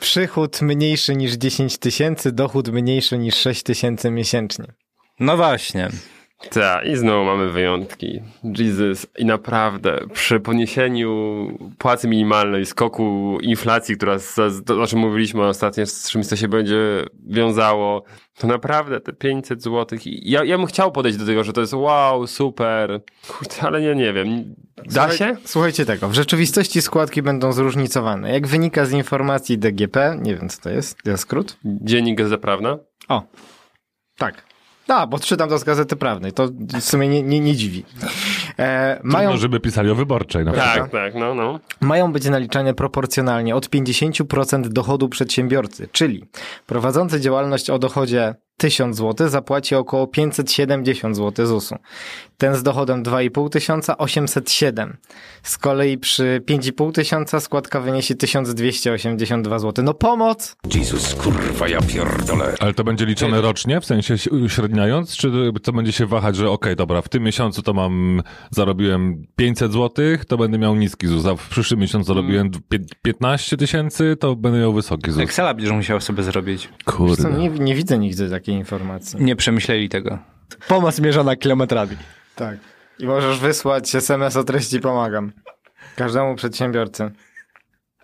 Przychód 0.00 0.62
mniejszy 0.62 1.16
niż 1.16 1.32
10 1.32 1.78
tysięcy, 1.78 2.32
dochód 2.32 2.68
mniejszy 2.68 3.18
niż 3.18 3.34
6 3.34 3.62
tysięcy 3.62 4.10
miesięcznie. 4.10 4.64
No 5.20 5.36
właśnie. 5.36 5.90
Tak, 6.48 6.86
i 6.86 6.96
znowu 6.96 7.24
mamy 7.24 7.50
wyjątki. 7.50 8.20
Jesus. 8.58 9.06
I 9.18 9.24
naprawdę, 9.24 9.98
przy 10.12 10.40
poniesieniu 10.40 11.46
płacy 11.78 12.08
minimalnej, 12.08 12.66
skoku 12.66 13.38
inflacji, 13.42 13.96
która, 13.96 14.16
o 14.82 14.86
czym 14.86 14.98
mówiliśmy 14.98 15.46
ostatnio, 15.46 15.86
z 15.86 16.10
czymś 16.10 16.28
to 16.28 16.36
się 16.36 16.48
będzie 16.48 17.04
wiązało, 17.26 18.04
to 18.38 18.46
naprawdę 18.46 19.00
te 19.00 19.12
500 19.12 19.62
zł. 19.62 19.98
Ja, 20.04 20.44
ja 20.44 20.58
bym 20.58 20.66
chciał 20.66 20.92
podejść 20.92 21.18
do 21.18 21.26
tego, 21.26 21.44
że 21.44 21.52
to 21.52 21.60
jest 21.60 21.74
wow, 21.74 22.26
super, 22.26 23.00
Kurde, 23.28 23.54
ale 23.62 23.82
ja 23.82 23.94
nie 23.94 24.12
wiem. 24.12 24.54
Da 24.76 25.08
Słuchaj, 25.08 25.16
się? 25.16 25.36
Słuchajcie 25.44 25.86
tego, 25.86 26.08
w 26.08 26.14
rzeczywistości 26.14 26.82
składki 26.82 27.22
będą 27.22 27.52
zróżnicowane. 27.52 28.32
Jak 28.32 28.46
wynika 28.46 28.84
z 28.84 28.92
informacji 28.92 29.58
DGP, 29.58 30.18
nie 30.22 30.36
wiem 30.36 30.48
co 30.48 30.62
to 30.62 30.70
jest, 30.70 30.98
jest 31.06 31.22
skrót? 31.22 31.56
Dziennik 31.64 32.18
Gazeta 32.18 32.38
Prawna? 32.38 32.78
O, 33.08 33.22
tak. 34.16 34.50
Tak, 34.90 35.08
bo 35.08 35.18
czytam 35.18 35.48
to 35.48 35.58
z 35.58 35.64
Gazety 35.64 35.96
Prawnej, 35.96 36.32
to 36.32 36.48
w 36.80 36.80
sumie 36.80 37.08
nie, 37.08 37.22
nie, 37.22 37.40
nie 37.40 37.56
dziwi. 37.56 37.84
E, 38.58 39.00
mają... 39.02 39.36
żeby 39.36 39.60
pisali 39.60 39.90
o 39.90 39.94
wyborczej 39.94 40.44
na 40.44 40.52
przykład. 40.52 40.74
Tak, 40.74 40.90
tak, 40.90 41.14
no, 41.14 41.34
no. 41.34 41.60
Mają 41.80 42.12
być 42.12 42.24
naliczane 42.24 42.74
proporcjonalnie 42.74 43.56
od 43.56 43.68
50% 43.68 44.68
dochodu 44.68 45.08
przedsiębiorcy, 45.08 45.88
czyli 45.92 46.24
prowadzący 46.66 47.20
działalność 47.20 47.70
o 47.70 47.78
dochodzie 47.78 48.34
1000 48.56 48.96
zł 48.96 49.28
zapłaci 49.28 49.74
około 49.74 50.06
570 50.06 51.16
zł 51.16 51.46
ZUS-u. 51.46 51.76
Ten 52.40 52.54
z 52.54 52.62
dochodem 52.62 53.02
2,5 53.02 53.48
tysiąca 53.48 53.98
807. 53.98 54.96
Z 55.42 55.58
kolei 55.58 55.98
przy 55.98 56.42
5,5 56.50 56.92
tysiąca 56.92 57.40
składka 57.40 57.80
wyniesie 57.80 58.14
1282 58.14 59.58
zł. 59.58 59.84
No 59.84 59.94
pomoc! 59.94 60.56
Jezus, 60.74 61.14
kurwa, 61.14 61.68
ja 61.68 61.80
pierdolę. 61.80 62.54
Ale 62.60 62.74
to 62.74 62.84
będzie 62.84 63.06
liczone 63.06 63.40
rocznie, 63.40 63.80
w 63.80 63.84
sensie 63.84 64.14
uśredniając, 64.44 65.16
czy 65.16 65.30
to 65.62 65.72
będzie 65.72 65.92
się 65.92 66.06
wahać, 66.06 66.36
że 66.36 66.50
okej, 66.50 66.54
okay, 66.54 66.76
dobra, 66.76 67.02
w 67.02 67.08
tym 67.08 67.22
miesiącu 67.22 67.62
to 67.62 67.74
mam, 67.74 68.22
zarobiłem 68.50 69.26
500 69.36 69.72
zł, 69.72 70.04
to 70.28 70.36
będę 70.36 70.58
miał 70.58 70.76
niski 70.76 71.06
ZUS, 71.06 71.26
a 71.26 71.36
w 71.36 71.48
przyszłym 71.48 71.80
miesiącu 71.80 72.06
zarobiłem 72.06 72.50
15 73.02 73.56
tysięcy, 73.56 74.16
to 74.20 74.36
będę 74.36 74.58
miał 74.58 74.72
wysoki 74.72 75.10
ZUS. 75.10 75.22
Excela 75.22 75.54
będziesz 75.54 75.72
musiał 75.72 76.00
sobie 76.00 76.22
zrobić. 76.22 76.68
Kurde. 76.84 77.30
Nie, 77.30 77.48
nie 77.48 77.74
widzę 77.74 77.98
nigdy 77.98 78.30
takiej 78.30 78.54
informacji. 78.54 79.24
Nie 79.24 79.36
przemyśleli 79.36 79.88
tego. 79.88 80.18
Pomoc 80.68 81.00
mierzona 81.00 81.36
kilometrami. 81.36 81.96
Tak. 82.40 82.58
I 82.98 83.06
możesz 83.06 83.38
wysłać 83.38 83.94
SMS 83.94 84.36
o 84.36 84.44
treści 84.44 84.80
pomagam. 84.80 85.32
Każdemu 85.96 86.34
przedsiębiorcy. 86.34 87.10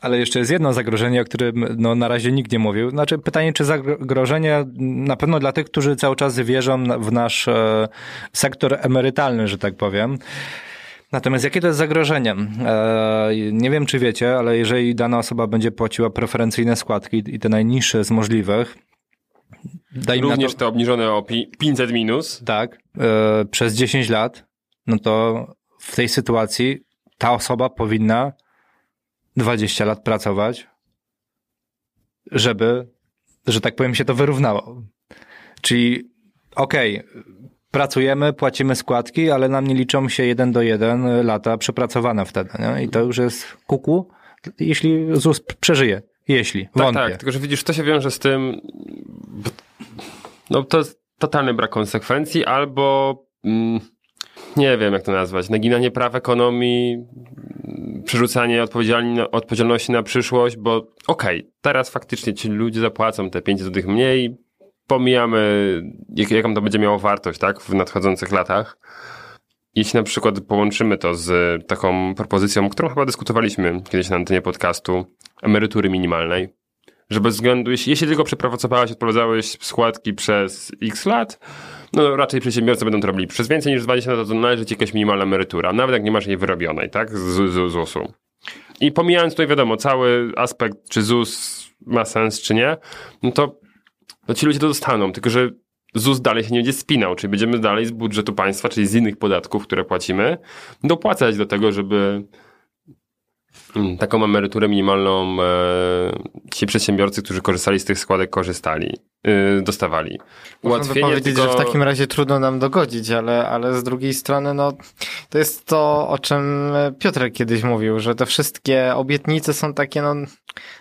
Ale 0.00 0.18
jeszcze 0.18 0.38
jest 0.38 0.50
jedno 0.50 0.72
zagrożenie, 0.72 1.20
o 1.20 1.24
którym 1.24 1.66
no, 1.78 1.94
na 1.94 2.08
razie 2.08 2.32
nikt 2.32 2.52
nie 2.52 2.58
mówił. 2.58 2.90
Znaczy 2.90 3.18
pytanie, 3.18 3.52
czy 3.52 3.64
zagrożenie 3.64 4.64
na 4.78 5.16
pewno 5.16 5.38
dla 5.38 5.52
tych, 5.52 5.66
którzy 5.66 5.96
cały 5.96 6.16
czas 6.16 6.40
wierzą 6.40 6.84
w 7.00 7.12
nasz 7.12 7.48
e, 7.48 7.88
sektor 8.32 8.78
emerytalny, 8.80 9.48
że 9.48 9.58
tak 9.58 9.76
powiem. 9.76 10.18
Natomiast 11.12 11.44
jakie 11.44 11.60
to 11.60 11.66
jest 11.66 11.78
zagrożenie? 11.78 12.36
E, 12.66 13.30
nie 13.52 13.70
wiem, 13.70 13.86
czy 13.86 13.98
wiecie, 13.98 14.36
ale 14.36 14.56
jeżeli 14.56 14.94
dana 14.94 15.18
osoba 15.18 15.46
będzie 15.46 15.70
płaciła 15.70 16.10
preferencyjne 16.10 16.76
składki 16.76 17.22
i 17.26 17.38
te 17.38 17.48
najniższe 17.48 18.04
z 18.04 18.10
możliwych, 18.10 18.76
Daj 19.96 20.20
Również 20.20 20.52
to- 20.52 20.58
te 20.58 20.66
obniżone 20.66 21.12
o 21.12 21.22
pi- 21.22 21.50
500 21.58 21.92
minus. 21.92 22.42
Tak, 22.46 22.78
e, 22.98 23.44
przez 23.44 23.74
10 23.74 24.08
lat, 24.08 24.44
no 24.86 24.98
to 24.98 25.46
w 25.80 25.96
tej 25.96 26.08
sytuacji 26.08 26.78
ta 27.18 27.32
osoba 27.32 27.68
powinna 27.70 28.32
20 29.36 29.84
lat 29.84 30.02
pracować, 30.02 30.66
żeby, 32.32 32.88
że 33.46 33.60
tak 33.60 33.76
powiem, 33.76 33.94
się 33.94 34.04
to 34.04 34.14
wyrównało. 34.14 34.82
Czyli 35.62 36.10
okej, 36.56 37.02
pracujemy, 37.70 38.32
płacimy 38.32 38.74
składki, 38.74 39.30
ale 39.30 39.48
nam 39.48 39.66
nie 39.66 39.74
liczą 39.74 40.08
się 40.08 40.24
jeden 40.24 40.52
do 40.52 40.62
jeden 40.62 41.26
lata 41.26 41.58
przepracowane 41.58 42.26
wtedy. 42.26 42.50
Nie? 42.58 42.82
I 42.84 42.88
to 42.88 43.00
już 43.00 43.18
jest 43.18 43.56
kuku, 43.66 44.10
jeśli 44.60 45.06
ZUS 45.12 45.40
przeżyje. 45.60 46.02
Jeśli, 46.28 46.64
Tak, 46.64 46.72
wątpię. 46.82 47.00
tak, 47.02 47.16
tylko 47.16 47.32
że 47.32 47.38
widzisz, 47.38 47.64
to 47.64 47.72
się 47.72 47.82
wiąże 47.84 48.10
z 48.10 48.18
tym, 48.18 48.60
no 50.50 50.62
to 50.62 50.78
jest 50.78 51.00
totalny 51.18 51.54
brak 51.54 51.70
konsekwencji, 51.70 52.44
albo 52.44 53.16
mm, 53.44 53.80
nie 54.56 54.78
wiem 54.78 54.92
jak 54.92 55.02
to 55.02 55.12
nazwać, 55.12 55.50
naginanie 55.50 55.90
praw 55.90 56.14
ekonomii, 56.14 57.06
przerzucanie 58.04 58.62
odpowiedzialności 59.32 59.92
na 59.92 60.02
przyszłość, 60.02 60.56
bo 60.56 60.86
okej, 61.06 61.50
teraz 61.60 61.90
faktycznie 61.90 62.34
ci 62.34 62.48
ludzie 62.48 62.80
zapłacą 62.80 63.30
te 63.30 63.42
5 63.42 63.62
złotych 63.62 63.86
mniej, 63.86 64.36
pomijamy 64.86 65.82
jak, 66.14 66.30
jaką 66.30 66.54
to 66.54 66.60
będzie 66.60 66.78
miało 66.78 66.98
wartość, 66.98 67.38
tak, 67.38 67.60
w 67.60 67.74
nadchodzących 67.74 68.32
latach. 68.32 68.78
Jeśli 69.74 69.96
na 69.96 70.02
przykład 70.02 70.40
połączymy 70.40 70.98
to 70.98 71.14
z 71.14 71.30
taką 71.66 72.14
propozycją, 72.14 72.68
którą 72.68 72.88
chyba 72.88 73.04
dyskutowaliśmy 73.04 73.82
kiedyś 73.90 74.10
na 74.10 74.16
antenie 74.16 74.42
podcastu, 74.42 75.04
emerytury 75.42 75.90
minimalnej, 75.90 76.48
że 77.10 77.20
bez 77.20 77.34
względu, 77.34 77.70
jeśli, 77.70 77.90
jeśli 77.90 78.06
tylko 78.06 78.24
przepracowałeś, 78.24 78.92
odprowadzałeś 78.92 79.56
składki 79.60 80.14
przez 80.14 80.72
x 80.82 81.06
lat, 81.06 81.38
no 81.92 82.16
raczej 82.16 82.40
przedsiębiorcy 82.40 82.84
będą 82.84 83.00
to 83.00 83.06
robili 83.06 83.26
przez 83.26 83.48
więcej 83.48 83.72
niż 83.72 83.82
20 83.82 84.12
lat, 84.12 84.28
to 84.28 84.34
należy 84.34 84.66
ci 84.66 84.74
jakaś 84.74 84.94
minimalna 84.94 85.24
emerytura, 85.24 85.72
nawet 85.72 85.92
jak 85.92 86.04
nie 86.04 86.10
masz 86.10 86.26
jej 86.26 86.36
wyrobionej, 86.36 86.90
tak, 86.90 87.10
z, 87.10 87.50
z 87.50 87.72
ZUS-u. 87.72 88.12
I 88.80 88.92
pomijając 88.92 89.32
tutaj 89.32 89.46
wiadomo, 89.46 89.76
cały 89.76 90.32
aspekt, 90.36 90.76
czy 90.90 91.02
ZUS 91.02 91.62
ma 91.86 92.04
sens, 92.04 92.40
czy 92.40 92.54
nie, 92.54 92.76
no 93.22 93.32
to 93.32 93.60
no 94.28 94.34
ci 94.34 94.46
ludzie 94.46 94.58
to 94.58 94.68
dostaną, 94.68 95.12
tylko 95.12 95.30
że 95.30 95.50
ZUS 95.94 96.20
dalej 96.20 96.44
się 96.44 96.50
nie 96.50 96.58
będzie 96.58 96.72
spinał, 96.72 97.14
czyli 97.14 97.30
będziemy 97.30 97.58
dalej 97.58 97.86
z 97.86 97.90
budżetu 97.90 98.32
państwa, 98.32 98.68
czyli 98.68 98.86
z 98.86 98.94
innych 98.94 99.16
podatków, 99.16 99.62
które 99.62 99.84
płacimy, 99.84 100.38
dopłacać 100.84 101.36
do 101.36 101.46
tego, 101.46 101.72
żeby 101.72 102.24
taką 103.98 104.24
emeryturę 104.24 104.68
minimalną 104.68 105.42
e, 105.42 105.46
ci 106.54 106.66
przedsiębiorcy, 106.66 107.22
którzy 107.22 107.40
korzystali 107.42 107.80
z 107.80 107.84
tych 107.84 107.98
składek, 107.98 108.30
korzystali, 108.30 108.96
y, 109.58 109.62
dostawali. 109.62 110.20
Można 110.62 110.94
by 110.94 111.00
powiedzieć, 111.00 111.36
że 111.36 111.48
w 111.48 111.56
takim 111.56 111.82
razie 111.82 112.06
trudno 112.06 112.38
nam 112.38 112.58
dogodzić, 112.58 113.10
ale, 113.10 113.48
ale 113.48 113.74
z 113.74 113.82
drugiej 113.82 114.14
strony, 114.14 114.54
no, 114.54 114.72
to 115.30 115.38
jest 115.38 115.64
to, 115.66 116.08
o 116.08 116.18
czym 116.18 116.72
Piotrek 116.98 117.32
kiedyś 117.32 117.62
mówił, 117.62 118.00
że 118.00 118.14
te 118.14 118.26
wszystkie 118.26 118.94
obietnice 118.94 119.54
są 119.54 119.74
takie, 119.74 120.02
no, 120.02 120.14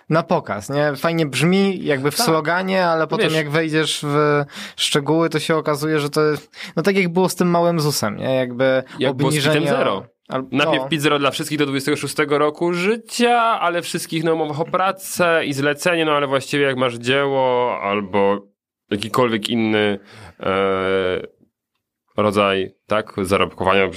na 0.10 0.24
pokaz, 0.24 0.70
nie? 0.70 0.96
Fajnie 0.96 1.26
brzmi, 1.26 1.86
jakby 1.86 2.12
w 2.12 2.16
Tak. 2.18 2.26
sloganie, 2.26 2.86
ale 2.86 3.08
potem 3.08 3.28
Wiesz- 3.28 3.36
jak 3.36 3.50
wejdziesz 3.50 4.06
w 4.08 4.44
szczegóły, 4.76 5.30
to 5.30 5.40
się 5.40 5.56
okazuje, 5.56 6.00
że 6.00 6.10
to 6.10 6.26
jest, 6.26 6.52
no 6.76 6.84
tak 6.84 6.96
jak 6.98 7.14
było 7.14 7.30
z 7.30 7.36
tym 7.36 7.48
małym 7.50 7.80
ZUS-em, 7.80 8.18
nie? 8.18 8.36
Jakby 8.36 8.84
Jak 9.00 9.14
było 9.14 9.32
z 9.32 9.34
obniżenie... 9.34 9.68
Zero. 9.68 10.15
Al- 10.30 10.48
Najpierw 10.52 10.84
no. 10.84 10.90
PIT 10.90 11.02
zero 11.02 11.20
dla 11.20 11.32
wszystkich 11.32 11.58
do 11.60 11.66
26 11.66 12.16
roku 12.30 12.74
życia, 12.74 13.38
ale 13.40 13.82
wszystkich 13.82 14.24
na 14.24 14.34
umowach 14.34 14.60
o 14.60 14.66
pracę 14.66 15.46
i 15.46 15.54
zlecenie, 15.54 16.06
no 16.06 16.12
ale 16.12 16.28
właściwie 16.28 16.66
jak 16.66 16.78
masz 16.78 16.96
dzieło 16.96 17.78
albo 17.82 18.48
jakikolwiek 18.92 19.50
inny 19.50 20.00
e, 20.40 21.22
rodzaj, 22.18 22.76
tak, 22.88 23.14
zarobkowania, 23.22 23.90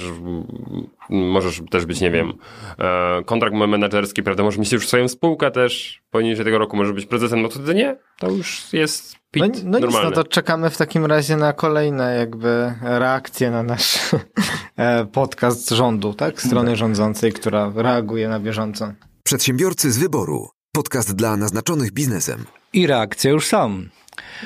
możesz 1.09 1.61
też 1.71 1.85
być, 1.85 2.01
nie 2.01 2.11
wiem, 2.11 2.33
e, 2.79 3.23
kontrakt 3.23 3.55
menedżerski, 3.55 4.23
prawda, 4.23 4.43
możesz 4.43 4.59
mieć 4.59 4.71
już 4.71 4.87
swoją 4.87 5.07
spółkę 5.07 5.51
też, 5.51 6.01
poniżej 6.11 6.45
tego 6.45 6.57
roku 6.57 6.77
możesz 6.77 6.93
być 6.93 7.05
prezesem, 7.05 7.41
no 7.41 7.47
to 7.47 7.55
wtedy 7.55 7.75
nie, 7.75 7.97
to 8.19 8.29
już 8.29 8.73
jest 8.73 9.15
PIT 9.31 9.43
No, 9.43 9.47
no 9.47 9.55
nic, 9.55 9.63
no 9.63 9.79
normalny. 9.79 10.11
to 10.15 10.23
czekamy 10.23 10.69
w 10.69 10.77
takim 10.77 11.05
razie 11.05 11.37
na 11.37 11.53
kolejne 11.53 12.15
jakby 12.15 12.73
reakcje 12.81 13.51
na 13.51 13.63
nasz 13.63 13.99
e, 14.77 15.05
podcast 15.05 15.67
z 15.67 15.71
rządu, 15.71 16.13
tak? 16.13 16.41
Strony 16.41 16.75
rządzącej, 16.75 17.33
która 17.33 17.71
reaguje 17.75 18.29
na 18.29 18.39
bieżąco. 18.39 18.93
Przedsiębiorcy 19.23 19.91
z 19.91 19.97
wyboru. 19.97 20.49
Podcast 20.71 21.15
dla 21.15 21.37
naznaczonych 21.37 21.91
biznesem. 21.91 22.45
I 22.73 22.87
reakcje 22.87 23.31
już 23.31 23.45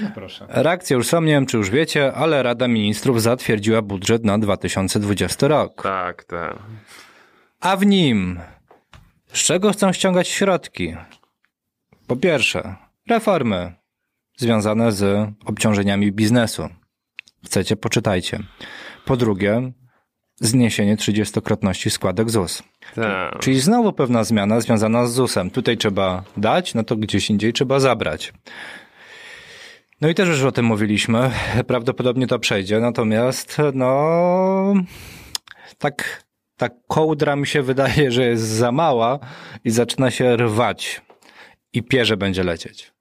są. 0.01 0.07
Proszę. 0.15 0.45
Reakcje 0.49 0.97
już 0.97 1.07
są, 1.07 1.21
nie 1.21 1.33
wiem 1.33 1.45
czy 1.45 1.57
już 1.57 1.69
wiecie, 1.69 2.13
ale 2.13 2.43
Rada 2.43 2.67
Ministrów 2.67 3.21
zatwierdziła 3.21 3.81
budżet 3.81 4.25
na 4.25 4.39
2020 4.39 5.47
rok. 5.47 5.83
Tak, 5.83 6.23
tak. 6.23 6.55
A 7.59 7.77
w 7.77 7.85
nim 7.85 8.39
z 9.33 9.39
czego 9.39 9.71
chcą 9.71 9.93
ściągać 9.93 10.27
środki? 10.27 10.95
Po 12.07 12.15
pierwsze, 12.15 12.75
reformy 13.09 13.73
związane 14.37 14.91
z 14.91 15.29
obciążeniami 15.45 16.11
biznesu. 16.11 16.69
Chcecie, 17.45 17.75
poczytajcie. 17.75 18.39
Po 19.05 19.17
drugie, 19.17 19.71
zniesienie 20.35 20.97
30-krotności 20.97 21.89
składek 21.89 22.29
ZUS. 22.29 22.63
tak. 22.95 23.39
Czyli 23.39 23.59
znowu 23.59 23.93
pewna 23.93 24.23
zmiana 24.23 24.61
związana 24.61 25.07
z 25.07 25.13
ZUS-em. 25.13 25.49
Tutaj 25.49 25.77
trzeba 25.77 26.23
dać, 26.37 26.73
no 26.73 26.83
to 26.83 26.95
gdzieś 26.95 27.29
indziej 27.29 27.53
trzeba 27.53 27.79
zabrać. 27.79 28.33
No 30.03 30.09
i 30.09 30.15
też 30.15 30.29
już 30.29 30.43
o 30.43 30.51
tym 30.51 30.65
mówiliśmy. 30.65 31.31
Prawdopodobnie 31.67 32.27
to 32.27 32.39
przejdzie, 32.39 32.79
natomiast 32.79 33.57
no 33.73 34.73
tak 35.77 36.23
ta 36.57 36.69
kołdra 36.87 37.35
mi 37.35 37.47
się 37.47 37.61
wydaje, 37.61 38.11
że 38.11 38.25
jest 38.25 38.43
za 38.43 38.71
mała 38.71 39.19
i 39.63 39.69
zaczyna 39.69 40.11
się 40.11 40.37
rwać 40.37 41.01
i 41.73 41.83
pierze 41.83 42.17
będzie 42.17 42.43
lecieć. 42.43 42.93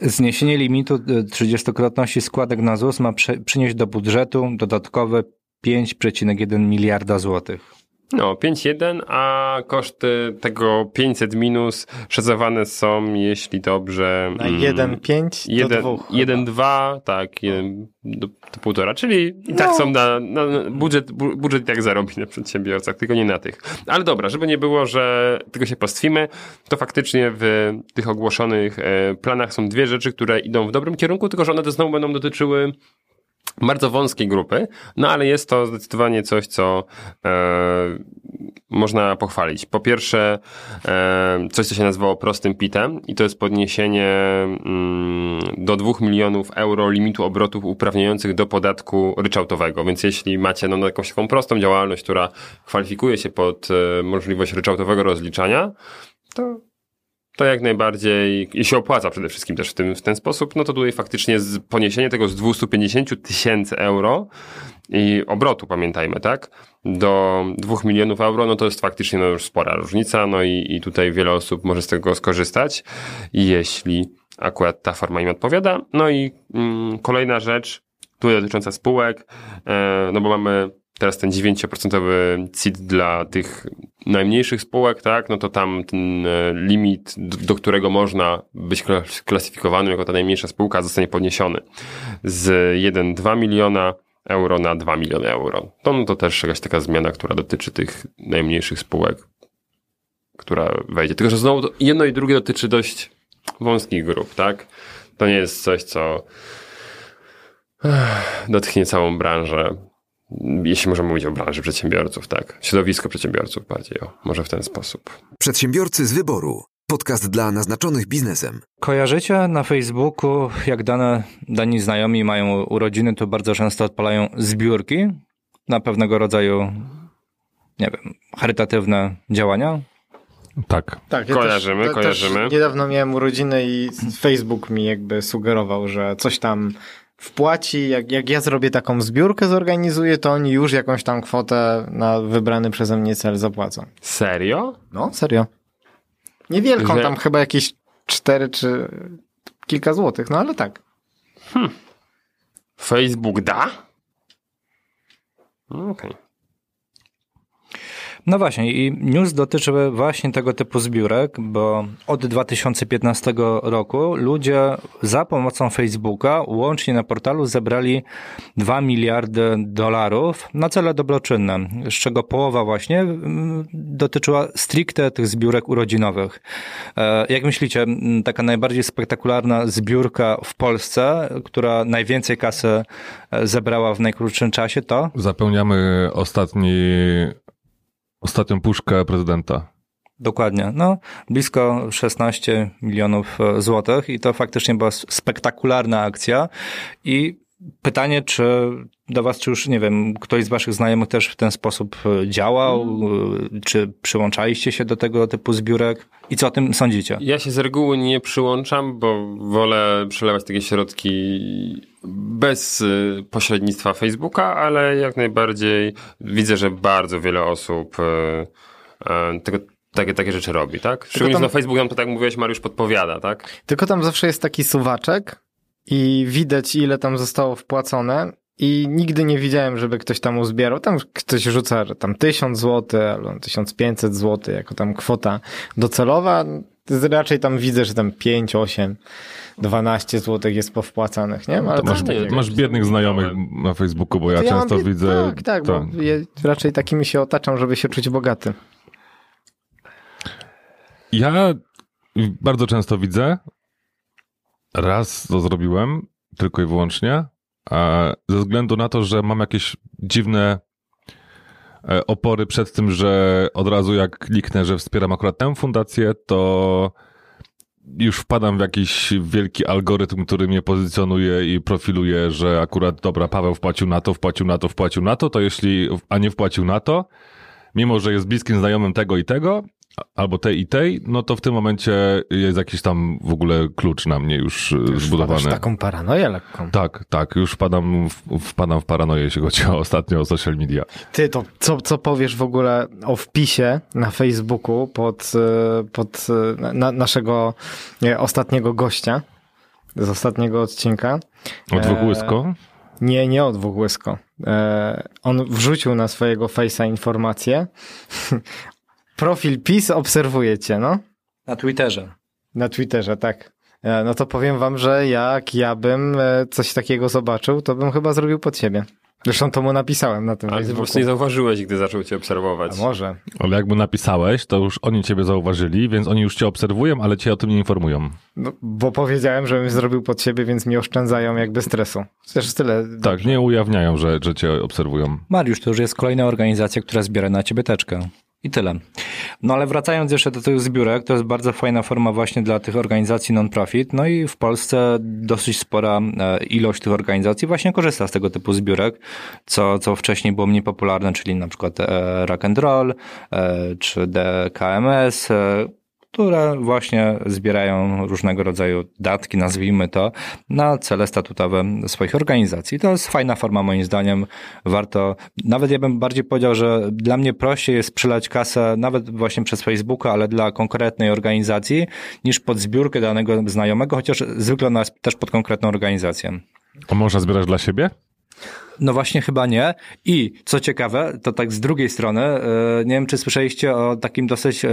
Zniesienie 0.00 0.56
limitu 0.56 0.94
y, 0.94 0.98
30-krotności 1.24 2.20
składek 2.20 2.60
na 2.60 2.76
ZUS 2.76 3.00
ma 3.00 3.12
przynieść 3.46 3.74
do 3.74 3.86
budżetu 3.86 4.48
dodatkowe 4.56 5.22
5,1 5.66 6.58
miliarda 6.58 7.18
złotych. 7.18 7.74
No, 8.12 8.34
5,1, 8.34 9.00
a 9.06 9.56
koszty 9.66 10.36
tego 10.40 10.90
500 10.94 11.34
minus 11.34 11.86
szacowane 12.08 12.66
są, 12.66 13.14
jeśli 13.14 13.60
dobrze... 13.60 14.32
Na 14.38 14.44
mm, 14.46 14.60
1,5 14.60 15.46
do 15.46 15.52
jeden- 15.52 15.82
2. 15.82 15.96
1,2, 16.10 17.00
tak, 17.00 17.42
jeden 17.42 17.86
do, 18.04 18.26
do 18.26 18.60
półtora, 18.62 18.94
czyli 18.94 19.34
i 19.48 19.54
tak 19.54 19.70
są 19.74 19.90
na, 19.90 20.20
na 20.20 20.42
budżet, 20.70 21.12
bu- 21.12 21.36
budżet 21.36 21.62
i 21.62 21.64
tak 21.64 21.82
zarobi 21.82 22.14
na 22.16 22.26
przedsiębiorcach, 22.26 22.96
tylko 22.96 23.14
nie 23.14 23.24
na 23.24 23.38
tych. 23.38 23.58
Ale 23.86 24.04
dobra, 24.04 24.28
żeby 24.28 24.46
nie 24.46 24.58
było, 24.58 24.86
że 24.86 25.38
tylko 25.52 25.66
się 25.66 25.76
pastwimy, 25.76 26.28
to 26.68 26.76
faktycznie 26.76 27.32
w 27.34 27.72
tych 27.94 28.08
ogłoszonych 28.08 28.78
e, 28.78 29.14
planach 29.14 29.54
są 29.54 29.68
dwie 29.68 29.86
rzeczy, 29.86 30.12
które 30.12 30.40
idą 30.40 30.68
w 30.68 30.72
dobrym 30.72 30.94
kierunku, 30.96 31.28
tylko 31.28 31.44
że 31.44 31.52
one 31.52 31.62
to 31.62 31.70
znowu 31.70 31.90
będą 31.92 32.12
dotyczyły 32.12 32.72
bardzo 33.60 33.90
wąskiej 33.90 34.28
grupy, 34.28 34.68
no 34.96 35.08
ale 35.08 35.26
jest 35.26 35.48
to 35.48 35.66
zdecydowanie 35.66 36.22
coś, 36.22 36.46
co 36.46 36.84
e, 37.24 37.98
można 38.70 39.16
pochwalić. 39.16 39.66
Po 39.66 39.80
pierwsze, 39.80 40.38
e, 40.84 41.48
coś, 41.52 41.66
co 41.66 41.74
się 41.74 41.84
nazywało 41.84 42.16
prostym 42.16 42.54
PIT-em 42.54 43.00
i 43.06 43.14
to 43.14 43.22
jest 43.22 43.38
podniesienie 43.38 44.08
mm, 44.64 45.40
do 45.58 45.76
2 45.76 45.92
milionów 46.00 46.50
euro 46.50 46.90
limitu 46.90 47.24
obrotów 47.24 47.64
uprawniających 47.64 48.34
do 48.34 48.46
podatku 48.46 49.14
ryczałtowego. 49.18 49.84
Więc 49.84 50.02
jeśli 50.02 50.38
macie 50.38 50.68
no, 50.68 50.86
jakąś 50.86 51.08
taką 51.08 51.28
prostą 51.28 51.60
działalność, 51.60 52.02
która 52.02 52.28
kwalifikuje 52.66 53.18
się 53.18 53.30
pod 53.30 53.68
e, 53.70 54.02
możliwość 54.02 54.52
ryczałtowego 54.52 55.02
rozliczania, 55.02 55.72
to 56.34 56.60
to 57.36 57.44
jak 57.44 57.62
najbardziej 57.62 58.48
i 58.52 58.64
się 58.64 58.76
opłaca 58.76 59.10
przede 59.10 59.28
wszystkim 59.28 59.56
też 59.56 59.70
w, 59.70 59.74
tym, 59.74 59.94
w 59.94 60.02
ten 60.02 60.16
sposób, 60.16 60.56
no 60.56 60.64
to 60.64 60.72
tutaj 60.72 60.92
faktycznie 60.92 61.40
z 61.40 61.58
poniesienie 61.58 62.08
tego 62.08 62.28
z 62.28 62.36
250 62.36 63.22
tysięcy 63.22 63.76
euro 63.76 64.26
i 64.88 65.22
obrotu, 65.26 65.66
pamiętajmy, 65.66 66.20
tak, 66.20 66.50
do 66.84 67.44
2 67.58 67.76
milionów 67.84 68.20
euro, 68.20 68.46
no 68.46 68.56
to 68.56 68.64
jest 68.64 68.80
faktycznie 68.80 69.18
no 69.18 69.24
już 69.24 69.44
spora 69.44 69.74
różnica, 69.74 70.26
no 70.26 70.42
i, 70.42 70.66
i 70.68 70.80
tutaj 70.80 71.12
wiele 71.12 71.32
osób 71.32 71.64
może 71.64 71.82
z 71.82 71.86
tego 71.86 72.14
skorzystać, 72.14 72.84
jeśli 73.32 74.08
akurat 74.38 74.82
ta 74.82 74.92
forma 74.92 75.20
im 75.20 75.28
odpowiada. 75.28 75.80
No 75.92 76.10
i 76.10 76.32
mm, 76.54 76.98
kolejna 76.98 77.40
rzecz, 77.40 77.82
tutaj 78.18 78.36
dotycząca 78.36 78.72
spółek, 78.72 79.26
e, 79.66 80.10
no 80.12 80.20
bo 80.20 80.28
mamy 80.28 80.70
teraz 80.98 81.18
ten 81.18 81.30
9% 81.30 82.48
CIT 82.62 82.78
dla 82.78 83.24
tych 83.24 83.66
najmniejszych 84.06 84.60
spółek, 84.60 85.02
tak, 85.02 85.28
no 85.28 85.36
to 85.36 85.48
tam 85.48 85.84
ten 85.84 86.26
e, 86.26 86.52
limit, 86.54 87.14
do, 87.18 87.54
którego 87.54 87.90
można 87.90 88.42
być 88.54 88.84
klas- 88.84 89.22
klasyfikowanym 89.24 89.90
jako 89.90 90.04
ta 90.04 90.12
najmniejsza 90.12 90.48
spółka, 90.48 90.82
zostanie 90.82 91.08
podniesiony 91.08 91.60
z 92.24 92.48
1,2 92.82 93.36
miliona 93.38 93.94
euro 94.28 94.58
na 94.58 94.76
2 94.76 94.96
miliony 94.96 95.28
euro. 95.28 95.72
To, 95.82 95.92
no 95.92 96.04
to 96.04 96.16
też 96.16 96.42
jakaś 96.42 96.60
taka 96.60 96.80
zmiana, 96.80 97.12
która 97.12 97.34
dotyczy 97.34 97.70
tych 97.70 98.06
najmniejszych 98.18 98.78
spółek, 98.78 99.18
która 100.38 100.84
wejdzie. 100.88 101.14
Tylko, 101.14 101.30
że 101.30 101.36
znowu 101.36 101.68
jedno 101.80 102.04
i 102.04 102.12
drugie 102.12 102.34
dotyczy 102.34 102.68
dość 102.68 103.10
wąskich 103.60 104.04
grup, 104.04 104.34
tak? 104.34 104.66
To 105.16 105.26
nie 105.26 105.34
jest 105.34 105.62
coś, 105.62 105.82
co 105.82 106.24
dotknie 108.48 108.86
całą 108.86 109.18
branżę. 109.18 109.76
Jeśli 110.64 110.88
możemy 110.88 111.08
mówić 111.08 111.24
o 111.24 111.32
branży 111.32 111.62
przedsiębiorców, 111.62 112.28
tak. 112.28 112.58
Środowisko 112.60 113.08
przedsiębiorców 113.08 113.66
bardziej, 113.66 114.00
o, 114.00 114.12
może 114.24 114.44
w 114.44 114.48
ten 114.48 114.62
sposób. 114.62 115.10
Przedsiębiorcy 115.38 116.06
z 116.06 116.12
wyboru. 116.12 116.62
Podcast 116.86 117.30
dla 117.30 117.50
naznaczonych 117.52 118.06
biznesem. 118.06 118.60
Kojarzycie 118.80 119.48
na 119.48 119.62
Facebooku, 119.62 120.50
jak 120.66 120.82
dane, 120.82 121.22
dani 121.48 121.80
znajomi 121.80 122.24
mają 122.24 122.62
urodziny, 122.62 123.14
to 123.14 123.26
bardzo 123.26 123.54
często 123.54 123.84
odpalają 123.84 124.28
zbiórki 124.36 125.08
na 125.68 125.80
pewnego 125.80 126.18
rodzaju, 126.18 126.72
nie 127.78 127.90
wiem, 127.92 128.14
charytatywne 128.36 129.16
działania? 129.30 129.80
Tak. 130.68 131.00
tak 131.08 131.28
ja 131.28 131.34
kojarzymy, 131.34 131.84
też, 131.84 131.94
kojarzymy. 131.94 132.34
Też 132.34 132.52
niedawno 132.52 132.88
miałem 132.88 133.14
urodziny 133.14 133.64
i 133.66 133.90
Facebook 134.20 134.70
mi 134.70 134.84
jakby 134.84 135.22
sugerował, 135.22 135.88
że 135.88 136.16
coś 136.16 136.38
tam 136.38 136.72
wpłaci, 137.16 137.88
jak, 137.88 138.12
jak 138.12 138.28
ja 138.28 138.40
zrobię 138.40 138.70
taką 138.70 139.00
zbiórkę, 139.00 139.48
zorganizuję, 139.48 140.18
to 140.18 140.32
oni 140.32 140.50
już 140.50 140.72
jakąś 140.72 141.04
tam 141.04 141.20
kwotę 141.20 141.86
na 141.90 142.20
wybrany 142.20 142.70
przeze 142.70 142.96
mnie 142.96 143.16
cel 143.16 143.36
zapłacą. 143.36 143.86
Serio? 144.00 144.74
No, 144.92 145.10
serio. 145.12 145.46
Niewielką, 146.50 146.96
że... 146.96 147.02
tam 147.02 147.16
chyba 147.16 147.38
jakieś 147.38 147.74
cztery 148.06 148.48
czy 148.48 148.88
kilka 149.66 149.94
złotych, 149.94 150.30
no 150.30 150.38
ale 150.38 150.54
tak. 150.54 150.82
Hmm. 151.52 151.70
Facebook 152.80 153.40
da? 153.40 153.70
Okej. 155.68 155.90
Okay. 155.90 156.25
No 158.26 158.38
właśnie, 158.38 158.72
i 158.72 158.92
news 159.00 159.32
dotyczy 159.32 159.72
właśnie 159.90 160.32
tego 160.32 160.52
typu 160.52 160.80
zbiórek, 160.80 161.36
bo 161.40 161.84
od 162.06 162.26
2015 162.26 163.34
roku 163.62 164.16
ludzie 164.16 164.76
za 165.02 165.24
pomocą 165.24 165.70
Facebooka 165.70 166.42
łącznie 166.46 166.94
na 166.94 167.02
portalu 167.02 167.46
zebrali 167.46 168.02
2 168.56 168.80
miliardy 168.80 169.54
dolarów 169.58 170.48
na 170.54 170.68
cele 170.68 170.94
dobroczynne, 170.94 171.58
z 171.90 171.94
czego 171.94 172.22
połowa 172.22 172.64
właśnie 172.64 173.00
mm, 173.00 173.66
dotyczyła 173.72 174.48
stricte 174.56 175.10
tych 175.10 175.26
zbiórek 175.26 175.68
urodzinowych. 175.68 176.40
E, 176.96 177.26
jak 177.32 177.44
myślicie, 177.44 177.86
taka 178.24 178.42
najbardziej 178.42 178.82
spektakularna 178.82 179.66
zbiórka 179.66 180.36
w 180.44 180.54
Polsce, 180.54 181.28
która 181.44 181.84
najwięcej 181.84 182.36
kasy 182.36 182.82
e, 183.30 183.46
zebrała 183.46 183.94
w 183.94 184.00
najkrótszym 184.00 184.50
czasie, 184.50 184.82
to? 184.82 185.10
Zapełniamy 185.14 186.10
ostatni 186.12 186.72
ostatnią 188.26 188.60
puszkę 188.60 189.04
prezydenta. 189.04 189.72
Dokładnie. 190.20 190.72
No, 190.74 190.98
blisko 191.30 191.88
16 191.90 192.70
milionów 192.82 193.38
e, 193.40 193.62
złotych 193.62 194.08
i 194.08 194.20
to 194.20 194.32
faktycznie 194.32 194.74
była 194.74 194.90
spektakularna 194.90 196.02
akcja 196.02 196.48
i 197.04 197.38
pytanie, 197.82 198.22
czy 198.22 198.70
do 199.08 199.22
was, 199.22 199.38
czy 199.38 199.50
już, 199.50 199.68
nie 199.68 199.80
wiem, 199.80 200.14
ktoś 200.14 200.44
z 200.44 200.48
waszych 200.48 200.74
znajomych 200.74 201.08
też 201.08 201.28
w 201.28 201.36
ten 201.36 201.50
sposób 201.50 201.96
e, 202.06 202.28
działał, 202.28 202.82
mm. 202.82 203.60
czy 203.64 203.92
przyłączaliście 204.02 204.72
się 204.72 204.84
do 204.84 204.96
tego 204.96 205.26
typu 205.26 205.52
zbiórek 205.52 206.08
i 206.30 206.36
co 206.36 206.46
o 206.46 206.50
tym 206.50 206.74
sądzicie? 206.74 207.18
Ja 207.20 207.38
się 207.38 207.50
z 207.50 207.58
reguły 207.58 207.98
nie 207.98 208.20
przyłączam, 208.20 208.98
bo 208.98 209.36
wolę 209.36 210.06
przelewać 210.08 210.44
takie 210.44 210.60
środki 210.60 211.40
bez 212.08 212.84
pośrednictwa 213.30 213.92
Facebooka, 213.92 214.56
ale 214.56 214.96
jak 214.96 215.16
najbardziej 215.16 215.94
widzę, 216.20 216.56
że 216.56 216.70
bardzo 216.70 217.20
wiele 217.20 217.42
osób 217.42 217.96
tego 219.44 219.58
takie, 219.92 220.14
takie 220.14 220.32
rzeczy 220.32 220.52
robi, 220.52 220.80
tak? 220.80 221.04
Szczególnie 221.04 221.34
tam, 221.34 221.42
na 221.42 221.48
Facebooku 221.48 221.78
nam 221.78 221.88
to, 221.88 221.94
tak 221.94 222.08
mówiłeś, 222.08 222.36
Mariusz 222.36 222.60
podpowiada, 222.60 223.20
tak? 223.20 223.62
Tylko 223.66 223.86
tam 223.86 224.04
zawsze 224.04 224.26
jest 224.26 224.42
taki 224.42 224.64
suwaczek, 224.64 225.46
i 225.86 226.24
widać 226.28 226.76
ile 226.76 226.98
tam 226.98 227.18
zostało 227.18 227.56
wpłacone 227.56 228.32
i 228.58 228.86
nigdy 228.90 229.24
nie 229.24 229.38
widziałem, 229.38 229.78
żeby 229.78 229.98
ktoś 229.98 230.20
tam 230.20 230.38
uzbierał. 230.38 230.80
Tam 230.80 230.98
ktoś 231.12 231.42
rzuca 231.42 231.84
tam 231.94 232.14
1000 232.14 232.58
zł 232.58 233.00
albo 233.02 233.40
1500 233.40 234.14
zł 234.14 234.54
jako 234.54 234.74
tam 234.74 234.94
kwota 234.94 235.40
docelowa. 235.76 236.44
Raczej 237.10 237.40
tam 237.40 237.58
widzę, 237.58 237.84
że 237.84 237.94
tam 237.94 238.12
5, 238.12 238.54
8, 238.54 238.96
12 239.58 240.20
zł 240.20 240.52
jest 240.52 240.74
powpłacanych, 240.74 241.48
nie? 241.48 241.58
Ale 241.58 241.82
masz, 241.82 242.02
masz 242.30 242.50
biednych 242.50 242.84
znajomych 242.84 243.26
na 243.64 243.74
Facebooku, 243.74 244.20
bo 244.20 244.30
ja, 244.32 244.42
ja 244.42 244.50
często 244.50 244.78
widzę... 244.78 245.32
Tak, 245.34 245.42
tak, 245.42 245.64
to... 245.64 245.86
bo 245.92 246.02
ja 246.02 246.14
raczej 246.44 246.72
takimi 246.72 247.04
się 247.04 247.20
otaczam, 247.20 247.58
żeby 247.58 247.76
się 247.76 247.88
czuć 247.88 248.08
bogaty. 248.08 248.52
Ja 251.12 251.54
bardzo 252.40 252.66
często 252.66 252.98
widzę, 252.98 253.38
Raz 254.76 255.26
to 255.26 255.40
zrobiłem, 255.40 256.06
tylko 256.38 256.62
i 256.62 256.66
wyłącznie, 256.66 257.24
ze 258.28 258.38
względu 258.38 258.76
na 258.76 258.88
to, 258.88 259.04
że 259.04 259.22
mam 259.22 259.40
jakieś 259.40 259.76
dziwne 259.98 260.58
opory 262.06 262.46
przed 262.46 262.72
tym, 262.72 262.90
że 262.90 263.48
od 263.54 263.68
razu 263.68 263.94
jak 263.94 264.18
kliknę, 264.18 264.64
że 264.64 264.78
wspieram 264.78 265.12
akurat 265.12 265.38
tę 265.38 265.54
fundację, 265.54 266.14
to 266.26 266.92
już 267.98 268.16
wpadam 268.16 268.58
w 268.58 268.60
jakiś 268.60 269.14
wielki 269.20 269.66
algorytm, 269.66 270.24
który 270.24 270.48
mnie 270.48 270.62
pozycjonuje 270.62 271.54
i 271.54 271.60
profiluje, 271.60 272.30
że 272.30 272.60
akurat 272.60 273.00
dobra, 273.00 273.28
Paweł 273.28 273.54
wpłacił 273.54 273.86
na 273.86 274.00
to, 274.00 274.14
wpłacił 274.14 274.46
na 274.46 274.58
to, 274.58 274.68
wpłacił 274.68 275.02
na 275.02 275.16
to, 275.16 275.30
to 275.30 275.40
jeśli, 275.40 275.88
a 276.08 276.18
nie 276.18 276.30
wpłacił 276.30 276.64
na 276.64 276.80
to, 276.80 277.08
mimo 277.74 278.00
że 278.00 278.12
jest 278.12 278.28
bliskim 278.28 278.58
znajomym 278.58 278.92
tego 278.92 279.16
i 279.16 279.24
tego, 279.24 279.62
albo 280.16 280.38
tej 280.38 280.60
i 280.60 280.66
tej, 280.66 281.00
no 281.06 281.22
to 281.22 281.36
w 281.36 281.40
tym 281.40 281.54
momencie 281.54 282.22
jest 282.30 282.58
jakiś 282.58 282.82
tam 282.82 283.18
w 283.20 283.32
ogóle 283.32 283.68
klucz 283.76 284.06
na 284.06 284.18
mnie 284.18 284.36
już, 284.36 284.72
e, 284.72 284.76
już 284.76 285.06
zbudowany. 285.06 285.40
Już 285.40 285.50
taką 285.50 285.76
paranoję 285.76 286.28
lekką. 286.28 286.70
Tak, 286.70 287.04
tak, 287.08 287.36
już 287.36 287.52
wpadam, 287.52 288.08
wpadam 288.40 288.80
w 288.80 288.84
paranoję, 288.84 289.22
jeśli 289.22 289.42
chodzi 289.42 289.64
o 289.64 289.78
ostatnio 289.78 290.20
o 290.20 290.24
social 290.24 290.56
media. 290.56 290.82
Ty, 291.12 291.28
to 291.28 291.44
co, 291.58 291.80
co 291.80 291.98
powiesz 291.98 292.36
w 292.36 292.42
ogóle 292.42 292.86
o 293.04 293.16
wpisie 293.16 293.80
na 293.94 294.10
Facebooku 294.10 294.86
pod, 294.86 295.32
e, 295.34 295.84
pod 295.84 296.26
e, 296.58 296.72
na, 296.72 296.92
naszego 296.92 297.54
ostatniego 298.18 298.74
gościa 298.74 299.22
z 299.96 300.08
ostatniego 300.08 300.62
odcinka? 300.62 301.18
O 301.72 301.80
dwóch 301.80 302.02
łysko? 302.02 302.54
Nie, 303.00 303.28
nie 303.28 303.44
o 303.44 303.52
dwóch 303.52 303.76
łysko. 303.76 304.18
on 305.22 305.44
wrzucił 305.44 305.94
na 305.94 306.08
swojego 306.08 306.46
face'a 306.46 306.88
informację 306.88 307.66
Profil 309.16 309.62
PiS 309.62 309.90
obserwujecie, 309.90 310.78
no? 310.78 310.98
Na 311.46 311.56
Twitterze. 311.56 312.08
Na 312.54 312.68
Twitterze, 312.68 313.16
tak. 313.16 313.52
E, 313.82 314.04
no 314.04 314.14
to 314.14 314.26
powiem 314.26 314.58
wam, 314.58 314.78
że 314.78 315.06
jak 315.08 315.54
ja 315.54 315.76
bym 315.76 316.16
e, 316.20 316.46
coś 316.50 316.72
takiego 316.72 317.08
zobaczył, 317.08 317.62
to 317.62 317.74
bym 317.74 317.92
chyba 317.92 318.12
zrobił 318.12 318.38
pod 318.38 318.58
siebie. 318.58 318.84
Zresztą 319.24 319.50
to 319.50 319.62
mu 319.62 319.72
napisałem 319.72 320.24
na 320.24 320.36
tym 320.36 320.50
Ale 320.50 320.58
Facebooku. 320.58 320.76
właśnie 320.76 320.98
nie 321.00 321.04
zauważyłeś, 321.04 321.62
gdy 321.66 321.76
zaczął 321.76 322.04
cię 322.04 322.16
obserwować. 322.16 322.72
A 322.78 322.82
może. 322.82 323.16
Ale 323.38 323.56
jak 323.56 323.66
mu 323.66 323.74
napisałeś, 323.74 324.46
to 324.46 324.56
już 324.58 324.78
oni 324.82 325.02
ciebie 325.04 325.24
zauważyli, 325.24 325.88
więc 325.88 326.08
oni 326.08 326.20
już 326.20 326.34
cię 326.34 326.46
obserwują, 326.46 327.00
ale 327.00 327.16
cię 327.16 327.32
o 327.32 327.36
tym 327.36 327.50
nie 327.50 327.58
informują. 327.58 328.10
No, 328.36 328.52
bo 328.62 328.92
powiedziałem, 328.92 329.46
że 329.46 329.60
bym 329.60 329.70
zrobił 329.70 330.02
pod 330.02 330.22
siebie, 330.22 330.44
więc 330.44 330.66
mi 330.66 330.76
oszczędzają 330.76 331.36
jakby 331.36 331.62
stresu. 331.62 332.04
Też 332.34 332.54
tyle. 332.54 332.82
Tak, 332.82 333.00
dobrze. 333.00 333.28
nie 333.28 333.40
ujawniają, 333.40 333.96
że, 333.96 334.18
że 334.22 334.34
cię 334.34 334.62
obserwują. 334.62 335.18
Mariusz, 335.28 335.60
to 335.60 335.70
już 335.70 335.78
jest 335.78 335.94
kolejna 335.94 336.26
organizacja, 336.26 336.82
która 336.82 337.02
zbiera 337.02 337.30
na 337.30 337.42
ciebie 337.42 337.62
teczkę. 337.62 338.08
I 338.46 338.50
tyle. 338.50 338.74
No 339.42 339.54
ale 339.54 339.66
wracając 339.66 340.12
jeszcze 340.12 340.30
do 340.30 340.42
tych 340.42 340.60
zbiórek, 340.60 341.04
to 341.04 341.12
jest 341.12 341.24
bardzo 341.24 341.52
fajna 341.52 341.82
forma 341.82 342.12
właśnie 342.12 342.42
dla 342.42 342.60
tych 342.60 342.76
organizacji 342.76 343.34
non-profit. 343.34 343.92
No 343.92 344.06
i 344.06 344.28
w 344.28 344.36
Polsce 344.36 344.98
dosyć 345.00 345.58
spora 345.58 346.00
e, 346.18 346.44
ilość 346.44 346.82
tych 346.82 346.92
organizacji 346.92 347.48
właśnie 347.48 347.72
korzysta 347.72 348.06
z 348.08 348.10
tego 348.10 348.30
typu 348.30 348.52
zbiórek, 348.52 349.00
co, 349.46 349.78
co 349.78 349.96
wcześniej 349.96 350.34
było 350.34 350.46
mniej 350.46 350.62
popularne, 350.62 351.12
czyli 351.12 351.34
na 351.34 351.48
przykład 351.48 351.80
e, 351.80 352.26
Rock 352.26 352.44
and 352.44 352.58
Roll 352.58 352.94
e, 353.32 353.76
czy 353.76 354.06
DKMS, 354.06 355.28
które 356.16 356.56
właśnie 356.60 357.18
zbierają 357.26 358.06
różnego 358.06 358.42
rodzaju 358.42 358.84
datki, 359.00 359.36
nazwijmy 359.36 359.88
to, 359.88 360.12
na 360.50 360.78
cele 360.78 361.06
statutowe 361.06 361.64
swoich 361.86 362.14
organizacji. 362.14 362.78
To 362.80 362.90
jest 362.90 363.08
fajna 363.08 363.34
forma 363.34 363.62
moim 363.62 363.84
zdaniem. 363.84 364.26
Warto, 364.64 365.16
nawet 365.44 365.70
ja 365.70 365.78
bym 365.78 365.98
bardziej 365.98 366.24
powiedział, 366.24 366.54
że 366.54 366.88
dla 366.92 367.16
mnie 367.16 367.34
prościej 367.34 367.76
jest 367.76 367.94
przelać 367.94 368.28
kasę 368.28 368.74
nawet 368.78 369.10
właśnie 369.10 369.44
przez 369.44 369.62
Facebooka, 369.62 370.12
ale 370.12 370.28
dla 370.28 370.52
konkretnej 370.52 371.10
organizacji, 371.10 371.86
niż 372.24 372.40
pod 372.40 372.58
zbiórkę 372.58 373.00
danego 373.00 373.42
znajomego, 373.46 373.96
chociaż 373.96 374.18
zwykle 374.36 374.66
ona 374.66 374.80
jest 374.80 375.02
też 375.02 375.16
pod 375.16 375.30
konkretną 375.30 375.68
organizację. 375.68 376.40
A 376.88 376.94
można 376.94 377.20
zbierać 377.20 377.46
dla 377.46 377.58
siebie? 377.58 377.90
No 378.80 378.92
właśnie 378.92 379.20
chyba 379.20 379.46
nie. 379.46 379.74
I 380.04 380.32
co 380.44 380.60
ciekawe, 380.60 381.18
to 381.22 381.32
tak 381.32 381.52
z 381.52 381.60
drugiej 381.60 381.88
strony, 381.88 382.20
e, 382.22 382.42
nie 382.84 382.94
wiem 382.94 383.06
czy 383.06 383.18
słyszeliście 383.18 383.74
o 383.74 383.96
takim 383.96 384.26
dosyć, 384.26 384.64
e, 384.64 384.70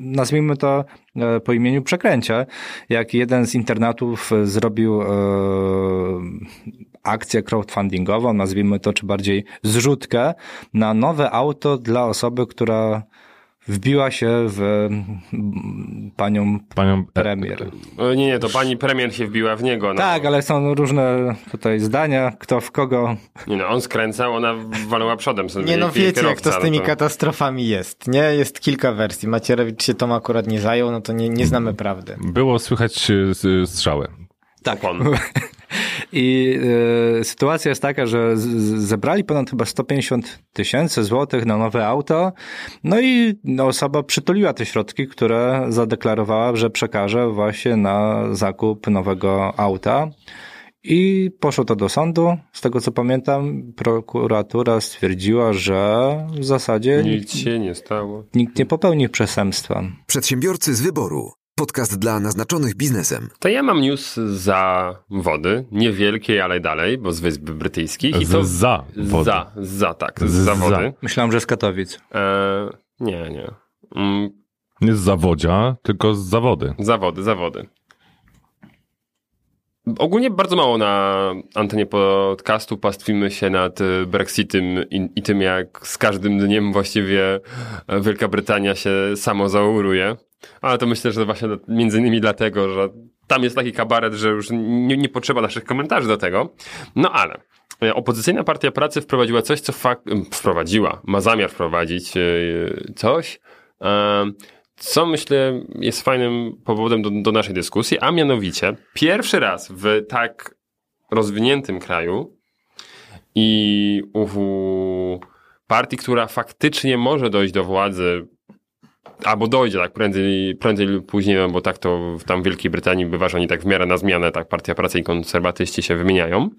nazwijmy 0.00 0.56
to 0.56 0.84
e, 1.16 1.40
po 1.40 1.52
imieniu 1.52 1.82
przekręcie, 1.82 2.46
jak 2.88 3.14
jeden 3.14 3.46
z 3.46 3.54
internatów 3.54 4.30
zrobił 4.44 5.02
akcję 7.02 7.42
crowdfundingową, 7.42 8.32
nazwijmy 8.32 8.80
to, 8.80 8.92
czy 8.92 9.06
bardziej 9.06 9.44
zrzutkę 9.62 10.34
na 10.74 10.94
nowe 10.94 11.30
auto 11.30 11.78
dla 11.78 12.06
osoby, 12.06 12.46
która 12.46 13.02
wbiła 13.68 14.10
się 14.10 14.46
w 14.48 14.88
panią, 16.16 16.58
panią 16.74 17.04
premier. 17.04 17.70
Nie, 17.98 18.26
nie, 18.26 18.38
to 18.38 18.48
pani 18.48 18.76
premier 18.76 19.14
się 19.14 19.26
wbiła 19.26 19.56
w 19.56 19.62
niego. 19.62 19.88
No. 19.88 19.98
Tak, 19.98 20.24
ale 20.24 20.42
są 20.42 20.74
różne 20.74 21.34
tutaj 21.50 21.80
zdania, 21.80 22.32
kto 22.38 22.60
w 22.60 22.70
kogo. 22.70 23.16
Nie 23.46 23.56
no, 23.56 23.68
on 23.68 23.80
skręcał, 23.80 24.34
ona 24.34 24.54
walała 24.88 25.16
przodem. 25.16 25.50
Sobie 25.50 25.64
nie 25.64 25.76
no, 25.76 25.90
wiecie 25.90 26.22
jak 26.22 26.40
to 26.40 26.52
z 26.52 26.58
tymi 26.58 26.76
no 26.76 26.82
to... 26.82 26.86
katastrofami 26.86 27.68
jest, 27.68 28.08
nie? 28.08 28.22
Jest 28.22 28.60
kilka 28.60 28.92
wersji. 28.92 29.28
Macierewicz 29.28 29.84
się 29.84 29.94
tą 29.94 30.14
akurat 30.14 30.46
nie 30.46 30.60
zajął, 30.60 30.90
no 30.90 31.00
to 31.00 31.12
nie, 31.12 31.28
nie 31.28 31.46
znamy 31.46 31.74
prawdy. 31.74 32.16
Było 32.20 32.58
słychać 32.58 33.12
strzały. 33.66 34.08
Tak. 34.62 34.78
I 36.12 36.58
y, 37.20 37.24
sytuacja 37.24 37.68
jest 37.68 37.82
taka, 37.82 38.06
że 38.06 38.36
z, 38.36 38.44
zebrali 38.88 39.24
ponad 39.24 39.50
chyba 39.50 39.64
150 39.64 40.38
tysięcy 40.52 41.04
złotych 41.04 41.46
na 41.46 41.56
nowe 41.56 41.86
auto, 41.86 42.32
no 42.84 43.00
i 43.00 43.34
osoba 43.60 44.02
przytuliła 44.02 44.52
te 44.52 44.66
środki, 44.66 45.06
które 45.06 45.66
zadeklarowała, 45.68 46.56
że 46.56 46.70
przekaże 46.70 47.28
właśnie 47.28 47.76
na 47.76 48.24
zakup 48.34 48.86
nowego 48.86 49.60
auta. 49.60 50.10
I 50.84 51.30
poszło 51.40 51.64
to 51.64 51.76
do 51.76 51.88
sądu. 51.88 52.36
Z 52.52 52.60
tego 52.60 52.80
co 52.80 52.92
pamiętam, 52.92 53.72
prokuratura 53.76 54.80
stwierdziła, 54.80 55.52
że 55.52 56.26
w 56.40 56.44
zasadzie 56.44 57.02
nic 57.04 57.34
się 57.36 57.58
nie 57.58 57.74
stało. 57.74 58.24
Nikt 58.34 58.58
nie 58.58 58.66
popełnił 58.66 59.10
przestępstwa. 59.10 59.82
Przedsiębiorcy 60.06 60.74
z 60.74 60.80
wyboru. 60.80 61.37
Podcast 61.58 61.98
dla 61.98 62.20
naznaczonych 62.20 62.74
biznesem. 62.74 63.28
To 63.38 63.48
ja 63.48 63.62
mam 63.62 63.80
news 63.80 64.14
za 64.16 64.94
wody, 65.10 65.64
niewielkiej, 65.72 66.40
ale 66.40 66.60
dalej, 66.60 66.98
bo 66.98 67.12
z 67.12 67.20
Wysp 67.20 67.42
Brytyjskich. 67.42 68.20
I 68.20 68.26
to 68.26 68.44
za 68.44 68.84
wody. 68.96 69.24
Za, 69.24 69.52
za 69.56 69.94
tak, 69.94 70.20
z 70.20 70.32
za 70.32 70.54
wody. 70.54 70.92
Myślałem, 71.02 71.32
że 71.32 71.40
z 71.40 71.46
Katowic. 71.46 71.98
E, 72.14 72.68
nie, 73.00 73.30
nie. 73.30 73.50
Mm. 73.96 74.30
Nie 74.80 74.94
z 74.94 74.98
zawodzia, 74.98 75.76
tylko 75.82 76.14
z 76.14 76.28
zawody. 76.28 76.74
Zawody, 76.78 77.22
zawody. 77.22 77.66
Ogólnie 79.98 80.30
bardzo 80.30 80.56
mało 80.56 80.78
na 80.78 81.24
antenie 81.54 81.86
podcastu 81.86 82.78
pastwimy 82.78 83.30
się 83.30 83.50
nad 83.50 83.78
Brexitem 84.06 84.64
i, 84.90 85.08
i, 85.16 85.22
tym, 85.22 85.40
jak 85.40 85.86
z 85.86 85.98
każdym 85.98 86.38
dniem 86.38 86.72
właściwie 86.72 87.40
Wielka 88.00 88.28
Brytania 88.28 88.74
się 88.74 88.92
samo 89.16 89.48
zauruje. 89.48 90.16
Ale 90.60 90.78
to 90.78 90.86
myślę, 90.86 91.12
że 91.12 91.24
właśnie 91.24 91.48
między 91.68 91.98
innymi 91.98 92.20
dlatego, 92.20 92.68
że 92.68 92.88
tam 93.26 93.42
jest 93.42 93.56
taki 93.56 93.72
kabaret, 93.72 94.14
że 94.14 94.28
już 94.28 94.50
nie, 94.50 94.96
nie 94.96 95.08
potrzeba 95.08 95.40
naszych 95.40 95.64
komentarzy 95.64 96.08
do 96.08 96.16
tego. 96.16 96.54
No 96.96 97.12
ale 97.12 97.40
e, 97.82 97.94
opozycyjna 97.94 98.44
partia 98.44 98.70
pracy 98.70 99.00
wprowadziła 99.00 99.42
coś, 99.42 99.60
co 99.60 99.72
fakt, 99.72 100.02
wprowadziła, 100.32 101.02
ma 101.04 101.20
zamiar 101.20 101.50
wprowadzić 101.50 102.16
e, 102.16 102.20
coś, 102.96 103.40
e, 103.82 104.30
co 104.76 105.06
myślę 105.06 105.64
jest 105.74 106.02
fajnym 106.02 106.52
powodem 106.64 107.02
do, 107.02 107.10
do 107.10 107.32
naszej 107.32 107.54
dyskusji, 107.54 107.98
a 107.98 108.10
mianowicie 108.10 108.76
pierwszy 108.94 109.40
raz 109.40 109.72
w 109.72 110.06
tak 110.08 110.54
rozwiniętym 111.10 111.80
kraju 111.80 112.36
i 113.34 114.02
u 114.14 114.28
partii, 115.66 115.96
która 115.96 116.26
faktycznie 116.26 116.98
może 116.98 117.30
dojść 117.30 117.52
do 117.54 117.64
władzy 117.64 118.28
albo 119.24 119.46
dojdzie 119.46 119.78
tak 119.78 119.92
prędzej, 119.92 120.56
prędzej 120.56 120.86
lub 120.86 121.06
później, 121.06 121.36
no 121.36 121.48
bo 121.48 121.60
tak 121.60 121.78
to 121.78 122.16
tam 122.26 122.42
w 122.42 122.44
Wielkiej 122.44 122.70
Brytanii 122.70 123.06
bywa, 123.06 123.28
że 123.28 123.36
oni 123.36 123.46
tak 123.46 123.62
w 123.62 123.66
miarę 123.66 123.86
na 123.86 123.96
zmianę, 123.96 124.32
tak 124.32 124.48
Partia 124.48 124.74
Pracy 124.74 124.98
i 124.98 125.02
konserwatyści 125.02 125.82
się 125.82 125.96
wymieniają. 125.96 126.50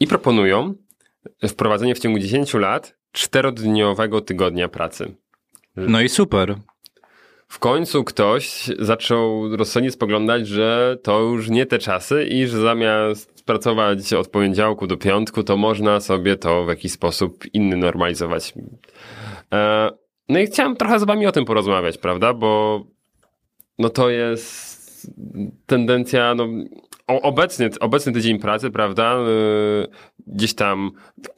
I 0.00 0.06
proponują 0.06 0.74
wprowadzenie 1.48 1.94
w 1.94 1.98
ciągu 1.98 2.18
10 2.18 2.54
lat 2.54 2.96
czterodniowego 3.12 4.20
tygodnia 4.20 4.68
pracy. 4.68 5.14
No 5.76 6.00
i 6.00 6.08
super. 6.08 6.56
W 7.48 7.58
końcu 7.58 8.04
ktoś 8.04 8.70
zaczął 8.78 9.56
rozsądnie 9.56 9.90
spoglądać, 9.90 10.48
że 10.48 10.98
to 11.02 11.20
już 11.20 11.48
nie 11.48 11.66
te 11.66 11.78
czasy 11.78 12.24
i 12.24 12.46
że 12.46 12.60
zamiast 12.60 13.44
pracować 13.44 14.12
od 14.12 14.28
poniedziałku 14.28 14.86
do 14.86 14.96
piątku, 14.96 15.42
to 15.42 15.56
można 15.56 16.00
sobie 16.00 16.36
to 16.36 16.64
w 16.64 16.68
jakiś 16.68 16.92
sposób 16.92 17.44
inny 17.52 17.76
normalizować. 17.76 18.54
E, 19.52 19.90
no 20.28 20.38
i 20.38 20.46
chciałem 20.46 20.76
trochę 20.76 21.00
z 21.00 21.04
wami 21.04 21.26
o 21.26 21.32
tym 21.32 21.44
porozmawiać, 21.44 21.98
prawda? 21.98 22.34
Bo 22.34 22.82
no 23.78 23.88
to 23.88 24.10
jest 24.10 24.78
tendencja, 25.66 26.34
no 26.34 26.48
obecny, 27.06 27.70
obecny 27.80 28.12
tydzień 28.12 28.38
pracy, 28.38 28.70
prawda? 28.70 29.18
Y, 29.18 29.88
gdzieś 30.26 30.54
tam 30.54 30.90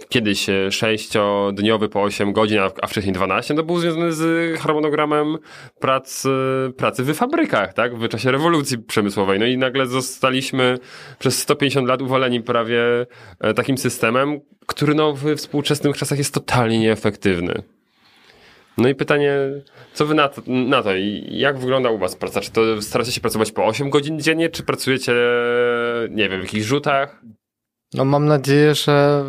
kiedyś 0.09 0.47
sześciodniowy 0.71 1.89
po 1.89 2.03
8 2.03 2.33
godzin, 2.33 2.59
a 2.83 2.87
wcześniej 2.87 3.13
12, 3.13 3.55
to 3.55 3.63
był 3.63 3.79
związany 3.79 4.13
z 4.13 4.59
harmonogramem 4.59 5.39
pracy, 5.81 6.29
pracy 6.77 7.05
w 7.05 7.15
fabrykach, 7.15 7.75
tak? 7.75 7.99
W 7.99 8.09
czasie 8.09 8.31
rewolucji 8.31 8.79
przemysłowej. 8.79 9.39
No 9.39 9.47
i 9.47 9.59
nagle 9.59 9.87
zostaliśmy 9.87 10.79
przez 11.19 11.39
150 11.39 11.89
lat 11.89 12.03
uwaleni 12.03 12.43
prawie 12.43 12.83
takim 13.57 13.79
systemem, 13.79 14.41
który 14.67 14.95
no 14.95 15.13
w 15.13 15.35
współczesnych 15.37 15.97
czasach 15.97 16.19
jest 16.19 16.35
totalnie 16.35 16.79
nieefektywny. 16.79 17.63
No 18.79 18.89
i 18.89 18.95
pytanie, 18.95 19.39
co 19.95 20.07
wy 20.07 20.15
na 20.15 20.29
to, 20.29 20.43
na 20.47 20.83
to 20.83 20.97
i 20.97 21.27
jak 21.31 21.59
wygląda 21.59 21.91
u 21.91 21.99
was 21.99 22.17
praca? 22.17 22.41
Czy 22.41 22.51
to 22.51 22.83
staracie 22.83 23.13
się 23.13 23.21
pracować 23.21 23.53
po 23.53 23.67
8 23.67 23.91
godzin 23.91 24.21
dziennie, 24.21 24.49
czy 24.49 24.63
pracujecie, 24.63 25.15
nie 26.11 26.29
wiem, 26.29 26.41
w 26.41 26.45
jakichś 26.45 26.67
rzutach? 26.67 27.23
No 27.95 28.05
mam 28.05 28.27
nadzieję, 28.27 28.75
że 28.75 29.25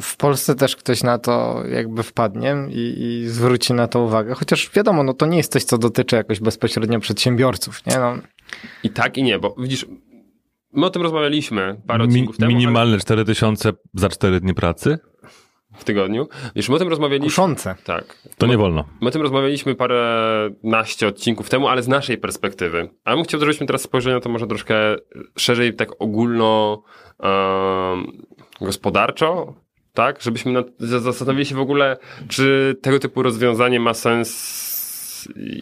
w 0.00 0.16
Polsce 0.16 0.54
też 0.54 0.76
ktoś 0.76 1.02
na 1.02 1.18
to 1.18 1.62
jakby 1.70 2.02
wpadnie 2.02 2.56
i, 2.70 2.94
i, 2.98 3.28
zwróci 3.28 3.74
na 3.74 3.88
to 3.88 4.02
uwagę. 4.02 4.34
Chociaż 4.34 4.70
wiadomo, 4.74 5.02
no 5.02 5.14
to 5.14 5.26
nie 5.26 5.36
jest 5.36 5.52
coś, 5.52 5.64
co 5.64 5.78
dotyczy 5.78 6.16
jakoś 6.16 6.40
bezpośrednio 6.40 7.00
przedsiębiorców, 7.00 7.86
nie? 7.86 7.98
No. 7.98 8.18
I 8.82 8.90
tak 8.90 9.18
i 9.18 9.22
nie, 9.22 9.38
bo 9.38 9.54
widzisz, 9.58 9.86
my 10.72 10.86
o 10.86 10.90
tym 10.90 11.02
rozmawialiśmy 11.02 11.76
parę 11.86 12.04
odcinków 12.04 12.36
Mi, 12.36 12.38
temu. 12.38 12.52
Minimalne 12.52 12.92
ale... 12.92 13.00
4000 13.00 13.72
za 13.94 14.08
4 14.08 14.40
dni 14.40 14.54
pracy? 14.54 14.98
W 15.78 15.84
tygodniu. 15.84 16.28
Już 16.54 16.68
my 16.68 16.74
o 16.74 16.78
tym 16.78 16.88
rozmawialiśmy. 16.88 17.26
Kuszące. 17.26 17.74
Tak. 17.84 18.18
To 18.38 18.46
nie 18.46 18.58
wolno. 18.58 18.84
My 19.00 19.08
o 19.08 19.10
tym 19.10 19.22
rozmawialiśmy 19.22 19.74
parę 19.74 20.50
naście 20.62 21.08
odcinków 21.08 21.50
temu, 21.50 21.68
ale 21.68 21.82
z 21.82 21.88
naszej 21.88 22.18
perspektywy. 22.18 22.88
A 23.04 23.10
ja 23.10 23.16
bym 23.16 23.24
chciał, 23.24 23.40
żebyśmy 23.40 23.66
teraz 23.66 23.82
spojrzeli 23.82 24.14
na 24.14 24.20
to 24.20 24.28
może 24.28 24.46
troszkę 24.46 24.74
szerzej, 25.38 25.74
tak 25.74 25.88
ogólno 25.98 26.82
gospodarczo, 28.60 29.54
tak? 29.94 30.22
Żebyśmy 30.22 30.52
nad, 30.52 30.66
zastanowili 30.78 31.46
się 31.46 31.54
w 31.54 31.60
ogóle, 31.60 31.96
czy 32.28 32.76
tego 32.82 32.98
typu 32.98 33.22
rozwiązanie 33.22 33.80
ma 33.80 33.94
sens 33.94 34.66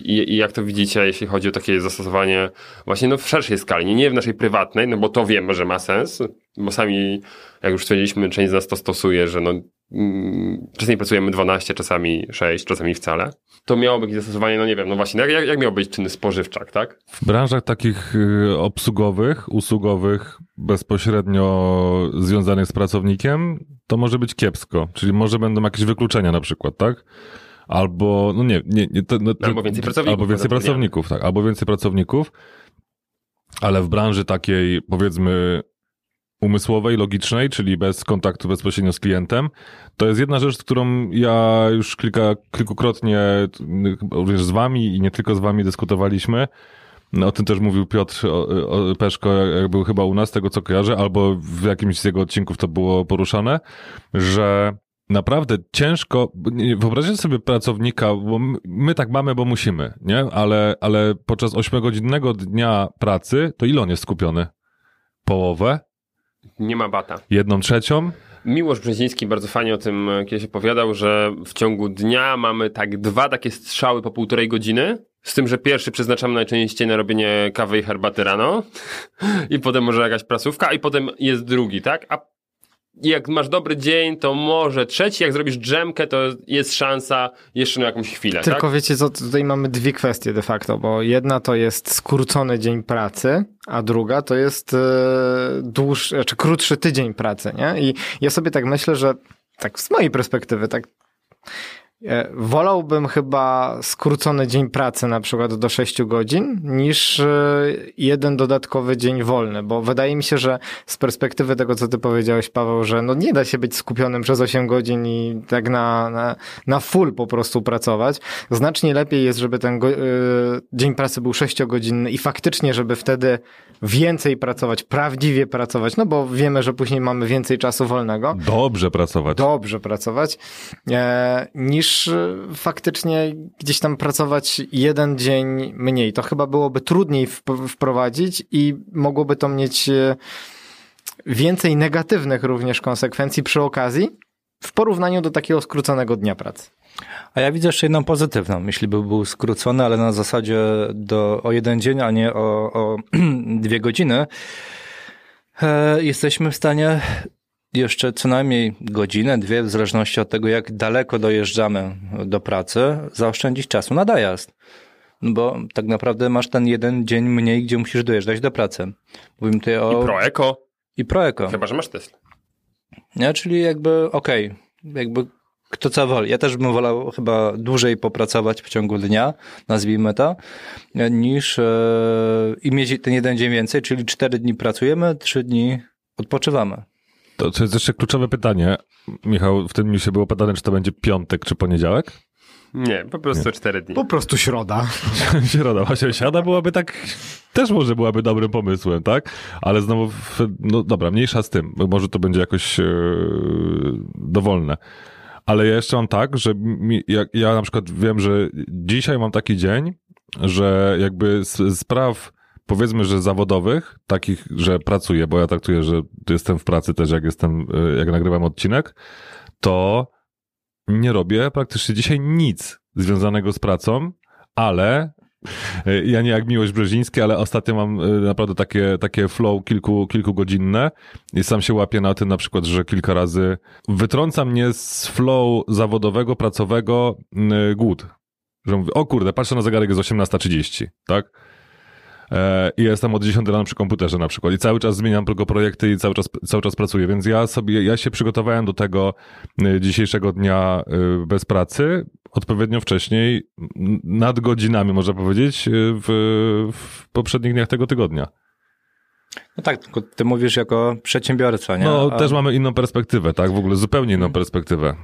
i, 0.04 0.32
i, 0.32 0.36
jak 0.36 0.52
to 0.52 0.64
widzicie, 0.64 1.06
jeśli 1.06 1.26
chodzi 1.26 1.48
o 1.48 1.52
takie 1.52 1.80
zastosowanie 1.80 2.50
właśnie 2.86 3.08
no, 3.08 3.18
w 3.18 3.28
szerszej 3.28 3.58
skali, 3.58 3.94
nie, 3.94 4.10
w 4.10 4.14
naszej 4.14 4.34
prywatnej, 4.34 4.88
no 4.88 4.96
bo 4.96 5.08
to 5.08 5.26
wiemy, 5.26 5.54
że 5.54 5.64
ma 5.64 5.78
sens, 5.78 6.22
bo 6.56 6.70
sami, 6.70 7.20
jak 7.62 7.72
już 7.72 7.82
stwierdziliśmy, 7.82 8.30
część 8.30 8.50
z 8.50 8.52
nas 8.52 8.66
to 8.66 8.76
stosuje, 8.76 9.28
że 9.28 9.40
no, 9.40 9.50
czasami 10.78 10.96
pracujemy 10.96 11.30
12, 11.30 11.74
czasami 11.74 12.26
6, 12.30 12.64
czasami 12.64 12.94
wcale. 12.94 13.30
To 13.64 13.76
miałoby 13.76 14.06
jakieś 14.06 14.16
zastosowanie, 14.16 14.58
no 14.58 14.66
nie 14.66 14.76
wiem, 14.76 14.88
no 14.88 14.96
właśnie, 14.96 15.20
jak, 15.20 15.30
jak, 15.30 15.46
jak 15.46 15.58
miał 15.58 15.72
być 15.72 15.90
czynny 15.90 16.10
spożywczak, 16.10 16.70
tak? 16.70 16.98
W 17.06 17.26
branżach 17.26 17.62
takich 17.62 18.14
y, 18.14 18.58
obsługowych, 18.58 19.52
usługowych, 19.52 20.38
bezpośrednio 20.56 22.10
związanych 22.14 22.66
z 22.66 22.72
pracownikiem, 22.72 23.64
to 23.86 23.96
może 23.96 24.18
być 24.18 24.34
kiepsko, 24.34 24.88
czyli 24.94 25.12
może 25.12 25.38
będą 25.38 25.62
jakieś 25.62 25.84
wykluczenia 25.84 26.32
na 26.32 26.40
przykład, 26.40 26.76
tak? 26.76 27.04
Albo, 27.68 28.32
no 28.36 28.44
nie, 28.44 28.62
nie, 28.66 28.86
nie 28.90 29.02
to, 29.02 29.18
no, 29.20 29.32
albo 29.42 29.62
więcej 29.62 29.82
pracowników. 29.82 30.20
Albo 30.20 30.26
więcej 30.26 30.48
pracowników, 30.48 31.08
tak, 31.08 31.24
albo 31.24 31.42
więcej 31.42 31.66
pracowników, 31.66 32.32
ale 33.60 33.82
w 33.82 33.88
branży 33.88 34.24
takiej, 34.24 34.82
powiedzmy, 34.82 35.62
umysłowej, 36.44 36.96
logicznej, 36.96 37.48
czyli 37.48 37.76
bez 37.76 38.04
kontaktu 38.04 38.48
bezpośrednio 38.48 38.92
z 38.92 39.00
klientem. 39.00 39.48
To 39.96 40.06
jest 40.06 40.20
jedna 40.20 40.38
rzecz, 40.38 40.58
którą 40.58 41.10
ja 41.10 41.66
już 41.70 41.96
kilka, 41.96 42.34
kilkukrotnie 42.56 43.18
również 44.10 44.42
z 44.42 44.50
wami 44.50 44.96
i 44.96 45.00
nie 45.00 45.10
tylko 45.10 45.34
z 45.34 45.38
wami 45.38 45.64
dyskutowaliśmy. 45.64 46.48
No, 47.12 47.26
o 47.26 47.32
tym 47.32 47.44
też 47.44 47.60
mówił 47.60 47.86
Piotr 47.86 48.26
o, 48.26 48.48
o 48.68 48.94
Peszko, 48.94 49.32
jak 49.32 49.68
był 49.68 49.84
chyba 49.84 50.04
u 50.04 50.14
nas, 50.14 50.30
tego 50.30 50.50
co 50.50 50.62
kojarzę, 50.62 50.96
albo 50.96 51.34
w 51.34 51.62
jakimś 51.62 51.98
z 51.98 52.04
jego 52.04 52.20
odcinków 52.20 52.56
to 52.56 52.68
było 52.68 53.04
poruszane, 53.04 53.60
że 54.14 54.76
naprawdę 55.10 55.56
ciężko, 55.72 56.32
wyobraźcie 56.78 57.16
sobie 57.16 57.38
pracownika, 57.38 58.14
bo 58.14 58.38
my 58.64 58.94
tak 58.94 59.10
mamy, 59.10 59.34
bo 59.34 59.44
musimy, 59.44 59.94
nie? 60.00 60.18
Ale, 60.18 60.74
ale 60.80 61.14
podczas 61.26 61.54
ośmiogodzinnego 61.54 62.32
dnia 62.32 62.88
pracy, 62.98 63.52
to 63.56 63.66
ile 63.66 63.82
on 63.82 63.90
jest 63.90 64.02
skupiony? 64.02 64.46
Połowę? 65.24 65.80
Nie 66.58 66.76
ma 66.76 66.88
bata. 66.88 67.16
Jedną 67.30 67.60
trzecią? 67.60 68.10
Miłosz 68.44 68.80
Brzeziński 68.80 69.26
bardzo 69.26 69.48
fajnie 69.48 69.74
o 69.74 69.78
tym 69.78 70.10
kiedyś 70.28 70.44
opowiadał, 70.44 70.94
że 70.94 71.34
w 71.46 71.52
ciągu 71.52 71.88
dnia 71.88 72.36
mamy 72.36 72.70
tak 72.70 73.00
dwa 73.00 73.28
takie 73.28 73.50
strzały 73.50 74.02
po 74.02 74.10
półtorej 74.10 74.48
godziny, 74.48 74.98
z 75.22 75.34
tym, 75.34 75.48
że 75.48 75.58
pierwszy 75.58 75.90
przeznaczamy 75.90 76.34
najczęściej 76.34 76.88
na 76.88 76.96
robienie 76.96 77.50
kawy 77.54 77.78
i 77.78 77.82
herbaty 77.82 78.24
rano 78.24 78.62
i 79.50 79.58
potem 79.58 79.84
może 79.84 80.02
jakaś 80.02 80.24
prasówka 80.24 80.72
i 80.72 80.78
potem 80.78 81.10
jest 81.18 81.44
drugi, 81.44 81.82
tak? 81.82 82.06
A 82.08 82.33
jak 83.02 83.28
masz 83.28 83.48
dobry 83.48 83.76
dzień, 83.76 84.16
to 84.16 84.34
może 84.34 84.86
trzeci, 84.86 85.24
jak 85.24 85.32
zrobisz 85.32 85.56
drzemkę, 85.56 86.06
to 86.06 86.18
jest 86.46 86.74
szansa 86.74 87.30
jeszcze 87.54 87.80
na 87.80 87.86
jakąś 87.86 88.14
chwilę. 88.14 88.40
Tylko 88.40 88.60
tak? 88.60 88.72
wiecie 88.72 88.96
co, 88.96 89.10
tutaj 89.10 89.44
mamy 89.44 89.68
dwie 89.68 89.92
kwestie 89.92 90.32
de 90.32 90.42
facto, 90.42 90.78
bo 90.78 91.02
jedna 91.02 91.40
to 91.40 91.54
jest 91.54 91.94
skrócony 91.94 92.58
dzień 92.58 92.82
pracy, 92.82 93.44
a 93.66 93.82
druga 93.82 94.22
to 94.22 94.34
jest 94.34 94.74
e, 94.74 94.78
dłuższy, 95.62 96.24
czy 96.24 96.36
krótszy 96.36 96.76
tydzień 96.76 97.14
pracy, 97.14 97.52
nie? 97.58 97.80
I 97.80 97.94
ja 98.20 98.30
sobie 98.30 98.50
tak 98.50 98.64
myślę, 98.64 98.96
że 98.96 99.14
tak 99.58 99.80
z 99.80 99.90
mojej 99.90 100.10
perspektywy, 100.10 100.68
tak 100.68 100.88
wolałbym 102.34 103.06
chyba 103.06 103.78
skrócony 103.82 104.46
dzień 104.46 104.70
pracy 104.70 105.06
na 105.06 105.20
przykład 105.20 105.54
do 105.54 105.68
6 105.68 106.02
godzin 106.02 106.60
niż 106.64 107.20
e, 107.20 107.26
jeden 107.96 108.36
dodatkowy 108.36 108.96
dzień 108.96 109.22
wolny, 109.22 109.62
bo 109.62 109.82
wydaje 109.82 110.16
mi 110.16 110.22
się, 110.22 110.38
że 110.38 110.58
z 110.86 110.96
perspektywy 110.96 111.56
tego, 111.56 111.74
co 111.74 111.88
ty 111.88 111.98
powiedziałeś, 111.98 112.50
Paweł, 112.50 112.84
że 112.84 113.02
no 113.02 113.14
nie 113.14 113.32
da 113.32 113.44
się 113.44 113.58
być 113.58 113.76
skupionym 113.76 114.22
przez 114.22 114.40
8 114.40 114.66
godzin 114.66 115.06
i 115.06 115.42
tak 115.48 115.68
na, 115.68 116.10
na, 116.10 116.36
na 116.66 116.80
full 116.80 117.14
po 117.14 117.26
prostu 117.26 117.62
pracować. 117.62 118.20
Znacznie 118.50 118.94
lepiej 118.94 119.24
jest, 119.24 119.38
żeby 119.38 119.58
ten 119.58 119.78
go, 119.78 119.90
y, 119.90 119.94
dzień 120.72 120.94
pracy 120.94 121.20
był 121.20 121.32
6-godzinny 121.32 122.10
i 122.10 122.18
faktycznie, 122.18 122.74
żeby 122.74 122.96
wtedy 122.96 123.38
więcej 123.82 124.36
pracować, 124.36 124.82
prawdziwie 124.82 125.46
pracować, 125.46 125.96
no 125.96 126.06
bo 126.06 126.26
wiemy, 126.28 126.62
że 126.62 126.72
później 126.72 127.00
mamy 127.00 127.26
więcej 127.26 127.58
czasu 127.58 127.86
wolnego. 127.86 128.36
Dobrze 128.46 128.90
pracować. 128.90 129.36
Dobrze 129.36 129.80
pracować, 129.80 130.38
e, 130.90 131.48
niż 131.54 131.93
e, 132.08 132.54
faktycznie 132.54 133.34
gdzieś 133.58 133.78
tam 133.78 133.96
pracować 133.96 134.62
jeden 134.72 135.18
dzień 135.18 135.72
mniej. 135.76 136.12
To 136.12 136.22
chyba 136.22 136.46
byłoby 136.46 136.80
trudniej 136.80 137.26
wprowadzić 137.68 138.42
i 138.50 138.74
mogłoby 138.92 139.36
to 139.36 139.48
mieć 139.48 139.88
e, 139.88 140.16
więcej 141.26 141.76
negatywnych 141.76 142.44
również 142.44 142.80
konsekwencji 142.80 143.42
przy 143.42 143.62
okazji 143.62 144.10
w 144.62 144.72
porównaniu 144.72 145.20
do 145.20 145.30
takiego 145.30 145.60
skróconego 145.60 146.16
dnia 146.16 146.34
pracy. 146.34 146.70
A 147.34 147.40
ja 147.40 147.52
widzę 147.52 147.68
jeszcze 147.68 147.86
jedną 147.86 148.04
pozytywną, 148.04 148.66
jeśli 148.66 148.88
by 148.88 149.02
był 149.02 149.24
skrócony, 149.24 149.84
ale 149.84 149.96
na 149.96 150.12
zasadzie 150.12 150.58
do, 150.94 151.40
o 151.42 151.52
jeden 151.52 151.80
dzień, 151.80 152.00
a 152.00 152.10
nie 152.10 152.34
o, 152.34 152.72
o 152.72 152.96
dwie 153.66 153.80
godziny. 153.80 154.26
E, 155.62 156.02
jesteśmy 156.02 156.50
w 156.50 156.56
stanie 156.56 157.00
jeszcze 157.74 158.12
co 158.12 158.28
najmniej 158.28 158.74
godzinę, 158.80 159.38
dwie, 159.38 159.62
w 159.62 159.70
zależności 159.70 160.20
od 160.20 160.28
tego, 160.28 160.48
jak 160.48 160.72
daleko 160.72 161.18
dojeżdżamy 161.18 161.96
do 162.26 162.40
pracy, 162.40 162.98
zaoszczędzić 163.12 163.68
czasu 163.68 163.94
na 163.94 164.04
dojazd. 164.04 164.54
No 165.22 165.32
bo 165.32 165.58
tak 165.74 165.86
naprawdę 165.86 166.28
masz 166.28 166.48
ten 166.48 166.66
jeden 166.66 167.06
dzień 167.06 167.24
mniej, 167.24 167.64
gdzie 167.64 167.78
musisz 167.78 168.04
dojeżdżać 168.04 168.40
do 168.40 168.50
pracy. 168.50 168.92
Mówimy 169.40 169.60
tutaj 169.60 169.78
o... 169.78 170.02
I 170.02 170.04
proeko. 170.04 170.66
I 170.96 171.04
proeko. 171.04 171.48
Chyba, 171.48 171.66
że 171.66 171.74
masz 171.74 171.88
Tesla. 171.88 172.18
Nie, 173.16 173.32
czyli 173.32 173.62
jakby 173.62 174.10
okej, 174.12 174.46
okay, 174.46 174.92
jakby 174.94 175.26
kto 175.70 175.90
co 175.90 176.06
woli. 176.06 176.30
Ja 176.30 176.38
też 176.38 176.56
bym 176.56 176.72
wolał 176.72 177.10
chyba 177.10 177.52
dłużej 177.56 177.96
popracować 177.96 178.62
w 178.62 178.68
ciągu 178.68 178.98
dnia, 178.98 179.34
nazwijmy 179.68 180.14
to, 180.14 180.36
niż 181.10 181.58
e, 181.58 181.64
i 182.62 182.70
mieć 182.70 183.02
ten 183.02 183.14
jeden 183.14 183.36
dzień 183.36 183.50
więcej, 183.50 183.82
czyli 183.82 184.04
cztery 184.04 184.38
dni 184.38 184.54
pracujemy, 184.54 185.14
trzy 185.14 185.42
dni 185.44 185.78
odpoczywamy. 186.16 186.82
To, 187.36 187.50
to 187.50 187.64
jest 187.64 187.74
jeszcze 187.74 187.94
kluczowe 187.94 188.28
pytanie. 188.28 188.76
Michał, 189.24 189.68
w 189.68 189.72
tym 189.72 189.90
mi 189.90 190.00
się 190.00 190.12
było 190.12 190.26
pytane, 190.26 190.54
czy 190.54 190.62
to 190.62 190.72
będzie 190.72 190.92
piątek, 190.92 191.44
czy 191.44 191.54
poniedziałek? 191.54 192.12
Nie, 192.74 193.04
po 193.10 193.18
prostu 193.18 193.48
nie. 193.48 193.52
cztery 193.52 193.82
dni. 193.82 193.94
Po 193.94 194.04
prostu 194.04 194.36
środa. 194.36 194.86
środa. 195.52 195.84
Właśnie 195.84 196.12
środa 196.12 196.42
byłaby 196.42 196.72
tak, 196.72 197.06
też 197.52 197.70
może 197.70 197.96
byłaby 197.96 198.22
dobrym 198.22 198.50
pomysłem, 198.50 199.02
tak? 199.02 199.30
Ale 199.62 199.82
znowu, 199.82 200.12
no 200.60 200.82
dobra, 200.82 201.10
mniejsza 201.10 201.42
z 201.42 201.50
tym. 201.50 201.74
Może 201.90 202.08
to 202.08 202.18
będzie 202.18 202.40
jakoś 202.40 202.78
yy, 202.78 202.84
dowolne. 204.14 204.76
Ale 205.46 205.66
ja 205.66 205.74
jeszcze 205.74 205.96
mam 205.96 206.08
tak, 206.08 206.38
że 206.38 206.54
mi, 206.54 207.02
ja, 207.08 207.24
ja 207.34 207.54
na 207.54 207.62
przykład 207.62 207.90
wiem, 207.90 208.20
że 208.20 208.48
dzisiaj 208.68 209.18
mam 209.18 209.30
taki 209.30 209.56
dzień, 209.56 209.92
że 210.40 210.96
jakby 211.00 211.44
z 211.44 211.78
spraw 211.78 212.32
powiedzmy, 212.66 213.04
że 213.04 213.22
zawodowych, 213.22 213.98
takich, 214.06 214.46
że 214.50 214.78
pracuję, 214.78 215.26
bo 215.26 215.38
ja 215.40 215.46
traktuję, 215.46 215.82
że 215.82 216.02
jestem 216.30 216.58
w 216.58 216.64
pracy 216.64 216.94
też, 216.94 217.10
jak 217.10 217.24
jestem, 217.24 217.66
e, 217.74 217.98
jak 217.98 218.08
nagrywam 218.08 218.44
odcinek, 218.44 218.94
to 219.60 220.06
nie 220.88 221.12
robię 221.12 221.50
praktycznie 221.50 221.94
dzisiaj 221.94 222.20
nic 222.20 222.80
związanego 222.96 223.52
z 223.52 223.58
pracą, 223.58 224.12
ale 224.54 225.12
e, 225.86 226.04
ja 226.04 226.22
nie 226.22 226.30
jak 226.30 226.46
Miłość 226.46 226.72
Brzeziński, 226.72 227.20
ale 227.20 227.38
ostatnio 227.38 227.74
mam 227.74 228.00
e, 228.00 228.06
naprawdę 228.06 228.54
takie, 228.54 228.98
takie 229.00 229.28
flow 229.28 229.64
kilku, 229.64 230.06
kilkugodzinne 230.06 230.90
i 231.32 231.44
sam 231.44 231.62
się 231.62 231.74
łapię 231.74 232.00
na 232.00 232.14
tym 232.14 232.28
na 232.28 232.36
przykład, 232.36 232.64
że 232.64 232.84
kilka 232.84 233.14
razy 233.14 233.58
wytrąca 233.88 234.44
mnie 234.44 234.72
z 234.72 235.06
flow 235.06 235.64
zawodowego, 235.68 236.36
pracowego 236.36 237.16
głód. 237.76 238.06
Że 238.66 238.76
mówię, 238.76 238.94
o 238.94 239.06
kurde, 239.06 239.32
patrzę 239.32 239.54
na 239.54 239.62
zegarek, 239.62 239.88
jest 239.88 240.00
18.30, 240.00 240.86
tak? 241.06 241.53
E, 242.34 242.70
i 242.76 242.82
jestem 242.82 243.14
od 243.14 243.24
10 243.24 243.48
rano 243.48 243.64
przy 243.64 243.74
komputerze 243.74 244.18
na 244.18 244.28
przykład 244.28 244.54
i 244.54 244.58
cały 244.58 244.80
czas 244.80 244.96
zmieniam 244.96 245.24
tylko 245.24 245.46
projekty 245.46 245.90
i 245.90 245.96
cały 245.96 246.14
czas, 246.14 246.28
cały 246.46 246.62
czas 246.62 246.76
pracuję, 246.76 247.06
więc 247.06 247.26
ja 247.26 247.46
sobie, 247.46 247.82
ja 247.82 247.96
się 247.96 248.10
przygotowałem 248.10 248.64
do 248.64 248.72
tego 248.72 249.14
e, 249.64 249.80
dzisiejszego 249.80 250.32
dnia 250.32 250.82
e, 250.86 251.26
bez 251.26 251.44
pracy 251.44 252.06
odpowiednio 252.30 252.80
wcześniej, 252.80 253.42
nad 254.04 254.40
godzinami 254.40 254.92
można 254.92 255.14
powiedzieć, 255.14 255.68
w, 255.72 256.70
w 256.72 257.08
poprzednich 257.08 257.52
dniach 257.52 257.68
tego 257.68 257.86
tygodnia. 257.86 258.28
No 259.56 259.62
tak, 259.62 259.78
tylko 259.78 260.02
ty 260.02 260.24
mówisz 260.24 260.56
jako 260.56 260.96
przedsiębiorca, 261.02 261.76
nie? 261.76 261.84
No, 261.84 262.10
A... 262.12 262.18
też 262.18 262.32
mamy 262.32 262.54
inną 262.54 262.74
perspektywę, 262.74 263.32
tak? 263.32 263.52
W 263.52 263.58
ogóle 263.58 263.76
zupełnie 263.76 264.14
inną 264.14 264.32
perspektywę. 264.32 264.94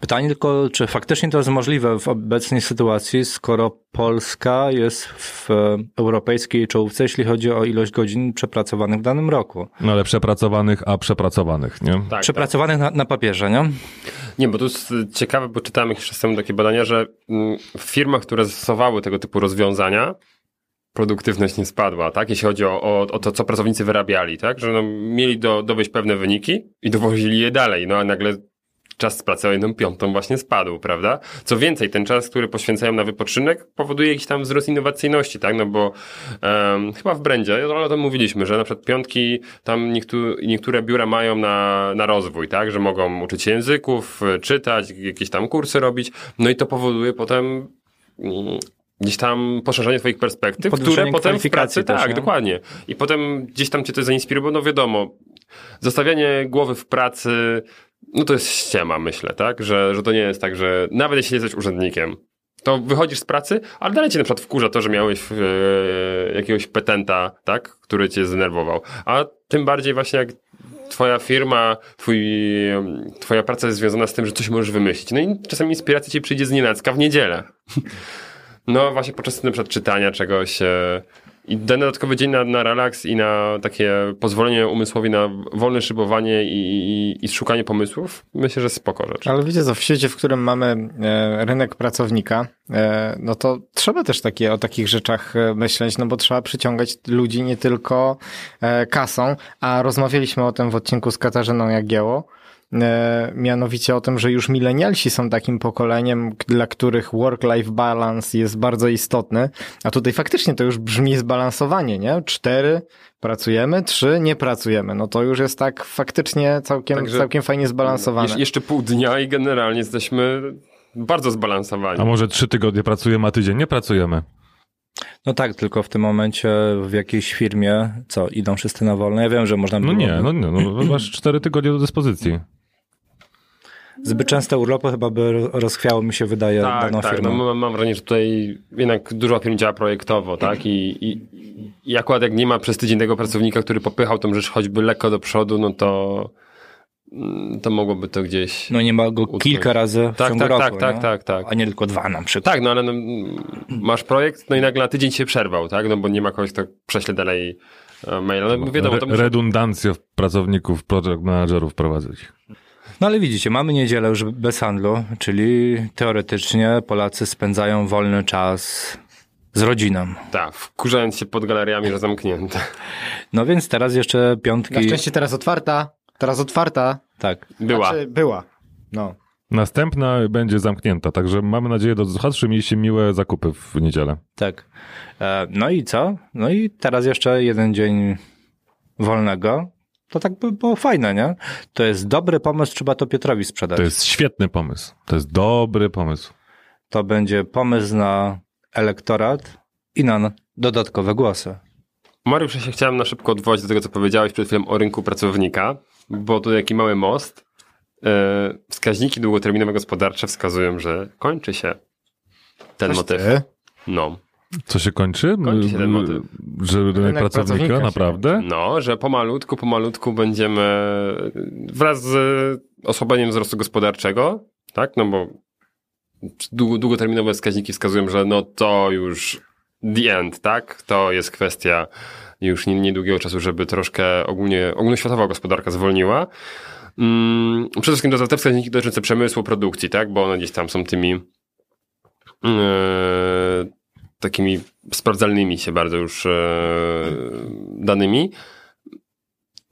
Pytanie 0.00 0.28
tylko, 0.28 0.68
czy 0.72 0.86
faktycznie 0.86 1.30
to 1.30 1.38
jest 1.38 1.50
możliwe 1.50 1.98
w 1.98 2.08
obecnej 2.08 2.60
sytuacji, 2.60 3.24
skoro 3.24 3.70
Polska 3.92 4.70
jest 4.70 5.06
w 5.06 5.48
europejskiej 5.96 6.68
czołówce, 6.68 7.04
jeśli 7.04 7.24
chodzi 7.24 7.52
o 7.52 7.64
ilość 7.64 7.92
godzin 7.92 8.32
przepracowanych 8.32 8.98
w 8.98 9.02
danym 9.02 9.30
roku. 9.30 9.68
No 9.80 9.92
ale 9.92 10.04
przepracowanych, 10.04 10.82
a 10.88 10.98
przepracowanych, 10.98 11.82
nie? 11.82 12.02
Tak, 12.10 12.22
przepracowanych 12.22 12.78
tak. 12.78 12.92
Na, 12.92 12.98
na 12.98 13.04
papierze, 13.04 13.50
nie? 13.50 13.70
Nie, 14.38 14.48
bo 14.48 14.58
to 14.58 14.64
jest 14.64 14.94
ciekawe, 15.14 15.48
bo 15.48 15.60
czytałem 15.60 15.90
jakiś 15.90 16.06
czas 16.06 16.20
temu 16.20 16.36
takie 16.36 16.54
badania, 16.54 16.84
że 16.84 17.06
mm, 17.28 17.58
w 17.78 17.82
firmach, 17.82 18.22
które 18.22 18.44
zastosowały 18.44 19.02
tego 19.02 19.18
typu 19.18 19.40
rozwiązania, 19.40 20.14
produktywność 20.96 21.56
nie 21.56 21.66
spadła, 21.66 22.10
tak? 22.10 22.30
Jeśli 22.30 22.46
chodzi 22.46 22.64
o, 22.64 22.82
o, 22.82 23.00
o 23.00 23.18
to, 23.18 23.32
co 23.32 23.44
pracownicy 23.44 23.84
wyrabiali, 23.84 24.38
tak? 24.38 24.60
Że 24.60 24.72
no, 24.72 24.82
mieli 24.82 25.38
do, 25.38 25.62
dowieść 25.62 25.90
pewne 25.90 26.16
wyniki 26.16 26.62
i 26.82 26.90
dowozili 26.90 27.38
je 27.38 27.50
dalej, 27.50 27.86
no 27.86 27.96
a 27.96 28.04
nagle 28.04 28.36
czas 28.96 29.22
pracy 29.22 29.48
o 29.48 29.52
jedną 29.52 29.74
piątą 29.74 30.12
właśnie 30.12 30.38
spadł, 30.38 30.78
prawda? 30.78 31.18
Co 31.44 31.58
więcej, 31.58 31.90
ten 31.90 32.06
czas, 32.06 32.30
który 32.30 32.48
poświęcają 32.48 32.92
na 32.92 33.04
wypoczynek, 33.04 33.66
powoduje 33.74 34.08
jakiś 34.08 34.26
tam 34.26 34.42
wzrost 34.42 34.68
innowacyjności, 34.68 35.38
tak? 35.38 35.56
No 35.56 35.66
bo 35.66 35.92
um, 36.42 36.92
chyba 36.92 37.14
w 37.14 37.20
Brandzie, 37.20 37.68
o 37.68 37.88
tym 37.88 38.00
mówiliśmy, 38.00 38.46
że 38.46 38.56
na 38.56 38.64
przykład 38.64 38.86
piątki 38.86 39.40
tam 39.64 39.92
niektóre, 39.92 40.34
niektóre 40.46 40.82
biura 40.82 41.06
mają 41.06 41.36
na, 41.36 41.92
na 41.96 42.06
rozwój, 42.06 42.48
tak? 42.48 42.70
Że 42.70 42.78
mogą 42.78 43.22
uczyć 43.22 43.42
się 43.42 43.50
języków, 43.50 44.20
czytać, 44.42 44.90
jakieś 44.90 45.30
tam 45.30 45.48
kursy 45.48 45.80
robić, 45.80 46.12
no 46.38 46.50
i 46.50 46.56
to 46.56 46.66
powoduje 46.66 47.12
potem 47.12 47.68
mm, 48.18 48.58
gdzieś 49.00 49.16
tam 49.16 49.60
poszerzenie 49.64 49.98
twoich 49.98 50.18
perspektyw, 50.18 50.72
które 50.72 51.06
potem 51.12 51.38
w 51.38 51.50
pracy, 51.50 51.84
też, 51.84 52.00
tak, 52.00 52.08
nie? 52.08 52.14
dokładnie. 52.14 52.60
I 52.88 52.94
potem 52.94 53.46
gdzieś 53.46 53.70
tam 53.70 53.84
cię 53.84 53.92
to 53.92 54.02
zainspiruje, 54.02 54.52
no 54.52 54.62
wiadomo, 54.62 55.10
zostawianie 55.80 56.46
głowy 56.48 56.74
w 56.74 56.86
pracy, 56.86 57.62
no 58.14 58.24
to 58.24 58.32
jest 58.32 58.50
ściema, 58.50 58.98
myślę, 58.98 59.34
tak, 59.34 59.62
że, 59.62 59.94
że 59.94 60.02
to 60.02 60.12
nie 60.12 60.18
jest 60.18 60.40
tak, 60.40 60.56
że 60.56 60.88
nawet 60.90 61.16
jeśli 61.16 61.34
jesteś 61.34 61.54
urzędnikiem, 61.54 62.16
to 62.62 62.78
wychodzisz 62.78 63.18
z 63.18 63.24
pracy, 63.24 63.60
ale 63.80 63.94
dalej 63.94 64.10
cię 64.10 64.18
na 64.18 64.24
przykład 64.24 64.40
wkurza 64.40 64.68
to, 64.68 64.82
że 64.82 64.88
miałeś 64.88 65.20
e, 65.32 65.36
jakiegoś 66.34 66.66
petenta, 66.66 67.30
tak, 67.44 67.68
który 67.68 68.08
cię 68.08 68.26
zdenerwował. 68.26 68.82
A 69.04 69.24
tym 69.48 69.64
bardziej 69.64 69.94
właśnie 69.94 70.18
jak 70.18 70.28
twoja 70.88 71.18
firma, 71.18 71.76
twój, 71.96 72.26
twoja 73.20 73.42
praca 73.42 73.66
jest 73.66 73.78
związana 73.78 74.06
z 74.06 74.14
tym, 74.14 74.26
że 74.26 74.32
coś 74.32 74.48
możesz 74.48 74.70
wymyślić. 74.70 75.10
No 75.10 75.20
i 75.20 75.42
czasami 75.48 75.70
inspiracja 75.70 76.10
ci 76.10 76.20
przyjdzie 76.20 76.46
z 76.46 76.50
nienacka 76.50 76.92
w 76.92 76.98
niedzielę. 76.98 77.42
No 78.66 78.92
właśnie 78.92 79.12
podczas 79.12 79.42
na 79.42 79.50
przykład 79.50 79.68
czytania 79.68 80.12
czegoś 80.12 80.62
e, 80.62 81.02
i 81.48 81.58
ten 81.58 81.80
dodatkowy 81.80 82.16
dzień 82.16 82.30
na, 82.30 82.44
na 82.44 82.62
relaks 82.62 83.06
i 83.06 83.16
na 83.16 83.58
takie 83.62 83.92
pozwolenie 84.20 84.68
umysłowi 84.68 85.10
na 85.10 85.30
wolne 85.52 85.82
szybowanie 85.82 86.44
i, 86.44 86.58
i, 86.58 87.24
i 87.24 87.28
szukanie 87.28 87.64
pomysłów, 87.64 88.26
myślę, 88.34 88.62
że 88.62 88.68
spoko 88.68 89.06
rzecz. 89.06 89.26
Ale 89.26 89.44
wiecie 89.44 89.64
co, 89.64 89.74
w 89.74 89.80
świecie, 89.80 90.08
w 90.08 90.16
którym 90.16 90.42
mamy 90.42 90.66
e, 91.02 91.44
rynek 91.44 91.74
pracownika, 91.74 92.46
e, 92.70 93.16
no 93.20 93.34
to 93.34 93.58
trzeba 93.74 94.04
też 94.04 94.20
takie, 94.20 94.52
o 94.52 94.58
takich 94.58 94.88
rzeczach 94.88 95.34
myśleć, 95.54 95.98
no 95.98 96.06
bo 96.06 96.16
trzeba 96.16 96.42
przyciągać 96.42 96.94
ludzi 97.08 97.42
nie 97.42 97.56
tylko 97.56 98.16
kasą, 98.90 99.36
a 99.60 99.82
rozmawialiśmy 99.82 100.44
o 100.44 100.52
tym 100.52 100.70
w 100.70 100.74
odcinku 100.74 101.10
z 101.10 101.18
Katarzyną 101.18 101.68
Jagieło, 101.68 102.28
e, 102.28 102.45
mianowicie 103.34 103.96
o 103.96 104.00
tym, 104.00 104.18
że 104.18 104.32
już 104.32 104.48
milenialsi 104.48 105.10
są 105.10 105.30
takim 105.30 105.58
pokoleniem, 105.58 106.36
dla 106.48 106.66
których 106.66 107.10
work-life 107.10 107.70
balance 107.70 108.38
jest 108.38 108.58
bardzo 108.58 108.88
istotny, 108.88 109.50
a 109.84 109.90
tutaj 109.90 110.12
faktycznie 110.12 110.54
to 110.54 110.64
już 110.64 110.78
brzmi 110.78 111.16
zbalansowanie, 111.16 111.98
nie? 111.98 112.22
Cztery 112.26 112.82
pracujemy, 113.20 113.82
trzy 113.82 114.18
nie 114.20 114.36
pracujemy. 114.36 114.94
No 114.94 115.08
to 115.08 115.22
już 115.22 115.38
jest 115.38 115.58
tak 115.58 115.84
faktycznie 115.84 116.60
całkiem, 116.64 116.96
Także 116.96 117.18
całkiem 117.18 117.42
fajnie 117.42 117.68
zbalansowane. 117.68 118.34
Jeszcze 118.38 118.60
pół 118.60 118.82
dnia 118.82 119.20
i 119.20 119.28
generalnie 119.28 119.78
jesteśmy 119.78 120.42
bardzo 120.96 121.30
zbalansowani. 121.30 122.00
A 122.00 122.04
może 122.04 122.28
trzy 122.28 122.48
tygodnie 122.48 122.82
pracujemy, 122.82 123.28
a 123.28 123.30
tydzień 123.30 123.56
nie 123.56 123.66
pracujemy? 123.66 124.22
No 125.26 125.34
tak, 125.34 125.54
tylko 125.54 125.82
w 125.82 125.88
tym 125.88 126.02
momencie 126.02 126.48
w 126.82 126.92
jakiejś 126.92 127.34
firmie, 127.34 128.02
co, 128.08 128.28
idą 128.28 128.56
wszyscy 128.56 128.84
na 128.84 128.96
wolne? 128.96 129.22
Ja 129.22 129.28
wiem, 129.28 129.46
że 129.46 129.56
można... 129.56 129.80
No 129.80 129.92
nie, 129.92 130.20
no 130.22 130.32
nie, 130.32 130.40
no, 130.40 130.84
masz 130.84 131.10
cztery 131.10 131.40
tygodnie 131.40 131.70
do 131.70 131.78
dyspozycji. 131.78 132.40
Zbyt 134.02 134.28
częste 134.28 134.58
urlopy 134.58 134.90
chyba 134.90 135.10
by 135.10 135.48
rozchwiało 135.52 136.02
mi 136.02 136.14
się 136.14 136.26
wydaje 136.26 136.62
tak, 136.62 136.82
daną 136.82 137.00
tak, 137.00 137.14
firmę. 137.14 137.28
No, 137.28 137.44
mam, 137.44 137.58
mam 137.58 137.72
wrażenie, 137.72 137.94
że 137.94 138.00
tutaj 138.00 138.58
jednak 138.76 139.14
dużo 139.14 139.38
firm 139.38 139.58
działa 139.58 139.72
projektowo, 139.72 140.36
tak? 140.36 140.66
I, 140.66 141.04
i, 141.06 141.20
I 141.84 141.96
akurat 141.96 142.22
jak 142.22 142.32
nie 142.32 142.46
ma 142.46 142.58
przez 142.58 142.76
tydzień 142.76 142.98
tego 142.98 143.16
pracownika, 143.16 143.62
który 143.62 143.80
popychał 143.80 144.18
tą 144.18 144.34
rzecz 144.34 144.50
choćby 144.50 144.82
lekko 144.82 145.10
do 145.10 145.18
przodu, 145.18 145.58
no 145.58 145.70
to 145.72 146.30
Mm, 147.12 147.60
to 147.60 147.70
mogłoby 147.70 148.08
to 148.08 148.22
gdzieś. 148.22 148.70
No 148.70 148.82
nie 148.82 148.92
ma 148.92 149.10
go 149.10 149.22
utknąć. 149.22 149.42
kilka 149.42 149.72
razy 149.72 150.10
w 150.14 150.16
tak, 150.16 150.28
ciągu 150.28 150.40
tak, 150.40 150.50
roku. 150.50 150.62
Tak, 150.62 150.80
tak, 150.80 151.02
tak, 151.02 151.24
tak. 151.24 151.46
A 151.48 151.54
nie 151.54 151.66
tylko 151.66 151.86
dwa 151.86 152.08
na 152.08 152.22
przykład. 152.22 152.54
Tak, 152.54 152.62
no 152.62 152.70
ale 152.70 152.82
no, 152.82 152.92
masz 153.68 154.02
projekt, 154.04 154.50
no 154.50 154.56
i 154.56 154.60
nagle 154.60 154.82
na 154.82 154.88
tydzień 154.88 155.10
się 155.10 155.26
przerwał, 155.26 155.68
tak? 155.68 155.88
No 155.88 155.96
bo 155.96 156.08
nie 156.08 156.22
ma 156.22 156.30
kogoś, 156.30 156.52
kto 156.52 156.62
prześle 156.86 157.14
dalej 157.14 157.58
e, 158.06 158.20
maila. 158.20 158.56
No, 158.56 158.72
wiadomo, 158.72 158.98
to 158.98 159.06
Redundancję 159.06 159.92
pracowników, 160.14 160.84
project 160.84 161.22
managerów 161.22 161.74
prowadzić. 161.74 162.28
No 163.00 163.06
ale 163.06 163.20
widzicie, 163.20 163.50
mamy 163.50 163.72
niedzielę 163.72 164.08
już 164.08 164.24
bez 164.24 164.58
handlu, 164.58 165.04
czyli 165.18 165.76
teoretycznie 165.94 166.80
Polacy 166.86 167.26
spędzają 167.26 167.86
wolny 167.86 168.24
czas 168.24 168.92
z 169.52 169.62
rodziną. 169.62 170.06
Tak, 170.30 170.54
wkurzając 170.54 171.16
się 171.16 171.26
pod 171.26 171.46
galeriami, 171.46 171.88
że 171.88 171.98
zamknięte. 171.98 172.58
No 173.32 173.46
więc 173.46 173.68
teraz 173.68 173.94
jeszcze 173.94 174.36
piątki... 174.42 174.74
Na 174.74 174.82
szczęście 174.82 175.10
teraz 175.10 175.32
otwarta. 175.32 175.90
Teraz 176.18 176.40
otwarta. 176.40 176.98
Tak. 177.18 177.46
Była. 177.60 177.90
Znaczy, 177.90 178.06
była. 178.06 178.42
No. 178.92 179.14
Następna 179.50 180.28
będzie 180.28 180.58
zamknięta, 180.58 181.12
także 181.12 181.42
mamy 181.42 181.68
nadzieję, 181.68 181.94
że 181.98 182.04
słuchaczy 182.06 182.48
mieliście 182.48 182.76
miłe 182.76 183.14
zakupy 183.14 183.52
w 183.52 183.74
niedzielę. 183.80 184.16
Tak. 184.34 184.68
E, 185.20 185.46
no 185.50 185.70
i 185.70 185.84
co? 185.84 186.16
No 186.34 186.50
i 186.50 186.70
teraz 186.70 187.06
jeszcze 187.06 187.44
jeden 187.44 187.74
dzień 187.74 188.16
wolnego. 188.98 189.70
To 190.08 190.20
tak 190.20 190.38
by 190.38 190.52
było 190.52 190.76
fajne, 190.76 191.14
nie? 191.14 191.34
To 191.72 191.84
jest 191.84 192.08
dobry 192.08 192.40
pomysł, 192.40 192.74
trzeba 192.74 192.94
to 192.94 193.06
Piotrowi 193.06 193.44
sprzedać. 193.44 193.76
To 193.76 193.82
jest 193.82 194.04
świetny 194.04 194.48
pomysł. 194.48 194.94
To 195.06 195.14
jest 195.14 195.32
dobry 195.32 195.90
pomysł. 195.90 196.32
To 196.88 197.04
będzie 197.04 197.44
pomysł 197.44 197.96
na 197.96 198.40
elektorat 198.74 199.58
i 199.94 200.04
na 200.04 200.32
dodatkowe 200.56 201.14
głosy. 201.14 201.58
Mariusz, 202.24 202.54
ja 202.54 202.60
się 202.60 202.72
chciałem 202.72 202.96
na 202.96 203.04
szybko 203.04 203.32
odwołać 203.32 203.62
do 203.62 203.68
tego, 203.68 203.80
co 203.80 203.88
powiedziałeś 203.88 204.32
przed 204.32 204.46
chwilą 204.46 204.66
o 204.66 204.78
rynku 204.78 205.02
pracownika 205.02 205.76
bo 206.10 206.40
tu 206.40 206.52
jaki 206.52 206.74
mały 206.74 206.96
most. 206.96 207.46
E, 208.04 208.58
wskaźniki 208.70 209.20
długoterminowe 209.20 209.72
gospodarcze 209.72 210.26
wskazują, 210.26 210.78
że 210.78 211.08
kończy 211.18 211.54
się 211.54 211.74
ten 212.76 212.88
Coś 212.88 212.96
motyw. 212.96 213.22
Ty? 213.22 213.42
No. 213.86 214.16
Co 214.64 214.78
się 214.78 214.92
kończy? 214.92 215.36
Kończy 215.44 215.68
się 215.68 215.78
ten 215.78 215.90
motyw. 215.90 216.22
Że 216.62 216.78
rynek, 216.78 216.96
rynek 216.96 217.18
pracownika, 217.18 217.56
pracownika 217.56 217.78
naprawdę? 217.78 218.42
No, 218.44 218.80
że 218.80 218.96
pomalutku, 218.96 219.56
pomalutku 219.56 220.12
będziemy 220.12 220.66
wraz 221.72 222.02
z 222.02 222.62
osłabeniem 222.84 223.30
wzrostu 223.30 223.56
gospodarczego, 223.56 224.44
tak, 224.72 224.96
no 224.96 225.06
bo 225.06 225.26
długoterminowe 226.52 227.34
wskaźniki 227.34 227.72
wskazują, 227.72 228.08
że 228.08 228.24
no 228.24 228.42
to 228.42 228.90
już 228.90 229.40
the 229.94 230.18
end, 230.18 230.40
tak? 230.40 230.82
To 230.82 231.12
jest 231.12 231.30
kwestia 231.30 231.86
już 232.40 232.66
niedługiego 232.66 233.18
czasu, 233.18 233.40
żeby 233.40 233.66
troszkę 233.66 234.26
ogólnie, 234.26 234.72
ogólnoświatowa 234.76 235.26
gospodarka 235.26 235.70
zwolniła. 235.70 236.26
Mm, 236.98 237.68
przede 237.70 237.82
wszystkim 237.82 238.10
to 238.10 238.26
te 238.26 238.36
wskaźniki 238.36 238.70
dotyczące 238.70 239.00
przemysłu, 239.00 239.42
produkcji, 239.42 239.90
tak? 239.90 240.12
Bo 240.12 240.24
one 240.24 240.38
gdzieś 240.38 240.50
tam 240.50 240.68
są 240.68 240.84
tymi 240.84 241.10
yy, 241.10 241.20
takimi 244.26 244.60
sprawdzalnymi 244.92 245.58
się 245.58 245.72
bardzo 245.72 245.96
już 245.96 246.24
yy, 246.24 246.30
danymi. 247.70 248.30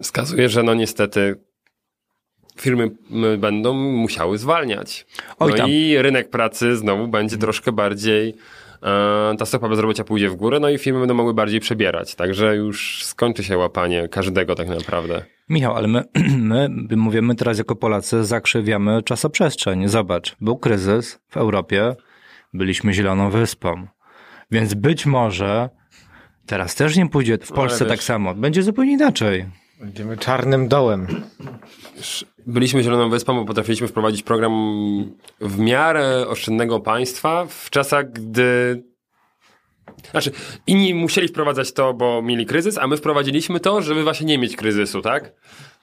Wskazuje, 0.02 0.48
że 0.48 0.62
no 0.62 0.74
niestety 0.74 1.40
firmy 2.56 2.90
będą 3.38 3.74
musiały 3.74 4.38
zwalniać. 4.38 5.06
No 5.40 5.66
i 5.66 5.96
rynek 5.98 6.30
pracy 6.30 6.76
znowu 6.76 7.08
będzie 7.08 7.36
troszkę 7.36 7.72
bardziej 7.72 8.34
E, 8.84 9.36
ta 9.38 9.46
stopa 9.46 9.68
bezrobocia 9.68 10.04
pójdzie 10.04 10.28
w 10.28 10.36
górę, 10.36 10.60
no 10.60 10.70
i 10.70 10.78
firmy 10.78 10.98
będą 10.98 11.14
mogły 11.14 11.34
bardziej 11.34 11.60
przebierać. 11.60 12.14
Także 12.14 12.56
już 12.56 13.04
skończy 13.04 13.44
się 13.44 13.58
łapanie 13.58 14.08
każdego 14.08 14.54
tak 14.54 14.68
naprawdę. 14.68 15.24
Michał, 15.48 15.74
ale 15.74 15.88
my, 15.88 16.04
my 16.50 16.68
mówimy 16.96 17.34
teraz 17.34 17.58
jako 17.58 17.76
Polacy, 17.76 18.24
zakrzywiamy 18.24 19.02
czasoprzestrzeń. 19.02 19.88
Zobacz, 19.88 20.36
był 20.40 20.56
kryzys 20.56 21.20
w 21.28 21.36
Europie, 21.36 21.96
byliśmy 22.52 22.92
zieloną 22.92 23.30
wyspą. 23.30 23.86
Więc 24.50 24.74
być 24.74 25.06
może 25.06 25.68
teraz 26.46 26.74
też 26.74 26.96
nie 26.96 27.08
pójdzie 27.08 27.38
w 27.38 27.52
Polsce 27.52 27.86
tak 27.86 28.02
samo. 28.02 28.34
Będzie 28.34 28.62
zupełnie 28.62 28.92
inaczej. 28.92 29.46
Będziemy 29.80 30.16
czarnym 30.16 30.68
dołem. 30.68 31.06
Byliśmy 32.46 32.82
Zieloną 32.82 33.10
Wyspą, 33.10 33.34
bo 33.34 33.44
potrafiliśmy 33.44 33.88
wprowadzić 33.88 34.22
program 34.22 34.52
w 35.40 35.58
miarę 35.58 36.28
oszczędnego 36.28 36.80
państwa 36.80 37.46
w 37.46 37.70
czasach, 37.70 38.12
gdy 38.12 38.82
znaczy, 40.10 40.32
inni 40.66 40.94
musieli 40.94 41.28
wprowadzać 41.28 41.72
to, 41.72 41.94
bo 41.94 42.22
mieli 42.22 42.46
kryzys, 42.46 42.78
a 42.78 42.86
my 42.86 42.96
wprowadziliśmy 42.96 43.60
to, 43.60 43.82
żeby 43.82 44.02
właśnie 44.02 44.26
nie 44.26 44.38
mieć 44.38 44.56
kryzysu, 44.56 45.02
tak? 45.02 45.32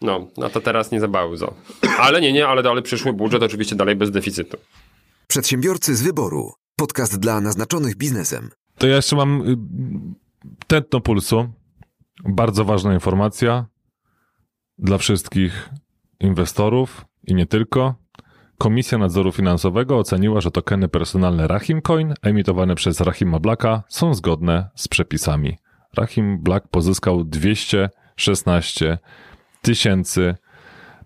No, 0.01 0.27
no 0.37 0.49
to 0.49 0.61
teraz 0.61 0.91
nie 0.91 0.99
za 0.99 1.07
bardzo. 1.07 1.53
Ale 1.99 2.21
nie, 2.21 2.33
nie, 2.33 2.47
ale 2.47 2.63
dalej 2.63 2.83
przyszły 2.83 3.13
budżet 3.13 3.43
oczywiście 3.43 3.75
dalej 3.75 3.95
bez 3.95 4.11
deficytu. 4.11 4.57
Przedsiębiorcy 5.27 5.95
z 5.95 6.01
wyboru. 6.01 6.53
Podcast 6.81 7.19
dla 7.19 7.41
naznaczonych 7.41 7.95
biznesem. 7.95 8.49
To 8.77 8.87
ja 8.87 8.95
jeszcze 8.95 9.15
mam 9.15 9.41
y, 9.41 9.57
tętno 10.67 11.01
pulsu. 11.01 11.49
Bardzo 12.23 12.65
ważna 12.65 12.93
informacja 12.93 13.65
dla 14.77 14.97
wszystkich 14.97 15.69
inwestorów 16.19 17.05
i 17.27 17.35
nie 17.35 17.45
tylko. 17.45 17.95
Komisja 18.57 18.97
Nadzoru 18.97 19.31
Finansowego 19.31 19.97
oceniła, 19.97 20.41
że 20.41 20.51
tokeny 20.51 20.87
personalne 20.87 21.47
Rahim 21.47 21.81
Coin 21.81 22.13
emitowane 22.21 22.75
przez 22.75 23.01
Rahima 23.01 23.39
Blacka 23.39 23.83
są 23.89 24.13
zgodne 24.13 24.69
z 24.75 24.87
przepisami. 24.87 25.57
Rahim 25.97 26.39
Black 26.39 26.67
pozyskał 26.67 27.23
216 27.23 28.97
tysięcy 29.61 30.35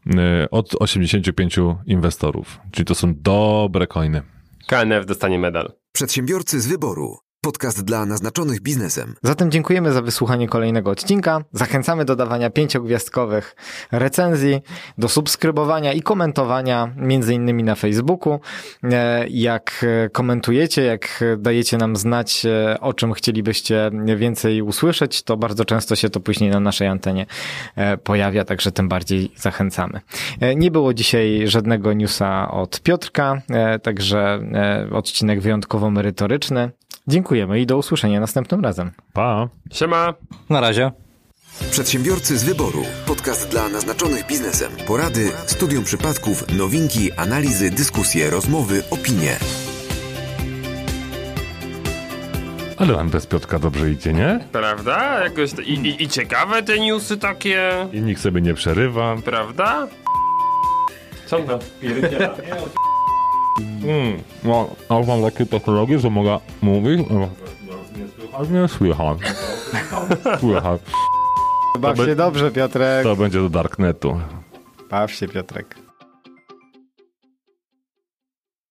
y, 0.06 0.50
od 0.52 0.76
85 0.80 1.60
inwestorów, 1.86 2.60
czyli 2.72 2.86
to 2.86 2.96
są 2.96 3.14
dobre 3.16 3.88
coiny. 3.88 4.35
KNF 4.68 5.05
dostanie 5.05 5.39
medal. 5.39 5.74
Przedsiębiorcy 5.91 6.61
z 6.61 6.68
wyboru. 6.68 7.25
Podcast 7.46 7.84
dla 7.84 8.06
naznaczonych 8.06 8.62
biznesem. 8.62 9.16
Zatem 9.24 9.52
dziękujemy 9.52 9.91
za 9.91 10.02
wysłuchanie 10.02 10.48
kolejnego 10.48 10.91
odcinka. 10.91 11.43
Zachęcamy 11.52 12.06
do 12.06 12.16
dawania 12.16 12.50
pięciogwiazdkowych 12.50 13.56
recenzji, 13.91 14.62
do 14.98 15.10
subskrybowania 15.10 15.93
i 15.93 16.02
komentowania, 16.02 16.93
między 16.98 17.34
innymi 17.34 17.64
na 17.64 17.76
Facebooku. 17.76 18.39
E, 18.84 19.28
jak 19.30 19.86
komentujecie, 20.12 20.84
jak 20.84 21.24
dajecie 21.38 21.78
nam 21.78 21.96
znać, 21.96 22.46
e, 22.46 22.80
o 22.80 22.93
czym 22.93 23.14
chcielibyście 23.14 23.91
więcej 24.18 24.62
usłyszeć, 24.62 25.24
to 25.24 25.38
bardzo 25.38 25.66
często 25.66 25.96
się 25.96 26.09
to 26.09 26.20
później 26.20 26.50
na 26.50 26.59
naszej 26.59 26.88
antenie 26.88 27.26
e, 27.76 27.97
pojawia, 27.97 28.46
także 28.46 28.72
tym 28.72 28.89
bardziej 28.89 29.32
zachęcamy. 29.36 30.01
Nie 30.55 30.72
było 30.72 30.93
dzisiaj 30.93 31.42
żadnego 31.46 31.93
newsa 31.93 32.51
od 32.51 32.82
Piotrka, 32.82 33.42
także 33.84 34.39
odcinek 34.92 35.42
wyjątkowo 35.42 35.92
merytoryczny. 35.92 36.72
Dziękujemy 37.08 37.60
i 37.60 37.66
do 37.66 37.78
usłyszenia 37.78 38.20
następnym 38.20 38.62
razem. 38.64 38.92
Pa. 39.14 39.48
Siema. 39.74 40.14
Na 40.50 40.62
razie. 40.62 40.92
Przedsiębiorcy 41.72 42.38
z 42.38 42.44
wyboru. 42.44 42.84
Podcast 43.06 43.50
dla 43.52 43.70
naznaczonych 43.70 44.28
biznesem. 44.28 44.72
Porady, 44.88 45.32
studium 45.46 45.84
przypadków, 45.84 46.58
nowinki, 46.58 47.12
analizy, 47.12 47.72
dyskusje, 47.72 48.30
rozmowy, 48.30 48.84
opinie. 48.92 49.38
Ale 52.78 52.94
nam 52.94 53.10
bez 53.10 53.28
Piotrka 53.28 53.60
dobrze 53.60 53.92
idzie, 53.92 54.14
nie? 54.14 54.40
Prawda? 54.52 55.24
Jakoś 55.24 55.54
to, 55.54 55.62
i, 55.62 55.74
i, 55.74 56.04
I 56.04 56.08
ciekawe 56.10 56.64
te 56.64 56.80
newsy 56.80 57.18
takie. 57.18 57.88
I 57.94 58.02
nikt 58.02 58.22
sobie 58.22 58.42
nie 58.42 58.54
przerywa. 58.54 59.16
Prawda? 59.26 59.88
Co 61.26 61.40
to? 61.40 61.60
Mm, 63.60 64.24
no, 64.44 64.70
a 64.90 64.94
mam 65.00 65.22
takie 65.22 65.46
technologie, 65.46 66.00
że 66.00 66.10
mogę 66.10 66.40
mówić. 66.62 67.02
Nie 68.52 68.68
słychać. 68.68 69.18
Słychać. 70.40 70.82
Baw 71.80 71.98
się 71.98 72.16
dobrze, 72.16 72.52
Piotrek. 72.52 73.04
To 73.04 73.16
będzie 73.16 73.40
do 73.40 73.50
Darknetu. 73.50 74.20
Baw 74.90 75.12
się, 75.12 75.28
Piotrek. 75.28 75.84